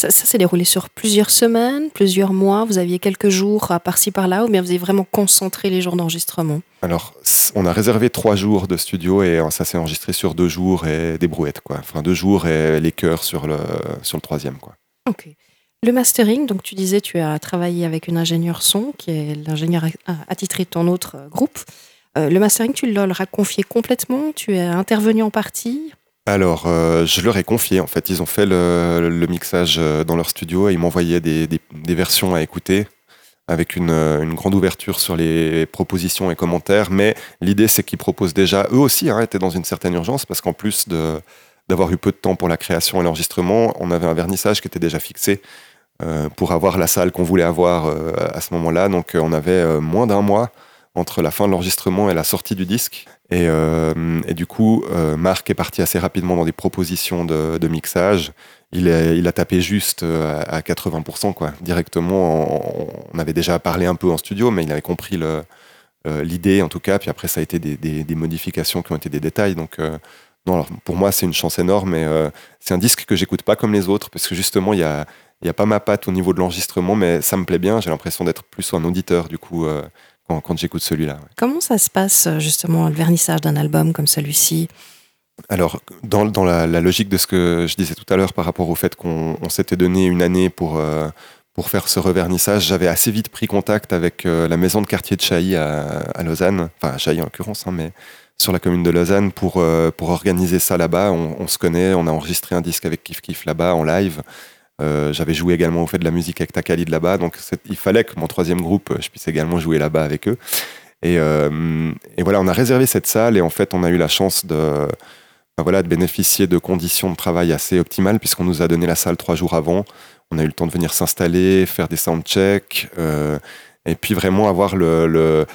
Ça, 0.00 0.12
ça 0.12 0.26
s'est 0.26 0.38
déroulé 0.38 0.62
sur 0.62 0.90
plusieurs 0.90 1.30
semaines, 1.30 1.90
plusieurs 1.90 2.32
mois. 2.32 2.64
Vous 2.64 2.78
aviez 2.78 3.00
quelques 3.00 3.30
jours 3.30 3.72
à 3.72 3.80
par-ci 3.80 4.12
par-là, 4.12 4.44
ou 4.44 4.48
bien 4.48 4.62
vous 4.62 4.68
avez 4.68 4.78
vraiment 4.78 5.04
concentré 5.04 5.70
les 5.70 5.82
jours 5.82 5.96
d'enregistrement 5.96 6.60
Alors, 6.82 7.14
on 7.56 7.66
a 7.66 7.72
réservé 7.72 8.08
trois 8.08 8.36
jours 8.36 8.68
de 8.68 8.76
studio 8.76 9.24
et 9.24 9.42
ça 9.50 9.64
s'est 9.64 9.76
enregistré 9.76 10.12
sur 10.12 10.34
deux 10.34 10.48
jours 10.48 10.86
et 10.86 11.18
des 11.18 11.26
brouettes. 11.26 11.60
Quoi. 11.60 11.78
Enfin, 11.80 12.02
deux 12.02 12.14
jours 12.14 12.46
et 12.46 12.80
les 12.80 12.92
chœurs 12.92 13.24
sur 13.24 13.48
le, 13.48 13.58
sur 14.02 14.16
le 14.16 14.22
troisième. 14.22 14.58
Quoi. 14.58 14.76
Ok. 15.08 15.28
Le 15.84 15.92
mastering, 15.92 16.46
donc 16.46 16.62
tu 16.62 16.76
disais, 16.76 17.00
tu 17.00 17.18
as 17.18 17.38
travaillé 17.40 17.84
avec 17.84 18.08
une 18.08 18.18
ingénieure 18.18 18.62
son, 18.62 18.92
qui 18.98 19.10
est 19.10 19.34
l'ingénieur 19.46 19.84
attitré 20.28 20.64
de 20.64 20.68
ton 20.68 20.86
autre 20.88 21.16
euh, 21.16 21.28
groupe. 21.28 21.58
Euh, 22.16 22.30
le 22.30 22.40
mastering, 22.40 22.72
tu 22.72 22.92
leur 22.92 23.20
as 23.20 23.26
confié 23.26 23.62
complètement? 23.62 24.32
Tu 24.34 24.54
es 24.54 24.60
intervenu 24.60 25.22
en 25.22 25.30
partie? 25.30 25.92
Alors, 26.28 26.64
euh, 26.66 27.06
je 27.06 27.22
leur 27.22 27.38
ai 27.38 27.42
confié, 27.42 27.80
en 27.80 27.86
fait, 27.86 28.10
ils 28.10 28.20
ont 28.20 28.26
fait 28.26 28.44
le, 28.44 29.26
mixage 29.30 29.76
euh, 29.78 30.04
dans 30.04 30.14
leur 30.14 30.28
studio 30.28 30.68
et 30.68 30.74
ils 30.74 30.78
m'envoyaient 30.78 31.20
des, 31.20 31.48
versions 31.86 32.34
à 32.34 32.42
écouter 32.42 32.86
avec 33.46 33.76
une, 33.76 33.88
euh, 33.88 34.20
une 34.20 34.34
grande 34.34 34.54
ouverture 34.54 35.00
sur 35.00 35.16
les 35.16 35.64
propositions 35.64 36.30
et 36.30 36.36
commentaires. 36.36 36.90
Mais 36.90 37.14
l'idée, 37.40 37.66
c'est 37.66 37.82
qu'ils 37.82 37.96
proposent 37.96 38.34
déjà, 38.34 38.66
eux 38.72 38.76
aussi, 38.76 39.08
hein, 39.08 39.20
étaient 39.20 39.38
dans 39.38 39.48
une 39.48 39.64
certaine 39.64 39.94
urgence 39.94 40.26
parce 40.26 40.42
qu'en 40.42 40.52
plus 40.52 40.86
d'avoir 41.66 41.90
eu 41.92 41.96
peu 41.96 42.10
de 42.10 42.16
temps 42.16 42.36
pour 42.36 42.50
la 42.50 42.58
création 42.58 43.00
et 43.00 43.04
l'enregistrement, 43.04 43.72
on 43.80 43.90
avait 43.90 44.06
un 44.06 44.12
vernissage 44.12 44.60
qui 44.60 44.68
était 44.68 44.78
déjà 44.78 44.98
fixé 44.98 45.40
pour 46.36 46.52
avoir 46.52 46.76
la 46.76 46.86
salle 46.88 47.10
qu'on 47.10 47.24
voulait 47.24 47.42
avoir 47.42 47.86
à 48.34 48.40
ce 48.42 48.52
moment-là. 48.52 48.88
Donc, 48.88 49.12
on 49.14 49.32
avait 49.32 49.80
moins 49.80 50.06
d'un 50.06 50.20
mois 50.20 50.52
entre 50.94 51.22
la 51.22 51.30
fin 51.30 51.46
de 51.46 51.52
l'enregistrement 51.52 52.10
et 52.10 52.14
la 52.14 52.24
sortie 52.24 52.54
du 52.54 52.66
disque. 52.66 53.06
Et, 53.30 53.46
euh, 53.46 54.22
et 54.26 54.32
du 54.32 54.46
coup, 54.46 54.84
euh, 54.90 55.16
Marc 55.16 55.50
est 55.50 55.54
parti 55.54 55.82
assez 55.82 55.98
rapidement 55.98 56.34
dans 56.36 56.46
des 56.46 56.52
propositions 56.52 57.24
de, 57.24 57.68
mixage. 57.68 58.32
Il, 58.72 58.88
a 58.88 59.32
tapé 59.32 59.60
juste 59.60 60.02
euh, 60.02 60.42
à 60.46 60.56
à 60.56 60.60
80%, 60.60 61.34
quoi. 61.34 61.52
Directement, 61.60 63.12
on, 63.14 63.18
avait 63.18 63.32
déjà 63.34 63.58
parlé 63.58 63.86
un 63.86 63.94
peu 63.94 64.10
en 64.10 64.16
studio, 64.16 64.50
mais 64.50 64.64
il 64.64 64.72
avait 64.72 64.82
compris 64.82 65.20
l'idée, 66.06 66.62
en 66.62 66.68
tout 66.68 66.80
cas. 66.80 66.98
Puis 66.98 67.10
après, 67.10 67.28
ça 67.28 67.40
a 67.40 67.42
été 67.42 67.58
des, 67.58 68.14
modifications 68.14 68.82
qui 68.82 68.92
ont 68.92 68.96
été 68.96 69.10
des 69.10 69.20
détails. 69.20 69.54
Donc, 69.54 69.78
non, 70.46 70.54
alors, 70.54 70.68
pour 70.84 70.96
moi, 70.96 71.12
c'est 71.12 71.26
une 71.26 71.34
chance 71.34 71.58
énorme. 71.58 71.94
Et 71.94 72.06
c'est 72.60 72.72
un 72.74 72.78
disque 72.78 73.04
que 73.04 73.14
j'écoute 73.16 73.42
pas 73.42 73.56
comme 73.56 73.74
les 73.74 73.88
autres, 73.90 74.08
parce 74.10 74.26
que 74.26 74.34
justement, 74.34 74.72
il 74.72 74.80
y 74.80 74.84
a, 74.84 75.06
a 75.46 75.52
pas 75.52 75.66
ma 75.66 75.80
patte 75.80 76.08
au 76.08 76.12
niveau 76.12 76.32
de 76.32 76.38
l'enregistrement, 76.38 76.94
mais 76.94 77.20
ça 77.20 77.36
me 77.36 77.44
plaît 77.44 77.58
bien. 77.58 77.80
J'ai 77.82 77.90
l'impression 77.90 78.24
d'être 78.24 78.44
plus 78.44 78.72
un 78.72 78.84
auditeur, 78.84 79.28
du 79.28 79.36
coup, 79.38 79.66
quand, 80.28 80.40
quand 80.40 80.56
j'écoute 80.58 80.82
celui-là. 80.82 81.14
ouais. 81.14 81.28
Comment 81.36 81.60
ça 81.60 81.78
se 81.78 81.90
passe, 81.90 82.26
euh, 82.26 82.38
justement, 82.38 82.88
le 82.88 82.94
vernissage 82.94 83.40
d'un 83.40 83.56
album 83.56 83.92
comme 83.92 84.06
celui-ci? 84.06 84.68
Alors, 85.48 85.80
dans, 86.02 86.24
dans 86.26 86.44
la, 86.44 86.66
la 86.66 86.80
logique 86.80 87.08
de 87.08 87.16
ce 87.16 87.26
que 87.26 87.66
je 87.68 87.76
disais 87.76 87.94
tout 87.94 88.12
à 88.12 88.16
l'heure 88.16 88.32
par 88.32 88.44
rapport 88.44 88.68
au 88.68 88.74
fait 88.74 88.96
qu'on 88.96 89.36
on 89.40 89.48
s'était 89.48 89.76
donné 89.76 90.06
une 90.06 90.20
année 90.20 90.50
pour, 90.50 90.78
euh, 90.78 91.08
pour 91.54 91.70
faire 91.70 91.88
ce 91.88 92.00
revernissage, 92.00 92.66
j'avais 92.66 92.88
assez 92.88 93.12
vite 93.12 93.28
pris 93.28 93.46
contact 93.46 93.92
avec 93.92 94.26
euh, 94.26 94.48
la 94.48 94.56
maison 94.56 94.82
de 94.82 94.86
quartier 94.86 95.16
de 95.16 95.22
Chailly 95.22 95.54
à, 95.54 96.00
à 96.14 96.22
Lausanne, 96.24 96.68
enfin 96.76 96.94
à 96.94 96.98
Chailly 96.98 97.20
en 97.20 97.24
l'occurrence, 97.24 97.66
hein, 97.66 97.72
mais 97.72 97.92
sur 98.36 98.52
la 98.52 98.58
commune 98.58 98.82
de 98.82 98.90
Lausanne 98.90 99.30
pour, 99.30 99.54
euh, 99.58 99.90
pour 99.90 100.10
organiser 100.10 100.58
ça 100.58 100.76
là-bas. 100.76 101.12
On, 101.12 101.36
on 101.38 101.46
se 101.46 101.58
connaît, 101.58 101.94
on 101.94 102.06
a 102.08 102.10
enregistré 102.10 102.56
un 102.56 102.60
disque 102.60 102.84
avec 102.84 103.04
Kif 103.04 103.20
Kif 103.20 103.44
là-bas 103.44 103.74
en 103.74 103.84
live. 103.84 104.22
Euh, 104.80 105.12
J'avais 105.12 105.34
joué 105.34 105.54
également 105.54 105.82
au 105.82 105.86
fait 105.86 105.98
de 105.98 106.04
la 106.04 106.10
musique 106.10 106.40
avec 106.40 106.52
Takalid 106.52 106.88
là-bas, 106.88 107.18
donc 107.18 107.36
il 107.68 107.76
fallait 107.76 108.04
que 108.04 108.18
mon 108.18 108.26
troisième 108.26 108.60
groupe, 108.60 108.94
je 109.00 109.08
puisse 109.08 109.26
également 109.28 109.58
jouer 109.58 109.78
là-bas 109.78 110.04
avec 110.04 110.28
eux. 110.28 110.36
Et, 111.02 111.18
euh, 111.18 111.92
et 112.16 112.22
voilà, 112.22 112.40
on 112.40 112.48
a 112.48 112.52
réservé 112.52 112.86
cette 112.86 113.06
salle 113.06 113.36
et 113.36 113.40
en 113.40 113.50
fait, 113.50 113.72
on 113.74 113.84
a 113.84 113.88
eu 113.90 113.96
la 113.96 114.08
chance 114.08 114.46
de, 114.46 114.54
ben 115.56 115.62
voilà, 115.62 115.82
de 115.82 115.88
bénéficier 115.88 116.46
de 116.46 116.58
conditions 116.58 117.10
de 117.10 117.16
travail 117.16 117.52
assez 117.52 117.78
optimales 117.78 118.18
puisqu'on 118.18 118.44
nous 118.44 118.62
a 118.62 118.68
donné 118.68 118.86
la 118.86 118.94
salle 118.96 119.16
trois 119.16 119.34
jours 119.36 119.54
avant. 119.54 119.84
On 120.30 120.38
a 120.38 120.42
eu 120.42 120.46
le 120.46 120.52
temps 120.52 120.66
de 120.66 120.72
venir 120.72 120.92
s'installer, 120.92 121.66
faire 121.66 121.88
des 121.88 121.96
soundchecks 121.96 122.88
euh, 122.98 123.38
et 123.86 123.94
puis 123.94 124.12
vraiment 124.14 124.48
avoir 124.48 124.76
le- 124.76 125.46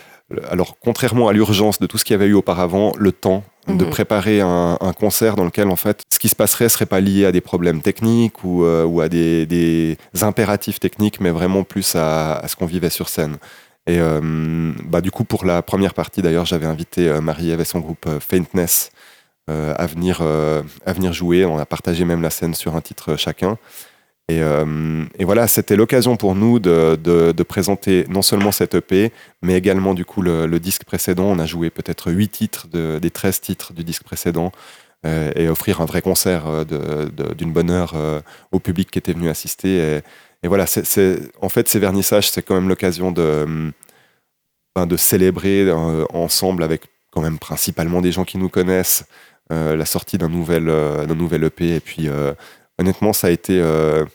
alors 0.49 0.77
contrairement 0.79 1.27
à 1.27 1.33
l'urgence 1.33 1.77
de 1.79 1.85
tout 1.85 1.97
ce 1.97 2.05
qu'il 2.05 2.13
y 2.13 2.15
avait 2.15 2.27
eu 2.27 2.33
auparavant, 2.33 2.93
le 2.97 3.11
temps 3.11 3.43
de 3.67 3.85
Mhm. 3.85 3.89
préparer 3.89 4.41
un, 4.41 4.77
un 4.81 4.93
concert 4.93 5.35
dans 5.35 5.45
lequel 5.45 5.69
en 5.69 5.75
fait 5.75 6.01
ce 6.09 6.19
qui 6.19 6.27
se 6.29 6.35
passerait 6.35 6.67
serait 6.69 6.85
pas 6.85 6.99
lié 6.99 7.25
à 7.25 7.31
des 7.31 7.41
problèmes 7.41 7.81
techniques 7.81 8.43
ou, 8.43 8.65
euh, 8.65 8.83
ou 8.85 8.99
à 9.01 9.07
des, 9.09 9.45
des 9.45 9.97
impératifs 10.21 10.79
techniques, 10.79 11.19
mais 11.21 11.29
vraiment 11.29 11.63
plus 11.63 11.95
à, 11.95 12.35
à 12.37 12.47
ce 12.47 12.55
qu'on 12.55 12.65
vivait 12.65 12.89
sur 12.89 13.07
scène. 13.07 13.37
Et 13.87 13.99
euh, 13.99 14.71
bah, 14.85 15.01
du 15.01 15.11
coup, 15.11 15.23
pour 15.25 15.45
la 15.45 15.61
première 15.61 15.93
partie, 15.93 16.21
d'ailleurs, 16.21 16.45
j'avais 16.45 16.65
invité 16.65 17.07
euh, 17.09 17.21
Marie-Ève 17.21 17.61
et 17.61 17.65
son 17.65 17.79
groupe 17.79 18.07
Faintness 18.19 18.91
à, 19.49 19.85
venir, 19.87 20.21
à 20.21 20.93
venir 20.93 21.11
jouer. 21.11 21.43
On 21.43 21.57
a 21.59 21.65
partagé 21.65 22.05
même 22.05 22.21
la 22.21 22.29
scène 22.29 22.53
sur 22.53 22.77
un 22.77 22.81
titre 22.81 23.17
chacun. 23.17 23.57
Et, 24.29 24.41
euh, 24.41 25.05
et 25.19 25.25
voilà, 25.25 25.47
c'était 25.47 25.75
l'occasion 25.75 26.15
pour 26.15 26.33
nous 26.35 26.59
de, 26.59 27.43
présenter 27.43 28.05
non 28.09 28.21
seulement 28.21 28.51
cette 28.53 28.75
EP, 28.75 29.11
mais 29.41 29.55
également 29.55 29.93
du 29.93 30.05
coup 30.05 30.21
le, 30.21 30.47
disque 30.59 30.85
précédent. 30.85 31.25
On 31.25 31.39
a 31.39 31.45
joué 31.45 31.69
peut-être 31.69 32.11
8 32.11 32.29
titres 32.29 32.67
de- 32.71 32.99
des 32.99 33.11
13 33.11 33.41
titres 33.41 33.73
du 33.73 33.83
disque 33.83 34.03
précédent 34.03 34.51
euh, 35.05 35.31
et 35.35 35.49
offrir 35.49 35.81
un 35.81 35.85
vrai 35.85 36.01
concert 36.01 36.45
euh, 36.47 36.63
d'une 37.35 37.51
bonne 37.51 37.69
heure 37.69 37.95
au 38.51 38.59
public 38.59 38.89
qui 38.91 38.99
était 38.99 39.13
venu 39.13 39.29
assister. 39.29 40.01
Et, 40.43 40.47
voilà, 40.47 40.65
en 41.41 41.49
fait, 41.49 41.67
ces 41.69 41.79
vernissages, 41.79 42.29
c'est 42.29 42.41
quand 42.41 42.55
même 42.55 42.69
l'occasion 42.69 43.11
de, 43.11 43.71
ben, 44.75 44.97
célébrer 44.97 45.69
ensemble 46.13 46.63
avec 46.63 46.83
quand 47.11 47.21
même 47.21 47.39
principalement 47.39 48.01
des 48.01 48.11
gens 48.11 48.23
qui 48.25 48.37
nous 48.37 48.49
connaissent 48.49 49.05
la 49.49 49.85
sortie 49.85 50.17
d'un 50.17 50.29
nouvel, 50.29 50.63
nouvel 51.07 51.43
EP. 51.43 51.75
Et 51.75 51.79
puis, 51.79 52.09
honnêtement, 52.79 53.13
ça 53.13 53.27
a 53.27 53.29
été, 53.29 53.59
euh, 53.59 54.05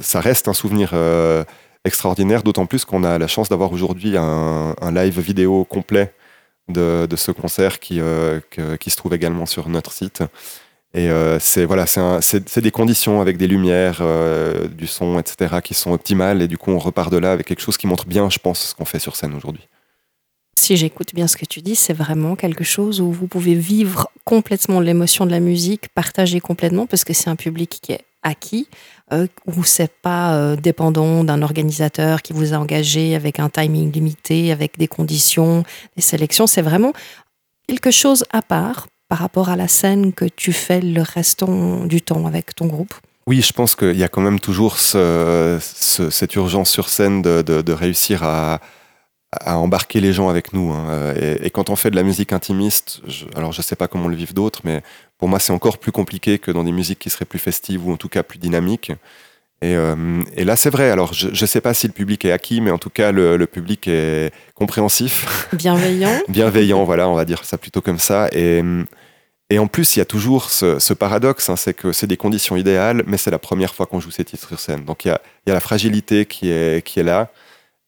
ça 0.00 0.20
reste 0.20 0.48
un 0.48 0.52
souvenir 0.52 0.90
euh, 0.92 1.44
extraordinaire, 1.84 2.42
d'autant 2.42 2.66
plus 2.66 2.84
qu'on 2.84 3.04
a 3.04 3.18
la 3.18 3.26
chance 3.26 3.48
d'avoir 3.48 3.72
aujourd'hui 3.72 4.16
un, 4.16 4.74
live 4.92 5.20
vidéo 5.20 5.64
complet 5.64 6.12
de, 6.68 7.06
ce 7.16 7.30
concert 7.30 7.78
qui, 7.78 8.00
euh, 8.00 8.40
qui 8.80 8.90
se 8.90 8.96
trouve 8.96 9.14
également 9.14 9.46
sur 9.46 9.68
notre 9.68 9.92
site. 9.92 10.22
Et 10.94 11.10
c'est 11.40 11.66
voilà, 11.66 11.84
c'est 11.86 12.58
des 12.58 12.70
conditions 12.70 13.20
avec 13.20 13.36
des 13.36 13.46
lumières, 13.46 14.02
du 14.70 14.86
son, 14.86 15.18
etc., 15.18 15.56
qui 15.62 15.74
sont 15.74 15.92
optimales. 15.92 16.40
Et 16.40 16.48
du 16.48 16.56
coup, 16.56 16.70
on 16.70 16.78
repart 16.78 17.12
de 17.12 17.18
là 17.18 17.32
avec 17.32 17.46
quelque 17.46 17.60
chose 17.60 17.76
qui 17.76 17.86
montre 17.86 18.06
bien, 18.06 18.30
je 18.30 18.38
pense, 18.38 18.68
ce 18.68 18.74
qu'on 18.74 18.86
fait 18.86 18.98
sur 18.98 19.14
scène 19.14 19.34
aujourd'hui. 19.34 19.68
Si 20.58 20.76
j'écoute 20.76 21.14
bien 21.14 21.26
ce 21.28 21.36
que 21.36 21.44
tu 21.44 21.60
dis, 21.60 21.76
c'est 21.76 21.92
vraiment 21.92 22.34
quelque 22.34 22.64
chose 22.64 23.00
où 23.00 23.12
vous 23.12 23.26
pouvez 23.28 23.54
vivre 23.54 24.08
complètement 24.24 24.80
l'émotion 24.80 25.26
de 25.26 25.30
la 25.30 25.38
musique, 25.38 25.88
partager 25.94 26.40
complètement, 26.40 26.86
parce 26.86 27.04
que 27.04 27.12
c'est 27.12 27.28
un 27.30 27.36
public 27.36 27.78
qui 27.82 27.92
est 27.92 28.00
acquis, 28.22 28.66
euh, 29.12 29.28
où 29.46 29.62
c'est 29.62 29.92
pas 30.02 30.34
euh, 30.34 30.56
dépendant 30.56 31.22
d'un 31.22 31.42
organisateur 31.42 32.22
qui 32.22 32.32
vous 32.32 32.54
a 32.54 32.56
engagé 32.56 33.14
avec 33.14 33.38
un 33.38 33.48
timing 33.50 33.92
limité, 33.92 34.50
avec 34.50 34.78
des 34.78 34.88
conditions, 34.88 35.62
des 35.94 36.02
sélections. 36.02 36.46
C'est 36.48 36.62
vraiment 36.62 36.92
quelque 37.68 37.90
chose 37.92 38.24
à 38.32 38.42
part 38.42 38.88
par 39.08 39.18
rapport 39.18 39.50
à 39.50 39.56
la 39.56 39.68
scène 39.68 40.12
que 40.12 40.24
tu 40.24 40.52
fais 40.52 40.80
le 40.80 41.02
restant 41.02 41.84
du 41.84 42.02
temps 42.02 42.26
avec 42.26 42.56
ton 42.56 42.66
groupe. 42.66 42.94
Oui, 43.28 43.40
je 43.42 43.52
pense 43.52 43.76
qu'il 43.76 43.96
y 43.96 44.02
a 44.02 44.08
quand 44.08 44.22
même 44.22 44.40
toujours 44.40 44.78
ce- 44.78 45.58
ce- 45.60 46.10
cette 46.10 46.34
urgence 46.34 46.70
sur 46.70 46.88
scène 46.88 47.22
de 47.22 47.72
réussir 47.72 48.24
à, 48.24 48.60
à 49.32 49.58
embarquer 49.58 50.00
les 50.00 50.12
gens 50.12 50.28
avec 50.28 50.52
nous. 50.52 50.72
hein. 50.72 51.12
Et, 51.20 51.46
et 51.46 51.50
quand 51.50 51.68
on 51.70 51.76
fait 51.76 51.90
de 51.90 51.96
la 51.96 52.02
musique 52.02 52.32
intimiste, 52.32 53.00
je- 53.06 53.26
alors 53.36 53.52
je 53.52 53.60
sais 53.62 53.76
pas 53.76 53.88
comment 53.88 54.08
le 54.08 54.16
vivent 54.16 54.34
d'autres, 54.34 54.60
mais 54.64 54.82
pour 55.18 55.28
moi 55.28 55.38
c'est 55.40 55.52
encore 55.52 55.78
plus 55.78 55.92
compliqué 55.92 56.38
que 56.38 56.50
dans 56.50 56.64
des 56.64 56.72
musiques 56.72 56.98
qui 57.00 57.10
seraient 57.10 57.24
plus 57.24 57.38
festives 57.38 57.86
ou 57.86 57.92
en 57.92 57.96
tout 57.96 58.08
cas 58.08 58.22
plus 58.22 58.38
dynamiques. 58.38 58.92
Et, 59.62 59.74
euh, 59.74 60.22
et 60.36 60.44
là 60.44 60.54
c'est 60.54 60.70
vrai, 60.70 60.90
alors 60.90 61.12
je 61.14 61.28
ne 61.28 61.46
sais 61.46 61.60
pas 61.60 61.74
si 61.74 61.86
le 61.86 61.92
public 61.92 62.24
est 62.24 62.32
acquis, 62.32 62.60
mais 62.60 62.70
en 62.70 62.78
tout 62.78 62.90
cas 62.90 63.10
le, 63.10 63.36
le 63.36 63.46
public 63.46 63.88
est 63.88 64.30
compréhensif 64.54 65.48
Bienveillant. 65.52 66.20
bienveillant, 66.28 66.84
voilà, 66.84 67.08
on 67.08 67.14
va 67.14 67.24
dire 67.24 67.44
ça 67.44 67.56
plutôt 67.58 67.80
comme 67.80 67.98
ça. 67.98 68.28
Et, 68.32 68.62
et 69.48 69.58
en 69.58 69.66
plus, 69.66 69.96
il 69.96 70.00
y 70.00 70.02
a 70.02 70.06
toujours 70.06 70.50
ce, 70.50 70.78
ce 70.78 70.92
paradoxe, 70.92 71.48
hein, 71.50 71.56
c'est 71.56 71.72
que 71.74 71.92
c'est 71.92 72.06
des 72.06 72.16
conditions 72.16 72.56
idéales, 72.56 73.02
mais 73.06 73.16
c'est 73.16 73.30
la 73.30 73.38
première 73.38 73.74
fois 73.74 73.86
qu'on 73.86 74.00
joue 74.00 74.10
ces 74.10 74.24
titres 74.24 74.48
sur 74.48 74.60
scène. 74.60 74.84
Donc 74.84 75.04
il 75.04 75.08
y 75.08 75.10
a, 75.10 75.20
il 75.46 75.50
y 75.50 75.52
a 75.52 75.54
la 75.54 75.60
fragilité 75.60 76.26
qui 76.26 76.50
est, 76.50 76.84
qui 76.84 77.00
est 77.00 77.04
là, 77.04 77.30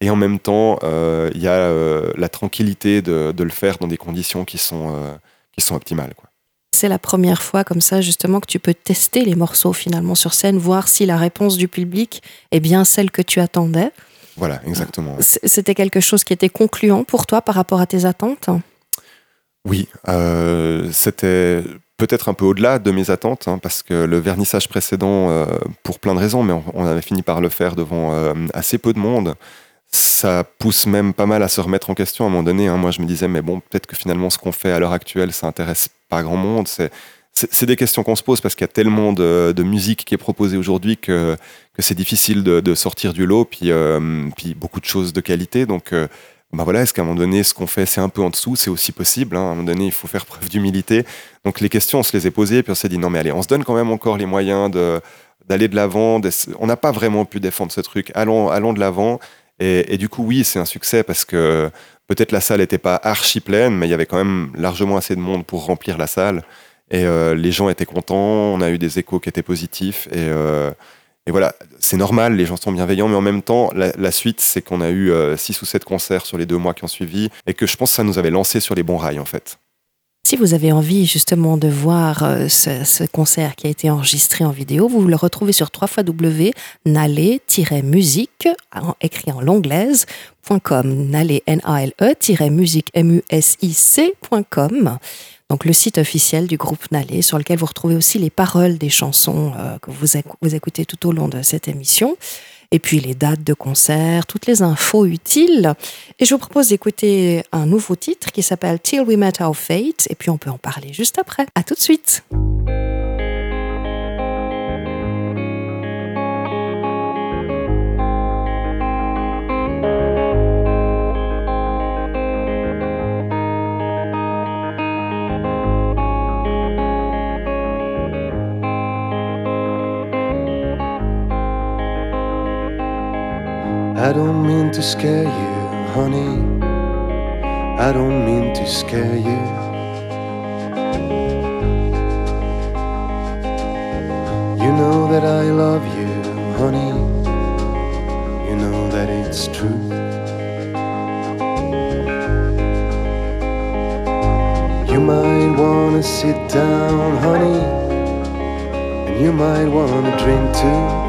et 0.01 0.11
en 0.11 0.17
même 0.17 0.39
temps, 0.39 0.79
euh, 0.83 1.31
il 1.35 1.43
y 1.43 1.49
a 1.49 1.53
euh, 1.53 2.13
la 2.17 2.29
tranquillité 2.29 3.03
de, 3.03 3.33
de 3.33 3.45
le 3.45 3.51
faire 3.51 3.79
dans 3.79 3.89
des 3.89 3.97
conditions 3.97 4.45
qui 4.45 4.59
sont, 4.59 4.95
euh, 4.95 5.15
qui 5.53 5.61
sont 5.61 5.75
optimales. 5.75 6.15
Quoi. 6.15 6.29
C'est 6.73 6.89
la 6.89 6.99
première 6.99 7.43
fois 7.43 7.65
comme 7.65 7.81
ça 7.81 8.01
justement 8.01 8.39
que 8.41 8.47
tu 8.47 8.61
peux 8.61 8.75
tester 8.75 9.25
les 9.25 9.35
morceaux 9.35 9.73
finalement 9.73 10.15
sur 10.15 10.35
scène, 10.35 10.59
voir 10.59 10.87
si 10.87 11.07
la 11.07 11.17
réponse 11.17 11.57
du 11.57 11.67
public 11.67 12.23
est 12.53 12.61
bien 12.61 12.85
celle 12.85 13.11
que 13.11 13.23
tu 13.23 13.41
attendais. 13.41 13.91
Voilà, 14.37 14.61
exactement. 14.65 15.17
C'était 15.19 15.75
quelque 15.75 15.99
chose 15.99 16.23
qui 16.23 16.33
était 16.33 16.49
concluant 16.49 17.03
pour 17.03 17.27
toi 17.27 17.43
par 17.43 17.57
rapport 17.57 17.81
à 17.81 17.87
tes 17.87 18.05
attentes? 18.05 18.49
Oui, 19.67 19.89
euh, 20.09 20.89
c'était. 20.93 21.65
peut-être 21.97 22.29
un 22.29 22.35
peu 22.35 22.45
au-delà 22.45 22.79
de 22.79 22.93
mes 22.93 23.11
attentes, 23.11 23.49
hein, 23.49 23.59
parce 23.59 23.83
que 23.83 24.05
le 24.05 24.19
vernissage 24.19 24.69
précédent, 24.69 25.31
euh, 25.31 25.47
pour 25.83 25.99
plein 25.99 26.15
de 26.15 26.21
raisons, 26.21 26.45
mais 26.45 26.53
on, 26.53 26.63
on 26.75 26.87
avait 26.87 27.03
fini 27.03 27.23
par 27.23 27.41
le 27.41 27.49
faire 27.49 27.75
devant 27.75 28.13
euh, 28.13 28.35
assez 28.55 28.79
peu 28.79 28.93
de 28.93 29.01
monde. 29.01 29.35
Ça 29.91 30.45
pousse 30.59 30.87
même 30.87 31.15
pas 31.15 31.27
mal 31.27 31.43
à 31.43 31.49
se 31.49 31.61
remettre 31.61 31.89
en 31.91 31.95
question 31.95 32.25
à 32.25 32.29
un 32.29 32.31
moment 32.31 32.43
donné. 32.43 32.69
hein. 32.69 32.77
Moi, 32.77 32.91
je 32.91 33.01
me 33.01 33.07
disais, 33.07 33.27
mais 33.29 33.41
bon, 33.41 33.61
peut-être 33.61 33.87
que 33.87 33.97
finalement, 33.97 34.29
ce 34.31 34.37
qu'on 34.39 34.53
fait 34.53 34.71
à 34.71 34.79
l'heure 34.79 34.93
actuelle, 34.93 35.33
ça 35.33 35.47
intéresse 35.47 35.89
pas 36.09 36.23
grand 36.23 36.37
monde. 36.37 36.69
C'est 36.69 36.91
c'est 37.35 37.67
des 37.67 37.77
questions 37.77 38.03
qu'on 38.03 38.17
se 38.17 38.23
pose 38.25 38.41
parce 38.41 38.57
qu'il 38.57 38.65
y 38.65 38.71
a 38.71 38.73
tellement 38.73 39.13
de, 39.13 39.53
de 39.55 39.63
musique 39.63 40.05
qui 40.05 40.15
est 40.15 40.19
proposée 40.19 40.57
aujourd'hui 40.57 40.97
que, 40.97 41.37
que 41.73 41.83
c'est 41.83 41.95
difficile 41.95 42.43
de, 42.43 42.75
sortir 42.75 43.13
du 43.13 43.27
lot, 43.27 43.45
puis, 43.45 43.71
euh, 43.71 44.29
puis 44.37 44.55
beaucoup 44.55 44.81
de 44.81 44.85
choses 44.87 45.13
de 45.13 45.21
qualité. 45.21 45.65
Donc, 45.65 45.93
euh, 45.93 46.09
bah 46.53 46.65
voilà, 46.65 46.81
est-ce 46.83 46.93
qu'à 46.93 47.03
un 47.03 47.05
moment 47.05 47.19
donné, 47.21 47.45
ce 47.45 47.55
qu'on 47.55 47.69
fait, 47.69 47.87
c'est 47.87 48.01
un 48.01 48.09
peu 48.09 48.23
en 48.23 48.31
dessous? 48.31 48.57
C'est 48.57 48.71
aussi 48.71 48.91
possible. 48.91 49.37
hein. 49.37 49.41
À 49.41 49.45
un 49.45 49.49
moment 49.51 49.63
donné, 49.63 49.87
il 49.87 49.93
faut 49.93 50.09
faire 50.09 50.27
preuve 50.27 50.49
d'humilité. 50.49 51.05
Donc, 51.45 51.61
les 51.61 51.69
questions, 51.69 52.01
on 52.01 52.03
se 52.03 52.17
les 52.17 52.27
est 52.27 52.33
posées, 52.33 52.65
puis 52.65 52.73
on 52.73 52.75
s'est 52.75 52.89
dit, 52.89 52.99
non, 52.99 53.09
mais 53.09 53.21
allez, 53.21 53.31
on 53.31 53.43
se 53.43 53.49
donne 53.49 53.63
quand 53.63 53.75
même 53.75 53.91
encore 53.93 54.17
les 54.17 54.27
moyens 54.27 54.71
de 54.71 55.01
d'aller 55.49 55.69
de 55.69 55.77
l'avant. 55.77 56.21
On 56.59 56.67
n'a 56.67 56.77
pas 56.77 56.91
vraiment 56.93 57.25
pu 57.25 57.39
défendre 57.41 57.71
ce 57.73 57.81
truc. 57.81 58.11
Allons, 58.15 58.51
allons 58.51 58.73
de 58.75 58.81
l'avant. 58.81 59.21
Et, 59.61 59.99
du 59.99 60.09
coup, 60.09 60.25
oui, 60.25 60.45
c'est 60.45 60.59
un 60.59 60.65
succès 60.65 61.03
parce 61.03 61.25
que 61.25 61.71
peut-être 62.07 62.33
la 62.33 62.41
salle 62.41 62.61
n'était 62.61 62.79
pas 62.79 62.99
archi 63.03 63.41
pleine, 63.41 63.75
mais 63.75 63.87
il 63.87 63.91
y 63.91 63.95
avait 63.95 64.07
quand 64.07 64.17
même 64.17 64.53
largement 64.57 64.97
assez 64.97 65.17
de 65.17 65.21
monde 65.21 65.45
pour 65.45 65.67
remplir 65.67 65.99
la 65.99 66.07
salle. 66.07 66.43
Et 66.91 67.05
euh, 67.05 67.35
les 67.35 67.53
gens 67.53 67.69
étaient 67.69 67.85
contents, 67.85 68.17
on 68.17 68.61
a 68.61 68.71
eu 68.71 68.79
des 68.79 68.99
échos 68.99 69.21
qui 69.21 69.29
étaient 69.29 69.43
positifs. 69.43 70.09
Et, 70.13 70.17
euh, 70.17 70.71
voilà, 71.27 71.55
c'est 71.79 71.99
normal, 71.99 72.37
les 72.37 72.47
gens 72.47 72.57
sont 72.57 72.73
bienveillants, 72.73 73.09
mais 73.09 73.17
en 73.17 73.21
même 73.21 73.43
temps, 73.43 73.71
la, 73.75 74.13
suite, 74.13 74.41
c'est 74.41 74.63
qu'on 74.63 74.81
a 74.81 74.89
eu 74.89 75.11
euh, 75.11 75.37
six 75.37 75.61
ou 75.61 75.67
sept 75.67 75.85
concerts 75.85 76.25
sur 76.25 76.39
les 76.39 76.47
deux 76.47 76.57
mois 76.57 76.73
qui 76.73 76.85
ont 76.85 76.89
suivi, 76.89 77.29
et 77.47 77.53
que 77.53 77.67
je 77.67 77.77
pense 77.77 77.91
que 77.91 77.97
ça 77.97 78.05
nous 78.05 78.19
avait 78.19 78.31
lancé 78.31 78.61
sur 78.61 78.75
les 78.75 78.83
bons 78.83 78.97
rails, 78.97 79.19
en 79.19 79.27
fait. 79.27 79.59
Si 80.29 80.37
vous 80.37 80.53
avez 80.53 80.73
envie 80.73 81.07
justement 81.07 81.57
de 81.57 81.69
voir 81.69 82.23
euh, 82.23 82.49
ce, 82.49 82.85
ce 82.85 83.05
concert 83.05 83.57
qui 83.57 83.67
a 83.67 83.71
été 83.71 83.89
enregistré 83.89 84.45
en 84.45 84.51
vidéo, 84.51 84.87
vous 84.87 85.09
le 85.09 85.17
retrouvez 85.17 85.53
sur 85.53 85.71
www.nale-musique, 85.75 88.49
écrit 89.01 89.33
en 89.33 89.41
.com, 90.63 91.09
nale, 91.09 91.41
N-A-L-E, 91.47 92.51
musique-M-U-S-I-C.com. 92.51 94.99
Donc 95.49 95.65
le 95.65 95.73
site 95.73 95.97
officiel 95.97 96.47
du 96.47 96.59
groupe 96.59 96.93
Nalé, 96.93 97.23
sur 97.23 97.39
lequel 97.39 97.59
vous 97.59 97.65
retrouvez 97.65 97.97
aussi 97.97 98.19
les 98.19 98.29
paroles 98.29 98.77
des 98.77 98.91
chansons 98.91 99.55
euh, 99.59 99.79
que 99.79 99.91
vous 99.91 100.19
écoutez 100.55 100.85
tout 100.85 101.09
au 101.09 101.13
long 101.13 101.29
de 101.29 101.41
cette 101.41 101.69
émission. 101.69 102.19
Et 102.71 102.79
puis 102.79 103.01
les 103.01 103.15
dates 103.15 103.43
de 103.43 103.55
concert, 103.55 104.27
toutes 104.27 104.47
les 104.47 104.63
infos 104.63 105.07
utiles. 105.07 105.73
Et 106.19 106.27
je 106.27 106.35
vous 106.35 106.39
propose 106.39 106.69
d'écouter 106.69 107.43
un 107.51 107.65
nouveau 107.65 107.97
titre 107.97 108.31
qui 108.31 108.43
s'appelle 108.43 108.79
Till 108.79 109.03
We 109.03 109.17
Met 109.17 109.41
Our 109.41 109.57
Fate. 109.57 110.07
Et 110.11 110.15
puis 110.15 110.29
on 110.29 110.37
peut 110.37 110.51
en 110.51 110.59
parler 110.59 110.93
juste 110.93 111.19
après. 111.19 111.47
À 111.55 111.63
tout 111.63 111.75
de 111.75 111.81
suite. 111.81 112.25
I 134.09 134.13
don't 134.15 134.47
mean 134.47 134.71
to 134.71 134.81
scare 134.81 135.25
you, 135.25 135.53
honey. 135.93 136.33
I 137.79 137.93
don't 137.93 138.25
mean 138.25 138.55
to 138.55 138.67
scare 138.67 139.19
you. 139.29 139.41
You 144.65 144.71
know 144.81 145.13
that 145.13 145.25
I 145.25 145.43
love 145.51 145.85
you, 145.99 146.11
honey. 146.57 146.89
You 148.49 148.57
know 148.57 148.89
that 148.93 149.11
it's 149.11 149.47
true. 149.49 149.79
You 154.91 155.01
might 155.01 155.55
wanna 155.55 156.03
sit 156.03 156.49
down, 156.49 157.19
honey. 157.19 157.61
And 159.07 159.21
you 159.21 159.33
might 159.35 159.69
wanna 159.69 160.17
drink 160.17 160.57
too. 160.57 161.08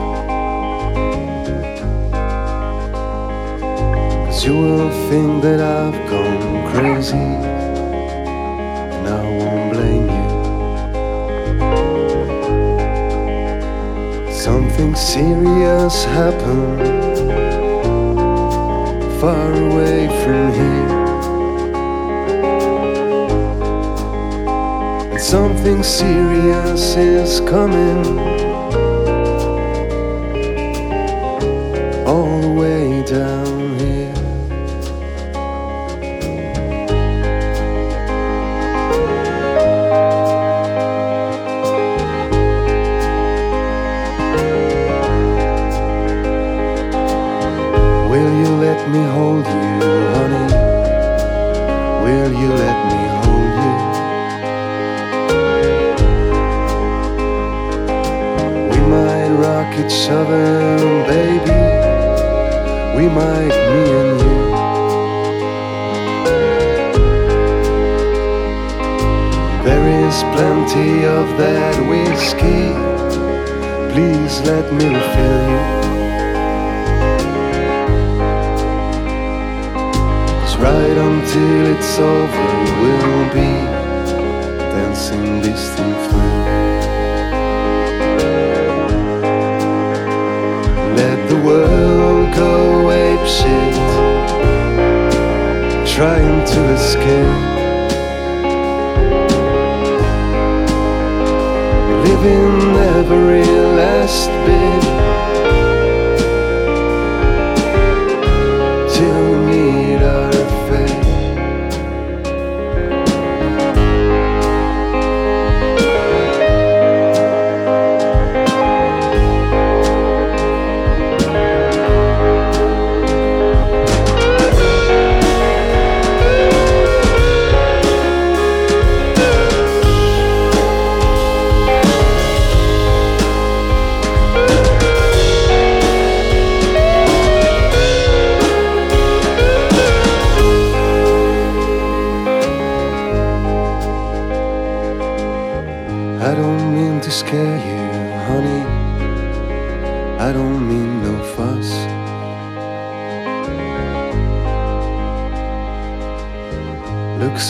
You 4.45 4.55
will 4.57 4.89
think 5.09 5.41
that 5.41 5.59
I've 5.59 6.09
gone 6.09 6.71
crazy, 6.71 7.17
and 8.95 9.07
I 9.07 9.23
won't 9.37 9.73
blame 9.73 10.07
you. 10.17 10.29
Something 14.31 14.95
serious 14.95 16.05
happened 16.05 16.79
far 19.19 19.51
away 19.51 20.07
from 20.23 20.53
here. 20.53 20.89
And 25.11 25.21
something 25.21 25.83
serious 25.83 26.95
is 26.95 27.41
coming 27.41 28.48
each 59.79 60.09
other, 60.09 60.77
baby. 61.07 61.59
We 62.97 63.07
might, 63.07 63.55
me 63.71 63.83
and 63.99 64.21
you. 64.21 64.39
There 69.63 69.87
is 70.05 70.15
plenty 70.35 71.05
of 71.05 71.25
that 71.37 71.75
whiskey. 71.89 72.65
Please 73.93 74.41
let 74.41 74.65
me 74.73 74.85
refill 74.95 75.41
you. 75.53 75.63
Cause 80.39 80.57
right 80.57 80.97
until 81.09 81.61
it's 81.73 81.99
over, 81.99 82.47
we'll 82.81 83.27
be 83.33 83.53
dancing 84.73 85.41
this 85.41 85.73
thing 85.75 85.93
through. 86.09 86.38
Shit, 93.29 93.75
trying 95.85 96.39
to 96.53 96.61
escape. 96.73 97.45
Living 102.05 102.75
every 102.97 103.45
last 103.77 104.29
bit 104.45 104.83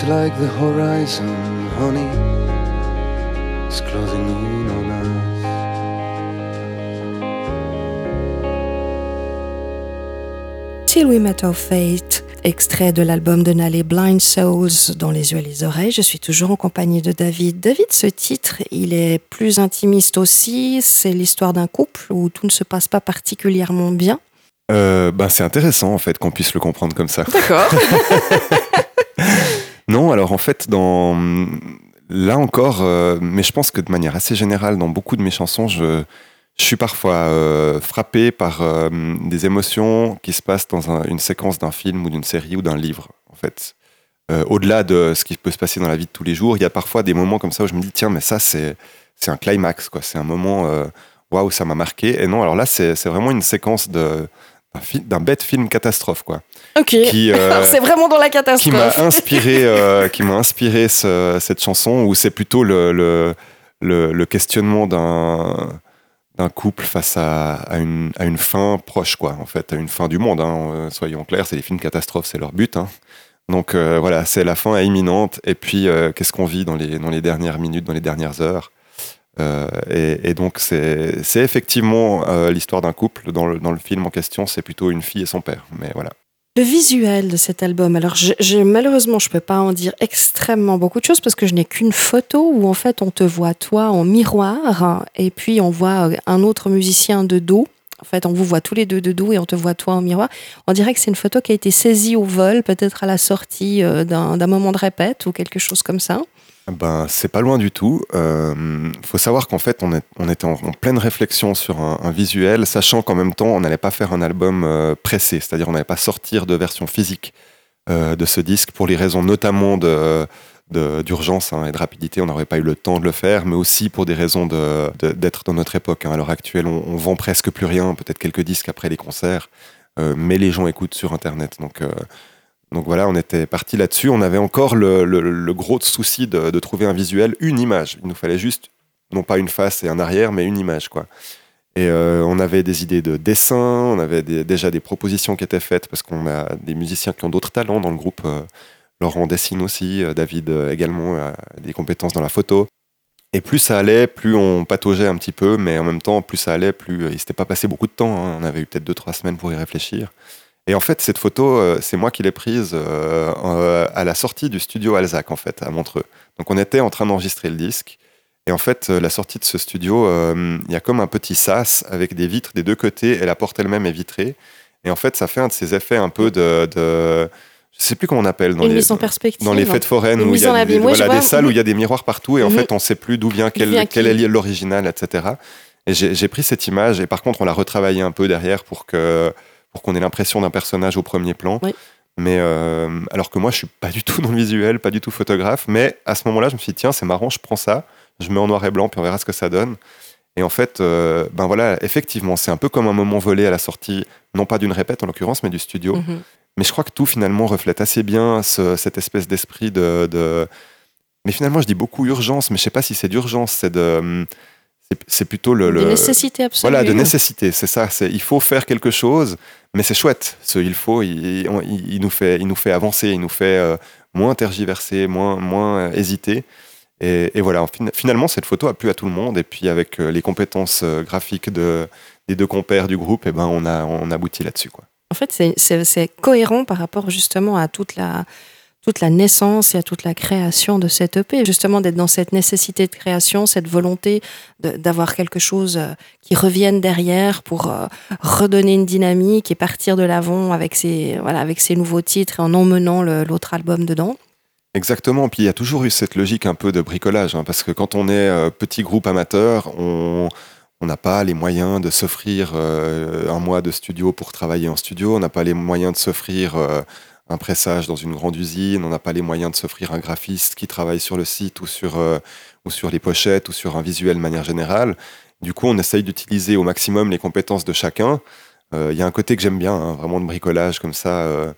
like 0.10 0.34
the 0.40 0.50
horizon, 0.60 1.30
honey, 1.78 2.10
is 3.70 3.80
closing 3.82 4.26
in 4.28 4.70
on 4.72 4.90
us. 4.90 5.10
Till 10.88 11.10
We 11.10 11.20
Met 11.20 11.44
Our 11.44 11.54
Fate, 11.54 12.24
extrait 12.44 12.92
de 12.92 13.04
l'album 13.04 13.44
de 13.44 13.54
Nalé 13.54 13.84
Blind 13.84 14.20
Souls 14.20 14.96
dans 14.98 15.12
les 15.12 15.34
yeux 15.34 15.38
et 15.38 15.44
les 15.44 15.64
oreilles. 15.64 15.92
Je 15.92 16.02
suis 16.02 16.20
toujours 16.20 16.50
en 16.50 16.56
compagnie 16.56 17.04
de 17.04 17.12
David. 17.12 17.60
David, 17.60 17.92
ce 17.92 18.08
titre, 18.08 18.64
il 18.72 18.96
est 18.96 19.20
plus 19.30 19.60
intimiste 19.60 20.18
aussi. 20.18 20.80
C'est 20.82 21.14
l'histoire 21.14 21.54
d'un 21.54 21.68
couple 21.68 22.08
où 22.10 22.30
tout 22.30 22.48
ne 22.48 22.52
se 22.52 22.64
passe 22.64 22.88
pas 22.88 23.00
particulièrement 23.00 23.92
bien. 23.92 24.20
Euh, 24.72 25.12
ben, 25.12 25.30
c'est 25.30 25.44
intéressant 25.44 25.94
en 25.94 26.00
fait 26.00 26.18
qu'on 26.18 26.32
puisse 26.32 26.56
le 26.56 26.60
comprendre 26.60 26.96
comme 26.96 27.10
ça. 27.10 27.26
D'accord. 27.32 27.70
Non, 29.90 30.12
alors 30.12 30.32
en 30.32 30.38
fait, 30.38 30.70
dans 30.70 31.18
là 32.10 32.38
encore, 32.38 32.80
euh, 32.82 33.18
mais 33.22 33.44
je 33.44 33.52
pense 33.52 33.72
que 33.72 33.82
de 33.82 33.92
manière 33.92 34.16
assez 34.16 34.36
générale, 34.36 34.78
dans 34.78 34.88
beaucoup 34.88 35.16
de 35.18 35.22
mes 35.24 35.32
chansons, 35.32 35.68
je, 35.68 36.04
suis 36.58 36.76
parfois 36.76 37.14
euh, 37.14 37.80
frappé 37.80 38.32
par 38.32 38.62
euh, 38.62 38.90
des 39.24 39.46
émotions 39.46 40.18
qui 40.22 40.34
se 40.34 40.42
passent 40.42 40.68
dans 40.68 40.92
un- 40.92 41.04
une 41.06 41.20
séquence 41.20 41.58
d'un 41.58 41.72
film 41.72 42.06
ou 42.06 42.10
d'une 42.10 42.24
série 42.26 42.56
ou 42.58 42.62
d'un 42.62 42.76
livre. 42.78 43.08
En 43.32 43.36
fait, 43.36 43.76
Euh, 44.32 44.44
au-delà 44.48 44.84
de 44.84 45.14
ce 45.16 45.26
qui 45.26 45.38
peut 45.38 45.50
se 45.52 45.58
passer 45.58 45.80
dans 45.80 45.88
la 45.88 45.98
vie 45.98 46.06
de 46.06 46.12
tous 46.14 46.24
les 46.24 46.36
jours, 46.36 46.56
il 46.56 46.62
y 46.62 46.66
a 46.66 46.70
parfois 46.70 47.02
des 47.04 47.16
moments 47.16 47.40
comme 47.40 47.52
ça 47.52 47.64
où 47.64 47.68
je 47.68 47.74
me 47.74 47.82
dis 47.82 47.92
tiens, 47.92 48.12
mais 48.12 48.22
ça 48.22 48.38
c'est 48.40 48.76
un 49.28 49.38
climax 49.38 49.90
quoi. 49.90 50.02
C'est 50.04 50.20
un 50.20 50.24
moment 50.24 50.70
waouh, 51.32 51.50
ça 51.52 51.66
m'a 51.66 51.74
marqué. 51.76 52.22
Et 52.24 52.28
non, 52.28 52.44
alors 52.44 52.56
là 52.56 52.66
c'est 52.68 52.94
vraiment 53.08 53.32
une 53.32 53.42
séquence 53.42 53.90
de 53.90 54.28
d'un 55.06 55.20
bête 55.20 55.42
film 55.44 55.68
catastrophe 55.68 56.24
quoi 56.24 56.42
Ok. 56.80 56.94
euh, 56.94 57.64
c'est 57.64 57.80
vraiment 57.80 58.08
dans 58.08 58.18
la 58.18 58.30
qui 58.30 58.38
m'a 58.38 58.44
catastrophe. 58.44 59.00
inspiré, 59.00 59.64
euh, 59.66 60.08
qui 60.10 60.22
m'a 60.24 60.36
inspiré 60.36 60.88
ce- 60.88 61.38
cette 61.40 61.62
chanson 61.62 62.04
où 62.04 62.14
c'est 62.16 62.30
plutôt 62.30 62.64
le, 62.64 62.92
le, 62.92 63.34
le, 63.82 64.12
le 64.14 64.26
questionnement 64.26 64.88
d'un 64.88 65.80
d'un 66.38 66.48
couple 66.50 66.86
face 66.86 67.18
à, 67.18 67.56
à, 67.56 67.80
une, 67.80 68.14
à 68.18 68.24
une 68.26 68.38
fin 68.38 68.78
proche, 68.86 69.18
quoi, 69.18 69.36
en 69.42 69.46
fait, 69.46 69.74
à 69.74 69.76
une 69.76 69.90
fin 69.90 70.08
du 70.08 70.20
monde. 70.20 70.40
hein. 70.40 70.72
Euh, 70.74 70.90
soyons 70.90 71.26
clairs, 71.26 71.46
c'est 71.46 71.58
les 71.58 71.62
films 71.62 71.82
catastrophes, 71.82 72.28
c'est 72.28 72.38
leur 72.38 72.54
but. 72.54 72.78
hein. 72.78 72.88
Donc 73.50 73.76
euh, 73.76 73.98
voilà, 74.00 74.24
c'est 74.24 74.46
la 74.46 74.56
fin 74.56 74.78
est 74.78 74.86
imminente. 74.86 75.42
Et 75.44 75.54
puis, 75.56 75.90
qu'est-ce 76.16 76.32
qu'on 76.32 76.46
vit 76.46 76.64
dans 76.64 76.76
les, 76.76 76.98
dans 77.00 77.10
les 77.10 77.22
dernières 77.22 77.60
minutes, 77.60 77.84
dans 77.84 77.92
les 77.94 78.00
dernières 78.00 78.40
heures? 78.40 78.72
Euh, 79.40 79.68
et, 80.24 80.34
donc, 80.34 80.60
c'est 80.60 81.22
effectivement 81.36 82.28
euh, 82.28 82.52
l'histoire 82.52 82.82
d'un 82.82 82.94
couple. 82.94 83.32
Dans 83.32 83.46
le, 83.46 83.78
film 83.78 84.06
en 84.06 84.10
question, 84.10 84.46
c'est 84.46 84.62
plutôt 84.62 84.92
une 84.92 85.02
fille 85.02 85.22
et 85.22 85.26
son 85.26 85.42
père. 85.42 85.66
Mais 85.80 85.92
voilà. 85.94 86.12
Le 86.58 86.64
visuel 86.64 87.30
de 87.30 87.38
cet 87.38 87.64
album, 87.64 87.96
alors 87.96 88.16
malheureusement 88.66 89.20
je 89.20 89.30
peux 89.30 89.40
pas 89.40 89.60
en 89.60 89.72
dire 89.72 89.94
extrêmement 90.02 90.78
beaucoup 90.78 91.00
de 91.00 91.06
choses 91.06 91.22
parce 91.22 91.36
que 91.36 91.46
je 91.46 91.54
n'ai 91.54 91.64
qu'une 91.64 91.94
photo 91.94 92.52
où 92.54 92.68
en 92.68 92.74
fait 92.74 93.02
on 93.02 93.12
te 93.12 93.24
voit 93.24 93.54
toi 93.54 93.92
en 93.92 94.04
miroir 94.04 95.06
et 95.16 95.30
puis 95.30 95.62
on 95.62 95.70
voit 95.70 96.10
euh, 96.10 96.18
un 96.26 96.44
autre 96.44 96.70
musicien 96.70 97.24
de 97.24 97.40
dos. 97.40 97.66
En 98.02 98.06
fait, 98.06 98.26
on 98.26 98.34
vous 98.34 98.46
voit 98.46 98.62
tous 98.62 98.76
les 98.76 98.86
deux 98.86 99.00
de 99.00 99.12
dos 99.12 99.32
et 99.32 99.38
on 99.38 99.46
te 99.46 99.56
voit 99.56 99.74
toi 99.74 99.94
en 99.94 100.02
miroir. 100.02 100.28
On 100.68 100.74
dirait 100.74 100.94
que 100.94 101.00
c'est 101.00 101.12
une 101.12 101.16
photo 101.16 101.40
qui 101.40 101.52
a 101.52 101.56
été 101.56 101.70
saisie 101.70 102.16
au 102.16 102.24
vol, 102.24 102.64
peut-être 102.64 103.04
à 103.04 103.08
la 103.08 103.18
sortie 103.18 103.82
d'un 103.82 104.48
moment 104.48 104.72
de 104.72 104.78
répète 104.78 105.26
ou 105.26 105.34
quelque 105.34 105.60
chose 105.60 105.84
comme 105.84 106.00
ça. 106.00 106.22
Ben, 106.72 107.06
c'est 107.08 107.28
pas 107.28 107.42
loin 107.42 107.58
du 107.58 107.72
tout. 107.72 108.02
Euh, 108.14 108.92
faut 109.04 109.18
savoir 109.18 109.48
qu'en 109.48 109.60
fait, 109.60 109.84
on, 109.84 110.30
était 110.30 110.46
en, 110.46 110.56
pleine 110.80 110.98
réflexion 110.98 111.54
sur 111.56 111.80
un, 111.80 112.12
visuel, 112.12 112.66
sachant 112.66 113.02
qu'en 113.02 113.16
même 113.16 113.34
temps, 113.34 113.48
on 113.48 113.62
n'allait 113.62 113.78
pas 113.78 113.92
faire 113.92 114.14
un 114.14 114.22
album 114.22 114.64
euh, 114.64 114.96
pressé, 115.02 115.40
c'est-à-dire 115.40 115.70
on 115.70 115.74
n'allait 115.74 115.84
pas 115.84 115.98
sortir 115.98 116.46
de 116.46 116.56
version 116.56 116.88
physique 116.88 117.34
euh, 117.90 118.16
de 118.16 118.26
ce 118.26 118.42
disque 118.42 118.72
pour 118.72 118.88
les 118.88 118.96
raisons 118.96 119.24
notamment 119.24 119.78
d'urgence 119.78 121.54
hein, 121.54 121.66
et 121.66 121.72
de 121.72 121.78
rapidité, 121.78 122.22
on 122.22 122.26
n'aurait 122.26 122.46
pas 122.46 122.58
eu 122.58 122.64
le 122.64 122.76
temps 122.76 123.00
de 123.00 123.06
le 123.06 123.12
faire, 123.12 123.46
mais 123.46 123.56
aussi 123.56 123.90
pour 123.90 124.06
des 124.06 124.14
raisons 124.14 124.46
d'être 124.46 125.44
dans 125.46 125.54
notre 125.54 125.76
époque. 125.76 126.06
hein. 126.06 126.12
À 126.12 126.18
l'heure 126.18 126.30
actuelle, 126.30 126.68
on, 126.68 126.84
on 126.88 126.96
vend 126.98 127.16
presque 127.16 127.50
plus 127.52 127.66
rien, 127.66 127.96
peut-être 127.96 128.20
quelques 128.20 128.42
disques 128.42 128.70
après 128.70 128.90
les 128.90 128.98
concerts, 128.98 129.50
mais 129.98 130.38
les 130.38 130.52
gens 130.52 130.66
écoutent 130.68 130.94
sur 130.94 131.12
Internet. 131.12 131.58
Donc, 131.60 131.82
donc 132.72 132.86
voilà, 132.86 133.08
on 133.08 133.16
était 133.16 133.48
parti 133.48 133.78
là-dessus. 133.78 134.10
On 134.10 134.22
avait 134.22 134.38
encore 134.38 134.76
le, 134.76 135.52
gros 135.54 135.80
souci 135.82 136.28
de, 136.28 136.60
trouver 136.60 136.86
un 136.86 136.94
visuel, 136.94 137.36
une 137.40 137.60
image. 137.60 137.98
Il 138.02 138.08
nous 138.08 138.16
fallait 138.16 138.38
juste, 138.38 138.70
non 139.12 139.24
pas 139.24 139.38
une 139.38 139.50
face 139.50 139.84
et 139.84 139.90
un 139.90 140.00
arrière, 140.00 140.32
mais 140.32 140.46
une 140.46 140.58
image, 140.58 140.90
quoi. 140.90 141.08
Et 141.76 141.88
euh, 141.88 142.24
on 142.26 142.40
avait 142.40 142.64
des 142.64 142.84
idées 142.84 143.02
de 143.02 143.16
dessin, 143.16 143.56
on 143.56 144.00
avait 144.00 144.22
déjà 144.22 144.72
des 144.72 144.80
propositions 144.80 145.36
qui 145.36 145.44
étaient 145.44 145.60
faites 145.60 145.88
parce 145.88 146.02
qu'on 146.02 146.28
a 146.28 146.56
des 146.56 146.76
musiciens 146.76 147.14
qui 147.14 147.24
ont 147.26 147.30
d'autres 147.30 147.52
talents 147.52 147.80
dans 147.80 147.92
le 147.92 147.96
groupe. 147.96 148.22
euh, 148.26 148.42
Laurent 149.00 149.28
dessine 149.28 149.62
aussi, 149.62 150.04
euh, 150.04 150.14
David 150.14 150.50
également 150.72 151.16
a 151.16 151.34
des 151.62 151.72
compétences 151.74 152.14
dans 152.14 152.22
la 152.22 152.30
photo. 152.30 152.68
Et 153.32 153.42
plus 153.42 153.60
ça 153.60 153.78
allait, 153.78 154.08
plus 154.08 154.36
on 154.36 154.66
pataugeait 154.66 155.08
un 155.08 155.16
petit 155.16 155.32
peu, 155.32 155.56
mais 155.58 155.78
en 155.78 155.84
même 155.84 156.02
temps, 156.02 156.22
plus 156.22 156.38
ça 156.38 156.54
allait, 156.54 156.74
plus 156.74 157.12
il 157.12 157.20
s'était 157.20 157.34
pas 157.34 157.46
passé 157.46 157.68
beaucoup 157.68 157.88
de 157.88 157.92
temps. 157.92 158.18
hein. 158.18 158.38
On 158.42 158.44
avait 158.44 158.62
eu 158.62 158.66
peut-être 158.66 158.84
deux 158.84 158.96
trois 158.96 159.14
semaines 159.14 159.38
pour 159.38 159.54
y 159.54 159.56
réfléchir. 159.56 160.12
Et 160.70 160.76
en 160.76 160.80
fait, 160.80 161.02
cette 161.02 161.18
photo, 161.18 161.58
euh, 161.58 161.80
c'est 161.82 161.98
moi 161.98 162.12
qui 162.12 162.22
l'ai 162.22 162.32
prise 162.32 162.72
euh, 162.76 163.34
euh, 163.44 163.88
à 163.96 164.04
la 164.04 164.14
sortie 164.14 164.52
du 164.52 164.60
studio 164.60 164.94
Alzac, 164.94 165.32
en 165.32 165.36
fait, 165.36 165.64
à 165.64 165.72
Montreux. 165.72 166.04
Donc 166.38 166.52
on 166.52 166.58
était 166.60 166.80
en 166.80 166.92
train 166.92 167.08
d'enregistrer 167.08 167.50
le 167.50 167.56
disque. 167.56 167.98
Et 168.46 168.52
en 168.52 168.60
fait, 168.60 168.90
la 168.90 169.10
sortie 169.10 169.40
de 169.40 169.46
ce 169.46 169.58
studio, 169.58 170.08
il 170.36 170.72
y 170.72 170.76
a 170.76 170.80
comme 170.80 171.00
un 171.00 171.08
petit 171.08 171.34
sas 171.36 171.84
avec 171.90 172.14
des 172.14 172.28
vitres 172.28 172.52
des 172.54 172.64
deux 172.64 172.76
côtés 172.76 173.12
et 173.22 173.26
la 173.26 173.36
porte 173.36 173.60
elle-même 173.60 173.86
est 173.88 173.92
vitrée. 173.92 174.36
Et 174.86 174.92
en 174.92 174.96
fait, 174.96 175.16
ça 175.16 175.26
fait 175.28 175.42
un 175.42 175.48
de 175.48 175.54
ces 175.54 175.74
effets 175.76 175.98
un 175.98 176.10
peu 176.10 176.30
de. 176.32 176.68
de 176.74 177.30
je 177.78 177.84
sais 177.84 177.96
plus 177.96 178.08
comment 178.08 178.22
on 178.22 178.26
appelle 178.26 178.56
dans 178.56 178.64
Une 178.64 178.70
les, 178.70 178.76
mise 178.76 178.92
en 178.92 178.98
perspective. 178.98 179.46
dans 179.46 179.54
les 179.54 179.66
fêtes 179.66 179.86
foraines 179.86 180.22
où 180.22 180.34
il 180.36 180.42
y 180.42 180.46
a 180.46 180.66
des, 180.66 180.80
voilà, 180.80 181.08
des 181.10 181.22
salles 181.22 181.46
où 181.46 181.50
il 181.52 181.58
y 181.58 181.60
a 181.60 181.64
des 181.64 181.74
miroirs 181.76 182.04
partout 182.04 182.38
et 182.38 182.44
en 182.44 182.50
Mhm. 182.50 182.56
fait 182.58 182.72
on 182.72 182.80
sait 182.80 182.96
plus 182.96 183.18
d'où 183.18 183.30
vient 183.30 183.50
quel, 183.52 183.88
quel 183.88 184.08
est 184.08 184.28
l'original, 184.28 184.86
etc. 184.88 185.28
Et 185.88 185.94
j'ai 185.94 186.14
j'ai 186.16 186.28
pris 186.28 186.44
cette 186.44 186.66
image 186.68 187.00
et 187.00 187.08
par 187.08 187.22
contre 187.22 187.42
on 187.42 187.46
l'a 187.46 187.54
retravaillée 187.54 188.02
un 188.02 188.12
peu 188.12 188.28
derrière 188.28 188.64
pour 188.64 188.86
que 188.86 189.32
pour 189.72 189.82
qu'on 189.82 189.96
ait 189.96 190.00
l'impression 190.00 190.42
d'un 190.42 190.50
personnage 190.50 190.98
au 190.98 191.04
premier 191.04 191.34
plan. 191.34 191.60
Oui. 191.64 191.74
Mais 192.18 192.38
euh, 192.40 193.00
alors 193.12 193.30
que 193.30 193.40
moi 193.40 193.50
je 193.52 193.58
suis 193.58 193.68
pas 193.68 193.90
du 193.92 194.04
tout 194.04 194.22
dans 194.22 194.30
le 194.32 194.36
visuel, 194.38 194.80
pas 194.80 194.92
du 194.92 195.00
tout 195.00 195.12
photographe, 195.12 195.66
mais 195.70 195.98
à 196.06 196.16
ce 196.16 196.28
moment-là 196.28 196.50
je 196.50 196.56
me 196.56 196.60
suis 196.60 196.72
dit 196.74 196.76
tiens 196.76 196.92
c'est 196.92 197.06
marrant, 197.06 197.30
je 197.30 197.40
prends 197.40 197.56
ça, 197.56 197.86
je 198.20 198.30
mets 198.30 198.40
en 198.40 198.48
noir 198.48 198.66
et 198.66 198.72
blanc 198.72 198.90
puis 198.90 199.00
on 199.00 199.04
verra 199.04 199.18
ce 199.18 199.26
que 199.26 199.32
ça 199.32 199.48
donne. 199.50 199.78
Et 200.36 200.44
en 200.44 200.50
fait, 200.50 200.80
euh, 200.80 201.28
ben 201.34 201.48
voilà, 201.48 201.78
effectivement, 201.84 202.36
c'est 202.36 202.52
un 202.52 202.56
peu 202.58 202.70
comme 202.70 202.88
un 202.88 202.94
moment 202.94 203.20
volé 203.20 203.46
à 203.46 203.52
la 203.52 203.58
sortie, 203.58 204.06
non 204.36 204.46
pas 204.46 204.58
d'une 204.58 204.72
répète 204.72 205.04
en 205.04 205.08
l'occurrence, 205.08 205.44
mais 205.44 205.50
du 205.50 205.60
studio. 205.60 205.96
Mhm. 205.98 206.22
Mais 206.58 206.64
je 206.64 206.72
crois 206.72 206.84
que 206.84 206.92
tout 206.92 207.06
finalement 207.06 207.46
reflète 207.46 207.82
assez 207.82 208.04
bien 208.04 208.42
ce- 208.44 208.76
cette 208.76 208.98
espèce 208.98 209.28
d'esprit 209.28 209.72
de, 209.72 210.08
de- 210.10 210.48
Mais 211.26 211.32
finalement, 211.32 211.62
je 211.62 211.68
dis 211.68 211.74
beaucoup 211.74 212.06
urgence, 212.06 212.52
mais 212.52 212.58
je 212.58 212.64
sais 212.64 212.70
pas 212.70 212.82
si 212.82 212.94
c'est 212.96 213.08
d'urgence, 213.10 213.52
c'est 213.52 213.70
de. 213.72 214.26
C'est- 215.08 215.26
plutôt 215.26 215.54
le. 215.54 215.72
De 215.72 215.86
nécessité 215.86 216.44
absolue. 216.46 216.72
Voilà, 216.72 216.84
de 216.88 216.94
nécessité, 216.94 217.52
c'est 217.52 217.68
ça. 217.68 217.90
C'est 217.90 218.10
il 218.10 218.22
faut 218.22 218.40
faire 218.40 218.66
quelque 218.66 218.92
chose, 218.92 219.38
mais 219.74 219.84
c'est 219.84 219.94
chouette. 219.94 220.38
Ce 220.42 220.60
il 220.60 220.74
faut, 220.74 221.02
il, 221.04 221.46
il- 221.46 221.94
il 221.94 222.02
nous 222.02 222.10
fait, 222.10 222.38
il 222.40 222.48
nous 222.48 222.56
fait 222.56 222.72
avancer, 222.72 223.10
il 223.10 223.20
nous 223.20 223.30
fait 223.30 223.58
euh, 223.58 223.78
moins 224.14 224.34
tergiverser, 224.36 225.08
moins, 225.08 225.36
moins 225.38 225.80
euh, 225.80 225.92
hésiter. 225.94 226.44
Et, 227.02 227.32
et 227.34 227.42
voilà, 227.42 227.64
en 227.64 227.68
fin- 227.68 227.90
finalement, 227.94 228.28
cette 228.28 228.46
photo 228.46 228.68
a 228.68 228.74
plu 228.74 228.90
à 228.90 228.94
tout 228.94 229.06
le 229.06 229.12
monde. 229.12 229.38
Et 229.38 229.44
puis 229.44 229.70
avec 229.70 230.00
euh, 230.00 230.12
les 230.12 230.22
compétences 230.22 230.84
graphiques 230.84 231.50
de, 231.52 231.88
des 232.28 232.36
deux 232.36 232.48
compères 232.48 232.88
du 232.88 232.98
groupe, 232.98 233.26
et 233.28 233.32
ben 233.32 233.46
on 233.46 233.66
a, 233.66 233.86
on 233.86 234.12
aboutit 234.12 234.44
là-dessus, 234.44 234.70
quoi. 234.70 234.86
En 235.12 235.16
fait, 235.16 235.32
c'est 235.58 236.08
cohérent 236.22 236.66
par 236.66 236.78
rapport 236.78 237.10
justement 237.10 237.58
à 237.58 237.68
toute 237.68 237.96
la, 237.96 238.26
toute 238.90 239.02
la 239.02 239.12
naissance 239.12 239.76
et 239.76 239.78
à 239.78 239.84
toute 239.84 240.04
la 240.04 240.16
création 240.16 240.80
de 240.80 240.88
cette 240.88 241.16
EP. 241.16 241.46
Justement, 241.46 241.80
d'être 241.80 241.94
dans 241.94 242.08
cette 242.08 242.32
nécessité 242.32 242.88
de 242.88 242.96
création, 242.96 243.46
cette 243.46 243.68
volonté 243.68 244.24
d'avoir 244.60 245.14
quelque 245.14 245.38
chose 245.38 245.78
euh, 245.78 245.94
qui 246.24 246.34
revienne 246.34 246.82
derrière 246.82 247.44
pour 247.44 247.68
euh, 247.68 247.86
redonner 248.20 248.74
une 248.74 248.88
dynamique 248.88 249.52
et 249.52 249.56
partir 249.56 249.96
de 249.96 250.02
l'avant 250.02 250.54
avec 250.54 250.74
ces 250.74 251.20
nouveaux 251.76 252.02
titres 252.02 252.40
et 252.40 252.42
en 252.42 252.56
emmenant 252.56 253.04
l'autre 253.04 253.54
album 253.54 253.86
dedans. 253.86 254.18
Exactement. 254.74 255.30
Puis 255.30 255.44
il 255.44 255.46
y 255.46 255.50
a 255.50 255.54
toujours 255.54 255.84
eu 255.84 255.92
cette 255.92 256.16
logique 256.16 256.48
un 256.48 256.56
peu 256.56 256.72
de 256.72 256.82
bricolage, 256.82 257.36
hein, 257.36 257.44
parce 257.44 257.62
que 257.62 257.72
quand 257.72 257.94
on 257.94 258.08
est 258.08 258.30
euh, 258.30 258.50
petit 258.50 258.82
groupe 258.82 259.06
amateur, 259.06 259.72
on 259.78 260.30
n'a 260.82 260.98
pas 260.98 261.24
les 261.24 261.36
moyens 261.36 261.80
de 261.80 261.92
s'offrir 261.92 262.56
un 262.56 263.40
mois 263.40 263.62
de 263.62 263.70
studio 263.70 264.14
pour 264.14 264.32
travailler 264.32 264.68
en 264.68 264.76
studio, 264.76 265.16
on 265.16 265.20
n'a 265.20 265.30
pas 265.30 265.44
les 265.44 265.54
moyens 265.54 265.94
de 265.94 265.98
s'offrir 265.98 266.56
un 267.30 267.38
pressage 267.38 267.88
dans 267.88 267.96
une 267.96 268.14
grande 268.14 268.36
usine, 268.36 268.84
on 268.84 268.90
n'a 268.90 269.00
pas 269.00 269.14
les 269.14 269.22
moyens 269.22 269.52
de 269.52 269.56
s'offrir 269.56 269.92
un 269.94 270.00
graphiste 270.00 270.56
qui 270.56 270.68
travaille 270.68 271.00
sur 271.00 271.16
le 271.18 271.26
site 271.26 271.62
ou 271.62 271.68
sur, 271.68 271.98
euh, 271.98 272.20
ou 272.66 272.72
sur 272.72 272.90
les 272.90 273.00
pochettes 273.00 273.50
ou 273.50 273.52
sur 273.54 273.78
un 273.78 273.82
visuel 273.82 274.16
de 274.18 274.22
manière 274.22 274.44
générale. 274.44 274.96
Du 275.42 275.54
coup, 275.54 275.68
on 275.68 275.78
essaye 275.78 276.04
d'utiliser 276.04 276.58
au 276.58 276.64
maximum 276.64 277.12
les 277.12 277.18
compétences 277.20 277.66
de 277.66 277.74
chacun. 277.74 278.20
Euh, 278.74 278.90
Il 278.92 278.98
y 278.98 279.02
a 279.02 279.06
un 279.06 279.12
côté 279.12 279.36
que 279.36 279.42
j'aime 279.42 279.58
bien, 279.60 279.74
hein, 279.74 279.94
vraiment 279.94 280.20
de 280.20 280.26
bricolage 280.26 280.80
comme 280.80 280.94
ça. 280.94 281.10
euh, 281.24 281.54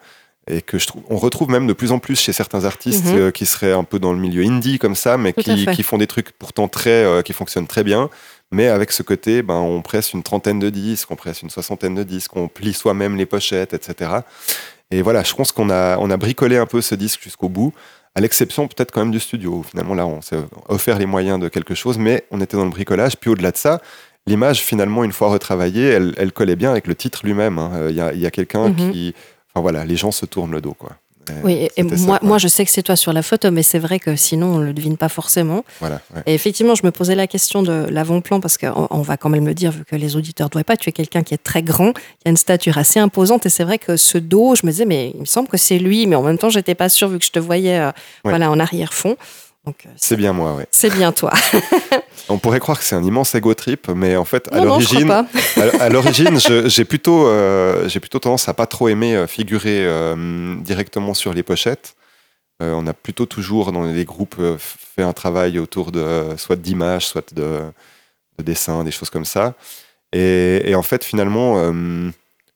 et 0.47 0.63
que 0.63 0.79
je 0.79 0.87
trouve, 0.87 1.03
on 1.07 1.17
retrouve 1.17 1.49
même 1.51 1.67
de 1.67 1.73
plus 1.73 1.91
en 1.91 1.99
plus 1.99 2.19
chez 2.19 2.33
certains 2.33 2.65
artistes 2.65 3.05
Mhm. 3.05 3.15
euh, 3.17 3.31
qui 3.31 3.45
seraient 3.45 3.73
un 3.73 3.83
peu 3.83 3.99
dans 3.99 4.11
le 4.11 4.17
milieu 4.17 4.43
indie 4.43 4.79
comme 4.79 4.95
ça, 4.95 5.15
mais 5.15 5.33
qui, 5.33 5.83
font 5.83 5.99
des 5.99 6.07
trucs 6.07 6.31
pourtant 6.31 6.67
très, 6.67 6.89
euh, 7.05 7.21
qui 7.21 7.31
fonctionnent 7.31 7.67
très 7.67 7.83
bien. 7.83 8.09
Mais 8.51 8.67
avec 8.67 8.91
ce 8.91 9.03
côté, 9.03 9.43
ben, 9.43 9.53
on 9.53 9.83
presse 9.83 10.13
une 10.13 10.23
trentaine 10.23 10.57
de 10.57 10.71
disques, 10.71 11.11
on 11.11 11.15
presse 11.15 11.43
une 11.43 11.51
soixantaine 11.51 11.93
de 11.93 12.01
disques, 12.03 12.35
on 12.35 12.47
plie 12.47 12.73
soi-même 12.73 13.17
les 13.17 13.27
pochettes, 13.27 13.75
etc. 13.75 14.11
Et 14.91 15.01
voilà, 15.01 15.23
je 15.23 15.33
pense 15.33 15.51
qu'on 15.51 15.69
a, 15.69 15.97
on 15.97 16.09
a 16.09 16.17
bricolé 16.17 16.57
un 16.57 16.65
peu 16.65 16.81
ce 16.81 16.95
disque 16.95 17.21
jusqu'au 17.23 17.49
bout. 17.49 17.73
à 18.13 18.19
l'exception 18.19 18.67
peut-être 18.67 18.91
quand 18.91 18.99
même 19.01 19.11
du 19.11 19.21
studio. 19.21 19.63
Finalement, 19.69 19.93
là, 19.95 20.05
on 20.05 20.21
s'est 20.21 20.35
offert 20.67 20.99
les 20.99 21.05
moyens 21.05 21.39
de 21.39 21.47
quelque 21.47 21.73
chose, 21.75 21.97
mais 21.97 22.25
on 22.29 22.41
était 22.41 22.57
dans 22.57 22.65
le 22.65 22.69
bricolage. 22.69 23.15
Puis 23.17 23.29
au-delà 23.29 23.51
de 23.51 23.57
ça, 23.57 23.81
l'image, 24.27 24.59
finalement, 24.61 25.05
une 25.05 25.13
fois 25.13 25.29
retravaillée, 25.29 25.85
elle, 25.87 26.13
elle 26.17 26.33
collait 26.33 26.57
bien 26.57 26.71
avec 26.71 26.87
le 26.87 26.95
titre 26.95 27.21
lui-même. 27.23 27.57
hein. 27.57 27.71
Euh, 27.73 27.87
Il 27.89 27.95
y 27.95 28.01
a, 28.01 28.11
il 28.13 28.19
y 28.19 28.25
a 28.25 28.31
quelqu'un 28.31 28.67
Mhm. 28.69 28.91
qui. 28.91 29.15
Enfin 29.53 29.61
voilà, 29.61 29.85
les 29.85 29.95
gens 29.95 30.11
se 30.11 30.25
tournent 30.25 30.51
le 30.51 30.59
dos, 30.61 30.73
quoi. 30.73 30.91
Et 31.29 31.33
Oui, 31.43 31.67
et- 31.77 31.83
moi, 31.83 32.19
moi, 32.21 32.37
je 32.37 32.47
sais 32.47 32.65
que 32.65 32.71
c'est 32.71 32.81
toi 32.83 32.95
sur 32.95 33.13
la 33.13 33.21
photo, 33.21 33.51
mais 33.51 33.63
c'est 33.63 33.79
vrai 33.79 33.99
que 33.99 34.15
sinon, 34.15 34.47
on 34.55 34.57
ne 34.59 34.65
le 34.65 34.73
devine 34.73 34.97
pas 34.97 35.09
forcément. 35.09 35.63
Voilà, 35.79 36.01
ouais. 36.15 36.21
Et 36.25 36.33
effectivement, 36.33 36.75
je 36.75 36.85
me 36.85 36.91
posais 36.91 37.15
la 37.15 37.27
question 37.27 37.61
de 37.63 37.87
l'avant-plan, 37.89 38.39
parce 38.39 38.57
qu'on 38.57 38.87
on 38.89 39.01
va 39.01 39.17
quand 39.17 39.29
même 39.29 39.45
le 39.45 39.53
dire, 39.53 39.71
vu 39.71 39.85
que 39.85 39.95
les 39.95 40.15
auditeurs 40.15 40.47
ne 40.47 40.53
voient 40.53 40.63
pas, 40.63 40.77
tu 40.77 40.89
es 40.89 40.91
quelqu'un 40.91 41.23
qui 41.23 41.33
est 41.33 41.43
très 41.43 41.61
grand, 41.63 41.93
qui 41.93 42.01
a 42.25 42.29
une 42.29 42.37
stature 42.37 42.77
assez 42.77 42.99
imposante, 42.99 43.45
et 43.45 43.49
c'est 43.49 43.63
vrai 43.63 43.77
que 43.77 43.97
ce 43.97 44.17
dos, 44.17 44.55
je 44.55 44.65
me 44.65 44.71
disais, 44.71 44.85
mais 44.85 45.11
il 45.13 45.21
me 45.21 45.25
semble 45.25 45.47
que 45.47 45.57
c'est 45.57 45.77
lui, 45.79 46.07
mais 46.07 46.15
en 46.15 46.23
même 46.23 46.37
temps, 46.37 46.49
j'étais 46.49 46.75
pas 46.75 46.89
sûre, 46.89 47.07
vu 47.09 47.19
que 47.19 47.25
je 47.25 47.31
te 47.31 47.39
voyais 47.39 47.79
euh, 47.79 47.91
voilà, 48.23 48.49
en 48.51 48.59
arrière-fond. 48.59 49.15
Euh, 49.67 49.71
C'est 49.95 50.15
bien 50.17 50.33
moi, 50.33 50.55
ouais. 50.55 50.65
c'est 50.71 50.89
bien 50.91 51.11
toi. 51.11 51.31
On 52.31 52.37
pourrait 52.39 52.59
croire 52.59 52.77
que 52.79 52.83
c'est 52.85 52.95
un 52.95 53.03
immense 53.03 53.35
ego 53.35 53.53
trip, 53.53 53.87
mais 53.89 54.15
en 54.15 54.25
fait, 54.25 54.47
à 54.51 54.57
non, 54.57 54.65
l'origine, 54.65 55.11
à, 55.11 55.25
à 55.79 55.89
l'origine, 55.89 56.39
je- 56.39 56.67
j'ai 56.69 56.85
plutôt, 56.85 57.27
euh, 57.27 57.87
j'ai 57.87 57.99
plutôt 57.99 58.19
tendance 58.19 58.47
à 58.49 58.53
pas 58.53 58.65
trop 58.67 58.87
aimer 58.87 59.15
euh, 59.15 59.27
figurer 59.27 59.85
euh, 59.85 60.55
directement 60.61 61.13
sur 61.13 61.33
les 61.33 61.43
pochettes. 61.43 61.95
Euh, 62.61 62.73
on 62.75 62.85
a 62.87 62.93
plutôt 62.93 63.25
toujours 63.25 63.71
dans 63.71 63.83
les 63.83 64.05
groupes 64.05 64.35
fait 64.59 65.01
un 65.03 65.13
travail 65.13 65.57
autour 65.59 65.91
de 65.91 66.35
soit 66.37 66.55
d'images, 66.55 67.07
soit 67.07 67.33
de, 67.33 67.59
de 68.37 68.43
dessins, 68.43 68.83
des 68.83 68.91
choses 68.91 69.09
comme 69.09 69.25
ça. 69.25 69.55
Et, 70.13 70.61
et 70.69 70.75
en 70.75 70.83
fait, 70.83 71.03
finalement, 71.03 71.55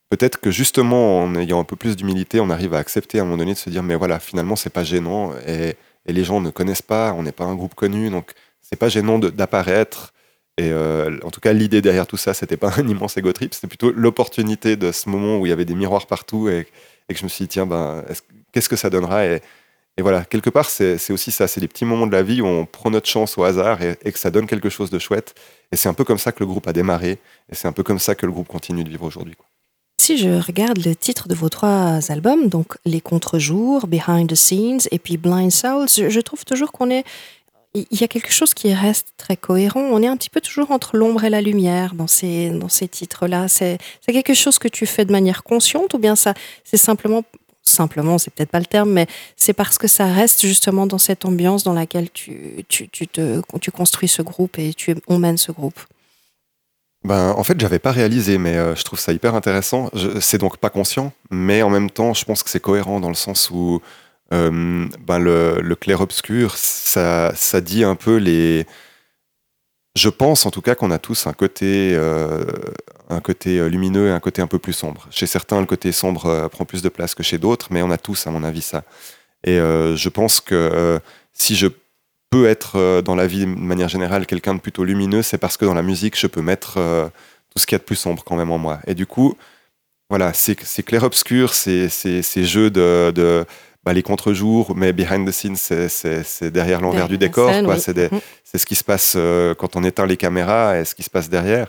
peut-être 0.10 0.40
que 0.40 0.52
justement, 0.52 1.24
en 1.24 1.36
ayant 1.36 1.60
un 1.60 1.64
peu 1.64 1.76
plus 1.76 1.96
d'humilité, 1.96 2.40
on 2.40 2.50
arrive 2.50 2.74
à 2.74 2.78
accepter 2.78 3.20
à 3.20 3.22
un 3.22 3.26
moment 3.26 3.38
donné 3.38 3.54
de 3.54 3.58
se 3.58 3.70
dire, 3.70 3.82
mais 3.84 3.96
voilà, 3.96 4.20
finalement, 4.20 4.56
c'est 4.56 4.70
pas 4.70 4.84
gênant 4.84 5.32
et, 5.48 5.76
et 6.06 6.14
les 6.14 6.24
gens 6.24 6.40
ne 6.42 6.50
connaissent 6.52 6.82
pas, 6.84 7.14
on 7.18 7.24
n'est 7.24 7.32
pas 7.32 7.46
un 7.46 7.56
groupe 7.56 7.74
connu, 7.76 8.10
donc 8.10 8.32
c'est 8.68 8.76
pas 8.78 8.90
gênant 8.90 9.20
d'apparaître. 9.20 10.14
Et 10.58 10.72
euh, 10.72 11.18
en 11.24 11.32
tout 11.32 11.42
cas, 11.42 11.54
l'idée 11.54 11.82
derrière 11.82 12.08
tout 12.08 12.18
ça, 12.18 12.34
c'était 12.34 12.58
pas 12.58 12.72
un 12.78 12.88
immense 12.88 13.18
ego 13.18 13.32
trip, 13.34 13.54
c'était 13.54 13.68
plutôt 13.68 13.92
l'opportunité 13.92 14.76
de 14.78 14.92
ce 14.92 15.10
moment 15.10 15.38
où 15.40 15.46
il 15.46 15.50
y 15.50 15.52
avait 15.52 15.66
des 15.66 15.76
miroirs 15.76 16.08
partout 16.08 16.48
et, 16.50 16.68
et 17.10 17.14
que 17.14 17.20
je 17.20 17.24
me 17.26 17.30
suis 17.30 17.44
dit, 17.46 17.50
tiens, 17.50 17.66
ben, 17.66 18.04
est-ce- 18.10 18.22
qu'est-ce 18.52 18.70
que 18.70 18.76
ça 18.78 18.90
donnera 18.90 19.26
et, 19.26 19.42
et 19.98 20.02
voilà, 20.02 20.26
quelque 20.26 20.50
part, 20.50 20.70
c'est 20.70 20.98
aussi 21.12 21.32
ça, 21.32 21.48
c'est 21.48 21.62
des 21.62 21.70
petits 21.70 21.86
moments 21.86 22.06
de 22.08 22.12
la 22.12 22.22
vie 22.24 22.42
où 22.42 22.46
on 22.46 22.66
prend 22.66 22.90
notre 22.92 23.08
chance 23.08 23.38
au 23.38 23.44
hasard 23.46 23.82
et, 23.82 23.96
que 24.12 24.20
ça 24.20 24.30
donne 24.30 24.46
quelque 24.46 24.68
chose 24.68 24.90
de 24.90 25.00
chouette. 25.00 25.36
Et 25.72 25.78
c'est 25.78 25.88
un 25.88 25.94
peu 25.94 26.04
comme 26.04 26.18
ça 26.18 26.34
que 26.34 26.42
le 26.42 26.48
groupe 26.48 26.68
a 26.68 26.74
démarré 26.74 27.12
et 27.50 27.56
c'est 27.56 27.70
un 27.70 27.72
peu 27.72 27.82
comme 27.84 28.00
ça 28.00 28.14
que 28.14 28.26
le 28.26 28.34
groupe 28.34 28.48
continue 28.50 28.84
de 28.84 28.90
vivre 28.90 29.06
aujourd'hui. 29.06 29.36
Si 30.02 30.18
je 30.18 30.30
regarde 30.46 30.86
le 30.86 30.96
titre 30.98 31.30
de 31.30 31.36
vos 31.36 31.48
trois 31.48 32.00
albums, 32.12 32.50
donc 32.50 32.76
Les 32.84 33.00
Contre-jours, 33.00 33.88
Behind 33.88 34.30
the 34.30 34.36
Scenes 34.36 34.82
et 34.92 35.00
puis 35.00 35.16
Blind 35.16 35.52
Souls, 35.52 35.88
je 35.88 36.20
trouve 36.20 36.44
toujours 36.44 36.74
qu'on 36.74 36.90
est. 36.90 37.06
Il 37.76 38.00
y 38.00 38.04
a 38.06 38.08
quelque 38.08 38.32
chose 38.32 38.54
qui 38.54 38.74
reste 38.74 39.10
très 39.18 39.36
cohérent. 39.36 39.82
On 39.82 40.02
est 40.02 40.08
un 40.08 40.16
petit 40.16 40.30
peu 40.30 40.40
toujours 40.40 40.72
entre 40.72 40.96
l'ombre 40.96 41.26
et 41.26 41.30
la 41.30 41.42
lumière 41.42 41.94
dans 41.94 42.08
ces, 42.08 42.50
dans 42.50 42.70
ces 42.70 42.88
titres-là. 42.88 43.50
C'est 43.50 43.78
c'est 44.00 44.14
quelque 44.14 44.34
chose 44.34 44.58
que 44.60 44.70
tu 44.70 44.86
fais 44.86 45.04
de 45.04 45.12
manière 45.12 45.44
consciente 45.44 45.94
ou 45.94 45.98
bien 45.98 46.16
ça, 46.16 46.34
c'est 46.64 46.78
simplement. 46.78 47.24
Simplement, 47.68 48.20
c'est 48.20 48.32
peut-être 48.32 48.52
pas 48.52 48.60
le 48.60 48.68
terme, 48.68 48.92
mais 48.92 49.08
c'est 49.36 49.54
parce 49.54 49.80
que 49.80 49.88
ça 49.88 50.06
reste 50.06 50.46
justement 50.46 50.86
dans 50.86 51.00
cette 51.00 51.26
ambiance 51.26 51.64
dans 51.64 51.74
laquelle 51.74 52.12
tu, 52.12 52.64
tu, 52.70 52.88
tu, 52.90 53.08
te, 53.08 53.42
tu 53.60 53.72
construis 53.72 54.08
ce 54.08 54.22
groupe 54.22 54.60
et 54.60 54.76
tu 54.76 54.96
emmènes 55.08 55.38
ce 55.38 55.52
groupe? 55.52 55.80
Ben, 57.04 57.34
en 57.38 57.44
fait, 57.44 57.60
j'avais 57.60 57.80
pas 57.80 57.92
réalisé, 57.92 58.38
mais 58.38 58.56
euh, 58.56 58.76
je 58.76 58.84
trouve 58.84 59.00
ça 59.00 59.14
hyper 59.14 59.34
intéressant. 59.34 59.90
C'est 60.22 60.38
donc 60.38 60.58
pas 60.58 60.70
conscient, 60.70 61.12
mais 61.32 61.64
en 61.64 61.72
même 61.72 61.90
temps, 61.90 62.14
je 62.14 62.24
pense 62.24 62.44
que 62.44 62.50
c'est 62.52 62.60
cohérent 62.60 63.00
dans 63.00 63.10
le 63.10 63.16
sens 63.16 63.50
où 63.52 63.82
euh, 64.34 64.88
ben, 65.06 65.20
le, 65.20 65.76
clair-obscur, 65.76 66.56
ça, 66.58 67.34
ça 67.36 67.62
dit 67.62 67.84
un 67.84 67.96
peu 67.96 68.18
les. 68.18 68.66
Je 69.96 70.10
pense 70.10 70.46
en 70.46 70.52
tout 70.52 70.62
cas 70.62 70.76
qu'on 70.76 70.92
a 70.92 71.00
tous 71.00 71.26
un 71.26 71.34
côté, 71.34 71.94
euh, 71.96 72.44
un 73.10 73.22
côté 73.22 73.70
lumineux 73.70 74.08
et 74.08 74.12
un 74.12 74.20
côté 74.20 74.42
un 74.42 74.48
peu 74.48 74.60
plus 74.60 74.74
sombre. 74.74 75.08
Chez 75.10 75.26
certains, 75.26 75.60
le 75.62 75.66
côté 75.66 75.92
sombre 75.94 76.26
euh, 76.26 76.50
prend 76.50 76.66
plus 76.66 76.82
de 76.82 76.90
place 76.90 77.16
que 77.16 77.24
chez 77.24 77.38
d'autres, 77.38 77.68
mais 77.72 77.82
on 77.82 77.92
a 77.92 77.98
tous, 77.98 78.28
à 78.28 78.32
mon 78.32 78.44
avis, 78.44 78.62
ça. 78.62 78.84
Et 79.46 79.58
je 79.58 80.10
pense 80.10 80.42
que 80.42 81.00
si 81.32 81.56
je 81.56 81.68
peux 82.32 82.48
être 82.48 83.02
dans 83.02 83.14
la 83.14 83.28
vie 83.28 83.42
de 83.42 83.46
manière 83.46 83.90
générale 83.90 84.26
quelqu'un 84.26 84.56
de 84.56 84.60
plutôt 84.60 84.84
lumineux, 84.84 85.22
c'est 85.22 85.38
parce 85.38 85.56
que 85.56 85.66
dans 85.66 85.76
la 85.76 85.84
musique, 85.84 86.20
je 86.20 86.26
peux 86.26 86.42
mettre 86.42 86.74
tout 87.54 87.60
ce 87.60 87.68
qu'il 87.68 87.76
y 87.76 87.78
a 87.78 87.80
de 87.80 87.84
plus 87.84 87.96
sombre 87.96 88.24
quand 88.24 88.36
même 88.36 88.50
en 88.50 88.58
moi. 88.58 88.80
Et 88.88 88.96
du 88.96 89.06
coup, 89.06 89.36
voilà, 90.10 90.32
clair-obscur, 90.84 91.54
c'est 91.54 91.90
c'est- 91.90 92.24
ces 92.24 92.44
jeux 92.44 92.72
de 92.72 93.46
bah, 93.86 93.94
les 93.94 94.04
contre-jours, 94.04 94.76
mais 94.76 94.94
behind 94.94 95.28
the 95.28 95.32
scenes, 95.32 95.56
c'est- 95.56 96.44
derrière 96.52 96.82
l'envers 96.82 97.08
du 97.08 97.18
décor. 97.20 97.50
oui. 97.68 97.76
C'est 98.44 98.58
ce 98.58 98.66
qui 98.66 98.76
se 98.76 98.84
passe 98.84 99.14
euh, 99.16 99.54
quand 99.54 99.76
on 99.76 99.84
éteint 99.84 100.06
les 100.08 100.18
caméras 100.18 100.80
et 100.80 100.86
ce 100.86 100.96
qui 100.96 101.04
se 101.04 101.10
passe 101.10 101.30
derrière. 101.30 101.68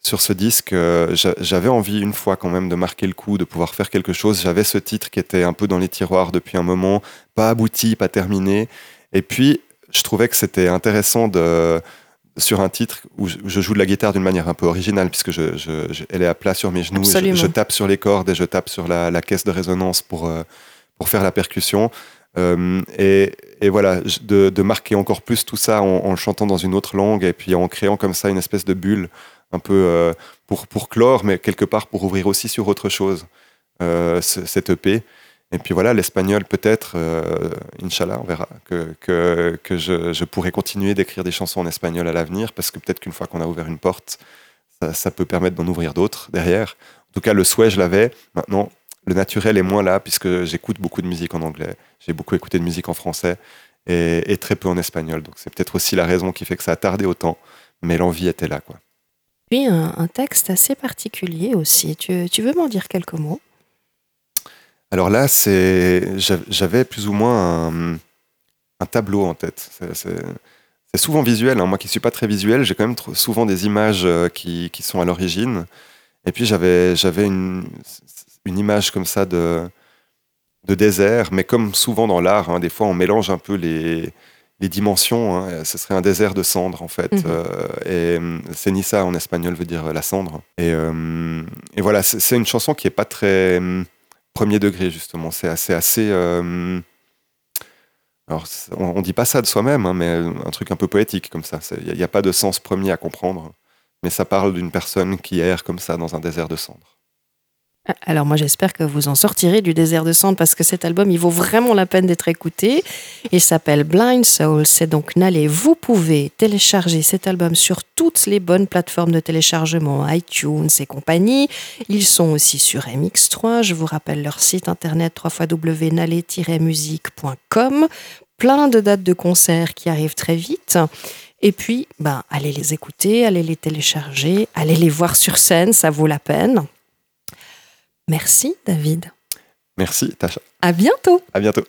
sur 0.00 0.20
ce 0.20 0.32
disque, 0.32 0.72
j'a- 0.72 1.34
j'avais 1.40 1.68
envie 1.68 2.00
une 2.00 2.14
fois 2.14 2.36
quand 2.36 2.48
même 2.48 2.68
de 2.68 2.74
marquer 2.76 3.06
le 3.06 3.14
coup, 3.14 3.36
de 3.38 3.44
pouvoir 3.44 3.74
faire 3.74 3.90
quelque 3.90 4.12
chose. 4.14 4.40
J'avais 4.42 4.64
ce 4.64 4.78
titre 4.78 5.10
qui 5.10 5.18
était 5.20 5.42
un 5.42 5.52
peu 5.52 5.66
dans 5.66 5.78
les 5.78 5.88
tiroirs 5.88 6.32
depuis 6.32 6.56
un 6.56 6.62
moment, 6.62 7.02
pas 7.34 7.50
abouti, 7.50 7.96
pas 7.96 8.08
terminé. 8.08 8.68
Et 9.12 9.22
puis, 9.22 9.60
je 9.90 10.02
trouvais 10.02 10.28
que 10.28 10.36
c'était 10.36 10.68
intéressant 10.68 11.28
de 11.28 11.80
sur 12.38 12.60
un 12.60 12.68
titre 12.68 13.00
où 13.18 13.28
je, 13.28 13.60
joue 13.60 13.74
de 13.74 13.78
la 13.78 13.86
guitare 13.86 14.12
d'une 14.12 14.22
manière 14.22 14.48
un 14.48 14.54
peu 14.54 14.66
originale, 14.66 15.10
puisque 15.10 15.30
je, 15.32 15.56
je- 15.56 15.92
je- 15.92 16.04
elle 16.08 16.22
est 16.22 16.26
à 16.26 16.34
plat 16.34 16.54
sur 16.54 16.70
mes 16.72 16.82
genoux, 16.82 17.04
et 17.04 17.36
je, 17.36 17.46
tape 17.46 17.72
sur 17.72 17.86
les 17.86 17.98
cordes 17.98 18.28
et 18.30 18.34
je 18.34 18.44
tape 18.44 18.68
sur 18.68 18.88
la, 18.88 19.10
la 19.10 19.20
caisse 19.20 19.44
de 19.44 19.50
résonance 19.50 20.00
pour, 20.02 20.26
euh, 20.28 20.42
pour 20.98 21.08
faire 21.08 21.22
la 21.22 21.32
percussion. 21.32 21.90
Euh, 22.36 22.80
et, 22.98 23.32
et 23.60 23.68
voilà, 23.68 24.00
de, 24.22 24.50
de 24.50 24.62
marquer 24.62 24.94
encore 24.94 25.22
plus 25.22 25.44
tout 25.44 25.56
ça 25.56 25.82
en, 25.82 25.86
en 26.04 26.10
le 26.10 26.16
chantant 26.16 26.46
dans 26.46 26.58
une 26.58 26.74
autre 26.74 26.96
langue 26.96 27.24
et 27.24 27.32
puis 27.32 27.54
en 27.54 27.66
créant 27.68 27.96
comme 27.96 28.14
ça 28.14 28.28
une 28.28 28.38
espèce 28.38 28.64
de 28.64 28.74
bulle 28.74 29.08
un 29.50 29.58
peu 29.58 29.72
euh, 29.74 30.12
pour, 30.46 30.66
pour 30.66 30.88
clore, 30.88 31.24
mais 31.24 31.38
quelque 31.38 31.64
part 31.64 31.86
pour 31.86 32.04
ouvrir 32.04 32.26
aussi 32.26 32.48
sur 32.48 32.68
autre 32.68 32.88
chose, 32.88 33.26
ce- 33.80 34.44
cette 34.46 34.70
EP. 34.70 35.02
Et 35.50 35.58
puis 35.58 35.72
voilà, 35.72 35.94
l'espagnol 35.94 36.44
peut-être, 36.44 36.92
euh, 36.96 37.50
Inch'Allah, 37.82 38.20
on 38.22 38.24
verra, 38.24 38.48
que, 38.66 38.94
que, 39.00 39.58
que 39.62 39.78
je, 39.78 40.12
je, 40.12 40.24
pourrais 40.24 40.50
continuer 40.50 40.94
d'écrire 40.94 41.24
des 41.24 41.30
chansons 41.30 41.60
en 41.60 41.66
espagnol 41.66 42.06
à 42.06 42.12
l'avenir, 42.12 42.52
parce 42.52 42.70
que 42.70 42.78
peut-être 42.78 43.00
qu'une 43.00 43.12
fois 43.12 43.26
qu'on 43.26 43.40
a 43.40 43.46
ouvert 43.46 43.66
une 43.66 43.78
porte, 43.78 44.18
ça, 44.92 45.10
peut 45.10 45.24
permettre 45.24 45.56
d'en 45.56 45.66
ouvrir 45.66 45.94
d'autres 45.94 46.30
derrière. 46.32 46.76
En 47.10 47.12
tout 47.14 47.20
cas, 47.20 47.32
le 47.32 47.44
souhait, 47.44 47.70
je 47.70 47.78
l'avais. 47.78 48.12
Maintenant, 48.34 48.70
le 49.06 49.14
naturel 49.14 49.56
est 49.56 49.62
moins 49.62 49.82
là, 49.82 50.00
puisque 50.00 50.44
j'écoute 50.44 50.80
beaucoup 50.80 51.02
de 51.02 51.06
musique 51.06 51.34
en 51.34 51.42
anglais. 51.42 51.76
J'ai 51.98 52.12
beaucoup 52.12 52.34
écouté 52.34 52.58
de 52.58 52.64
musique 52.64 52.88
en 52.88 52.94
français 52.94 53.36
et, 53.86 54.30
et 54.30 54.36
très 54.36 54.54
peu 54.54 54.68
en 54.68 54.76
espagnol. 54.76 55.22
Donc 55.22 55.34
c'est 55.36 55.52
peut-être 55.52 55.74
aussi 55.74 55.96
la 55.96 56.04
raison 56.04 56.30
qui 56.30 56.44
fait 56.44 56.56
que 56.56 56.62
ça 56.62 56.72
a 56.72 56.76
tardé 56.76 57.06
autant, 57.06 57.38
mais 57.82 57.96
l'envie 57.96 58.28
était 58.28 58.48
là. 58.48 58.60
Quoi. 58.60 58.76
Puis 59.50 59.66
un, 59.66 59.94
un 59.96 60.06
texte 60.06 60.50
assez 60.50 60.74
particulier 60.74 61.54
aussi. 61.54 61.96
Tu, 61.96 62.28
tu 62.30 62.42
veux 62.42 62.52
m'en 62.52 62.68
dire 62.68 62.86
quelques 62.86 63.14
mots? 63.14 63.40
Alors 64.90 65.10
là, 65.10 65.28
c'est, 65.28 66.18
j'avais 66.48 66.84
plus 66.84 67.08
ou 67.08 67.12
moins 67.12 67.68
un, 67.68 67.98
un 68.80 68.86
tableau 68.86 69.24
en 69.24 69.34
tête. 69.34 69.70
C'est 70.00 71.00
souvent 71.00 71.22
visuel. 71.22 71.60
Hein. 71.60 71.66
Moi 71.66 71.76
qui 71.76 71.88
suis 71.88 72.00
pas 72.00 72.10
très 72.10 72.26
visuel, 72.26 72.64
j'ai 72.64 72.74
quand 72.74 72.86
même 72.86 72.96
souvent 73.14 73.44
des 73.44 73.66
images 73.66 74.02
euh, 74.04 74.28
qui, 74.28 74.70
qui 74.70 74.82
sont 74.82 75.00
à 75.00 75.04
l'origine. 75.04 75.66
Et 76.24 76.32
puis 76.32 76.46
j'avais, 76.46 76.96
j'avais 76.96 77.26
une, 77.26 77.68
une 78.46 78.58
image 78.58 78.90
comme 78.90 79.04
ça 79.04 79.26
de, 79.26 79.68
de 80.66 80.74
désert, 80.74 81.28
mais 81.32 81.44
comme 81.44 81.74
souvent 81.74 82.06
dans 82.06 82.20
l'art, 82.20 82.48
hein, 82.48 82.58
des 82.58 82.70
fois 82.70 82.86
on 82.86 82.94
mélange 82.94 83.28
un 83.28 83.38
peu 83.38 83.54
les, 83.54 84.10
les 84.60 84.68
dimensions. 84.70 85.36
Hein. 85.36 85.64
Ce 85.64 85.76
serait 85.76 85.94
un 85.94 86.00
désert 86.00 86.32
de 86.32 86.42
cendres 86.42 86.82
en 86.82 86.88
fait. 86.88 87.12
Mhm. 87.12 87.22
Euh, 87.26 87.44
et 87.84 88.54
ceniza 88.54 89.04
en 89.04 89.14
espagnol 89.14 89.52
veut 89.52 89.66
dire 89.66 89.92
la 89.92 90.02
cendre. 90.02 90.40
Et, 90.56 90.72
euh, 90.72 91.42
et 91.76 91.82
voilà, 91.82 92.02
c'est 92.02 92.36
une 92.36 92.46
chanson 92.46 92.72
qui 92.72 92.86
est 92.86 92.90
pas 92.90 93.04
très 93.04 93.60
premier 94.38 94.60
degré 94.60 94.88
justement. 94.88 95.32
C'est 95.32 95.48
assez 95.48 95.74
assez. 95.74 96.08
euh, 96.10 96.80
alors, 98.28 98.44
on 98.76 99.02
dit 99.02 99.12
pas 99.12 99.24
ça 99.24 99.42
de 99.42 99.46
soi-même, 99.46 99.84
hein, 99.86 99.94
mais 99.94 100.06
un 100.46 100.50
truc 100.50 100.70
un 100.70 100.76
peu 100.76 100.86
poétique 100.86 101.28
comme 101.30 101.42
ça. 101.42 101.58
Il 101.84 101.94
n'y 101.94 102.02
a, 102.04 102.08
pas 102.08 102.22
de 102.22 102.30
sens 102.30 102.60
premier 102.60 102.92
à 102.92 102.96
comprendre, 102.96 103.52
mais 104.02 104.10
ça 104.10 104.24
parle 104.24 104.54
d'une 104.54 104.70
personne 104.70 105.18
qui 105.18 105.40
erre 105.40 105.64
comme 105.64 105.80
ça 105.80 105.96
dans 105.96 106.14
un 106.14 106.20
désert 106.20 106.46
de 106.46 106.54
cendres. 106.54 106.97
Alors 108.04 108.26
moi 108.26 108.36
j'espère 108.36 108.72
que 108.72 108.82
vous 108.84 109.08
en 109.08 109.14
sortirez 109.14 109.62
du 109.62 109.72
désert 109.74 110.04
de 110.04 110.12
cendres 110.12 110.36
parce 110.36 110.54
que 110.54 110.62
cet 110.62 110.84
album 110.84 111.10
il 111.10 111.18
vaut 111.18 111.30
vraiment 111.30 111.74
la 111.74 111.86
peine 111.86 112.06
d'être 112.06 112.28
écouté. 112.28 112.84
Il 113.32 113.40
s'appelle 113.40 113.82
Blind 113.84 114.26
Soul, 114.26 114.66
c'est 114.66 114.86
donc 114.86 115.16
Nalé. 115.16 115.46
Vous 115.46 115.74
pouvez 115.74 116.30
télécharger 116.36 117.00
cet 117.02 117.26
album 117.26 117.54
sur 117.54 117.82
toutes 117.84 118.26
les 118.26 118.40
bonnes 118.40 118.66
plateformes 118.66 119.12
de 119.12 119.20
téléchargement, 119.20 120.06
iTunes 120.08 120.68
et 120.78 120.86
compagnie. 120.86 121.48
Ils 121.88 122.04
sont 122.04 122.30
aussi 122.30 122.58
sur 122.58 122.82
MX3, 122.82 123.62
je 123.62 123.72
vous 123.74 123.86
rappelle 123.86 124.22
leur 124.22 124.40
site 124.40 124.68
internet 124.68 125.18
www.nalé-musique.com. 125.22 127.88
Plein 128.36 128.68
de 128.68 128.80
dates 128.80 129.02
de 129.02 129.14
concerts 129.14 129.72
qui 129.74 129.88
arrivent 129.88 130.14
très 130.14 130.36
vite. 130.36 130.78
Et 131.40 131.52
puis, 131.52 131.86
ben, 131.98 132.22
allez 132.30 132.52
les 132.52 132.74
écouter, 132.74 133.26
allez 133.26 133.42
les 133.42 133.56
télécharger, 133.56 134.48
allez 134.54 134.76
les 134.76 134.88
voir 134.88 135.16
sur 135.16 135.38
scène, 135.38 135.72
ça 135.72 135.90
vaut 135.90 136.06
la 136.06 136.18
peine. 136.18 136.66
Merci 138.08 138.56
David. 138.66 139.10
Merci, 139.76 140.10
Tacha. 140.16 140.40
À 140.60 140.72
bientôt. 140.72 141.22
À 141.32 141.40
bientôt. 141.40 141.64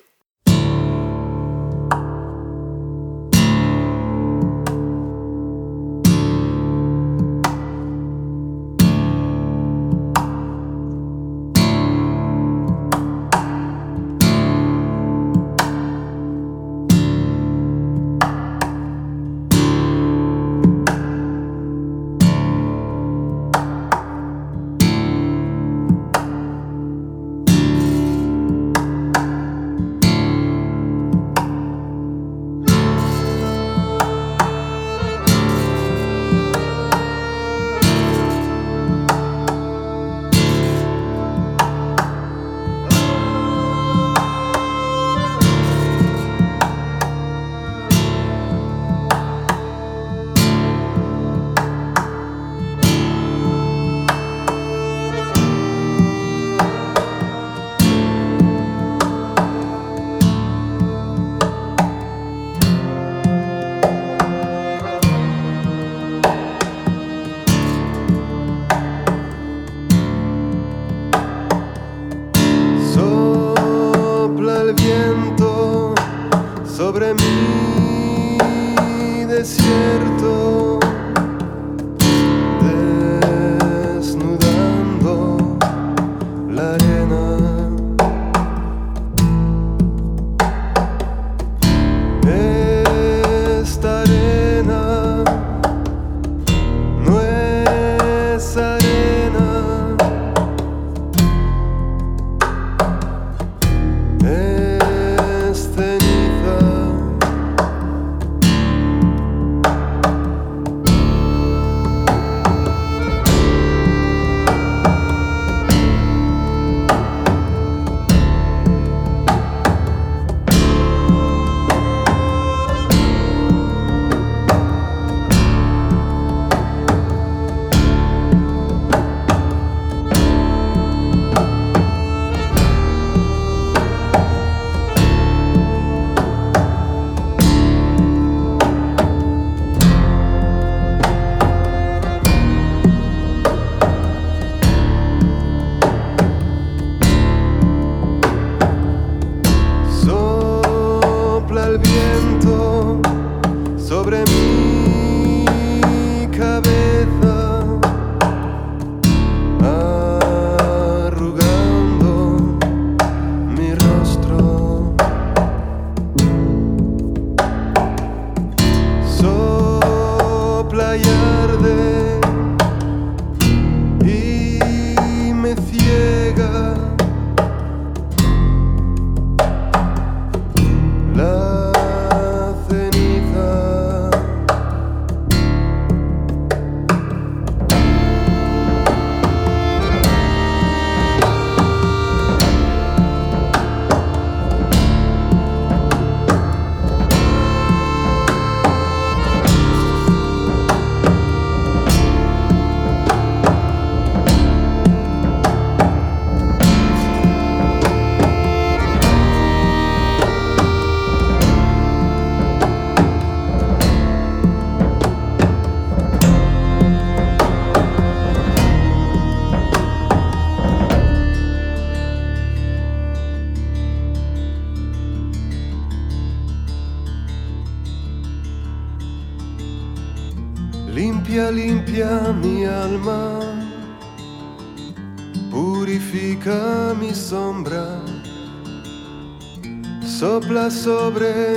Sobre 240.89 241.48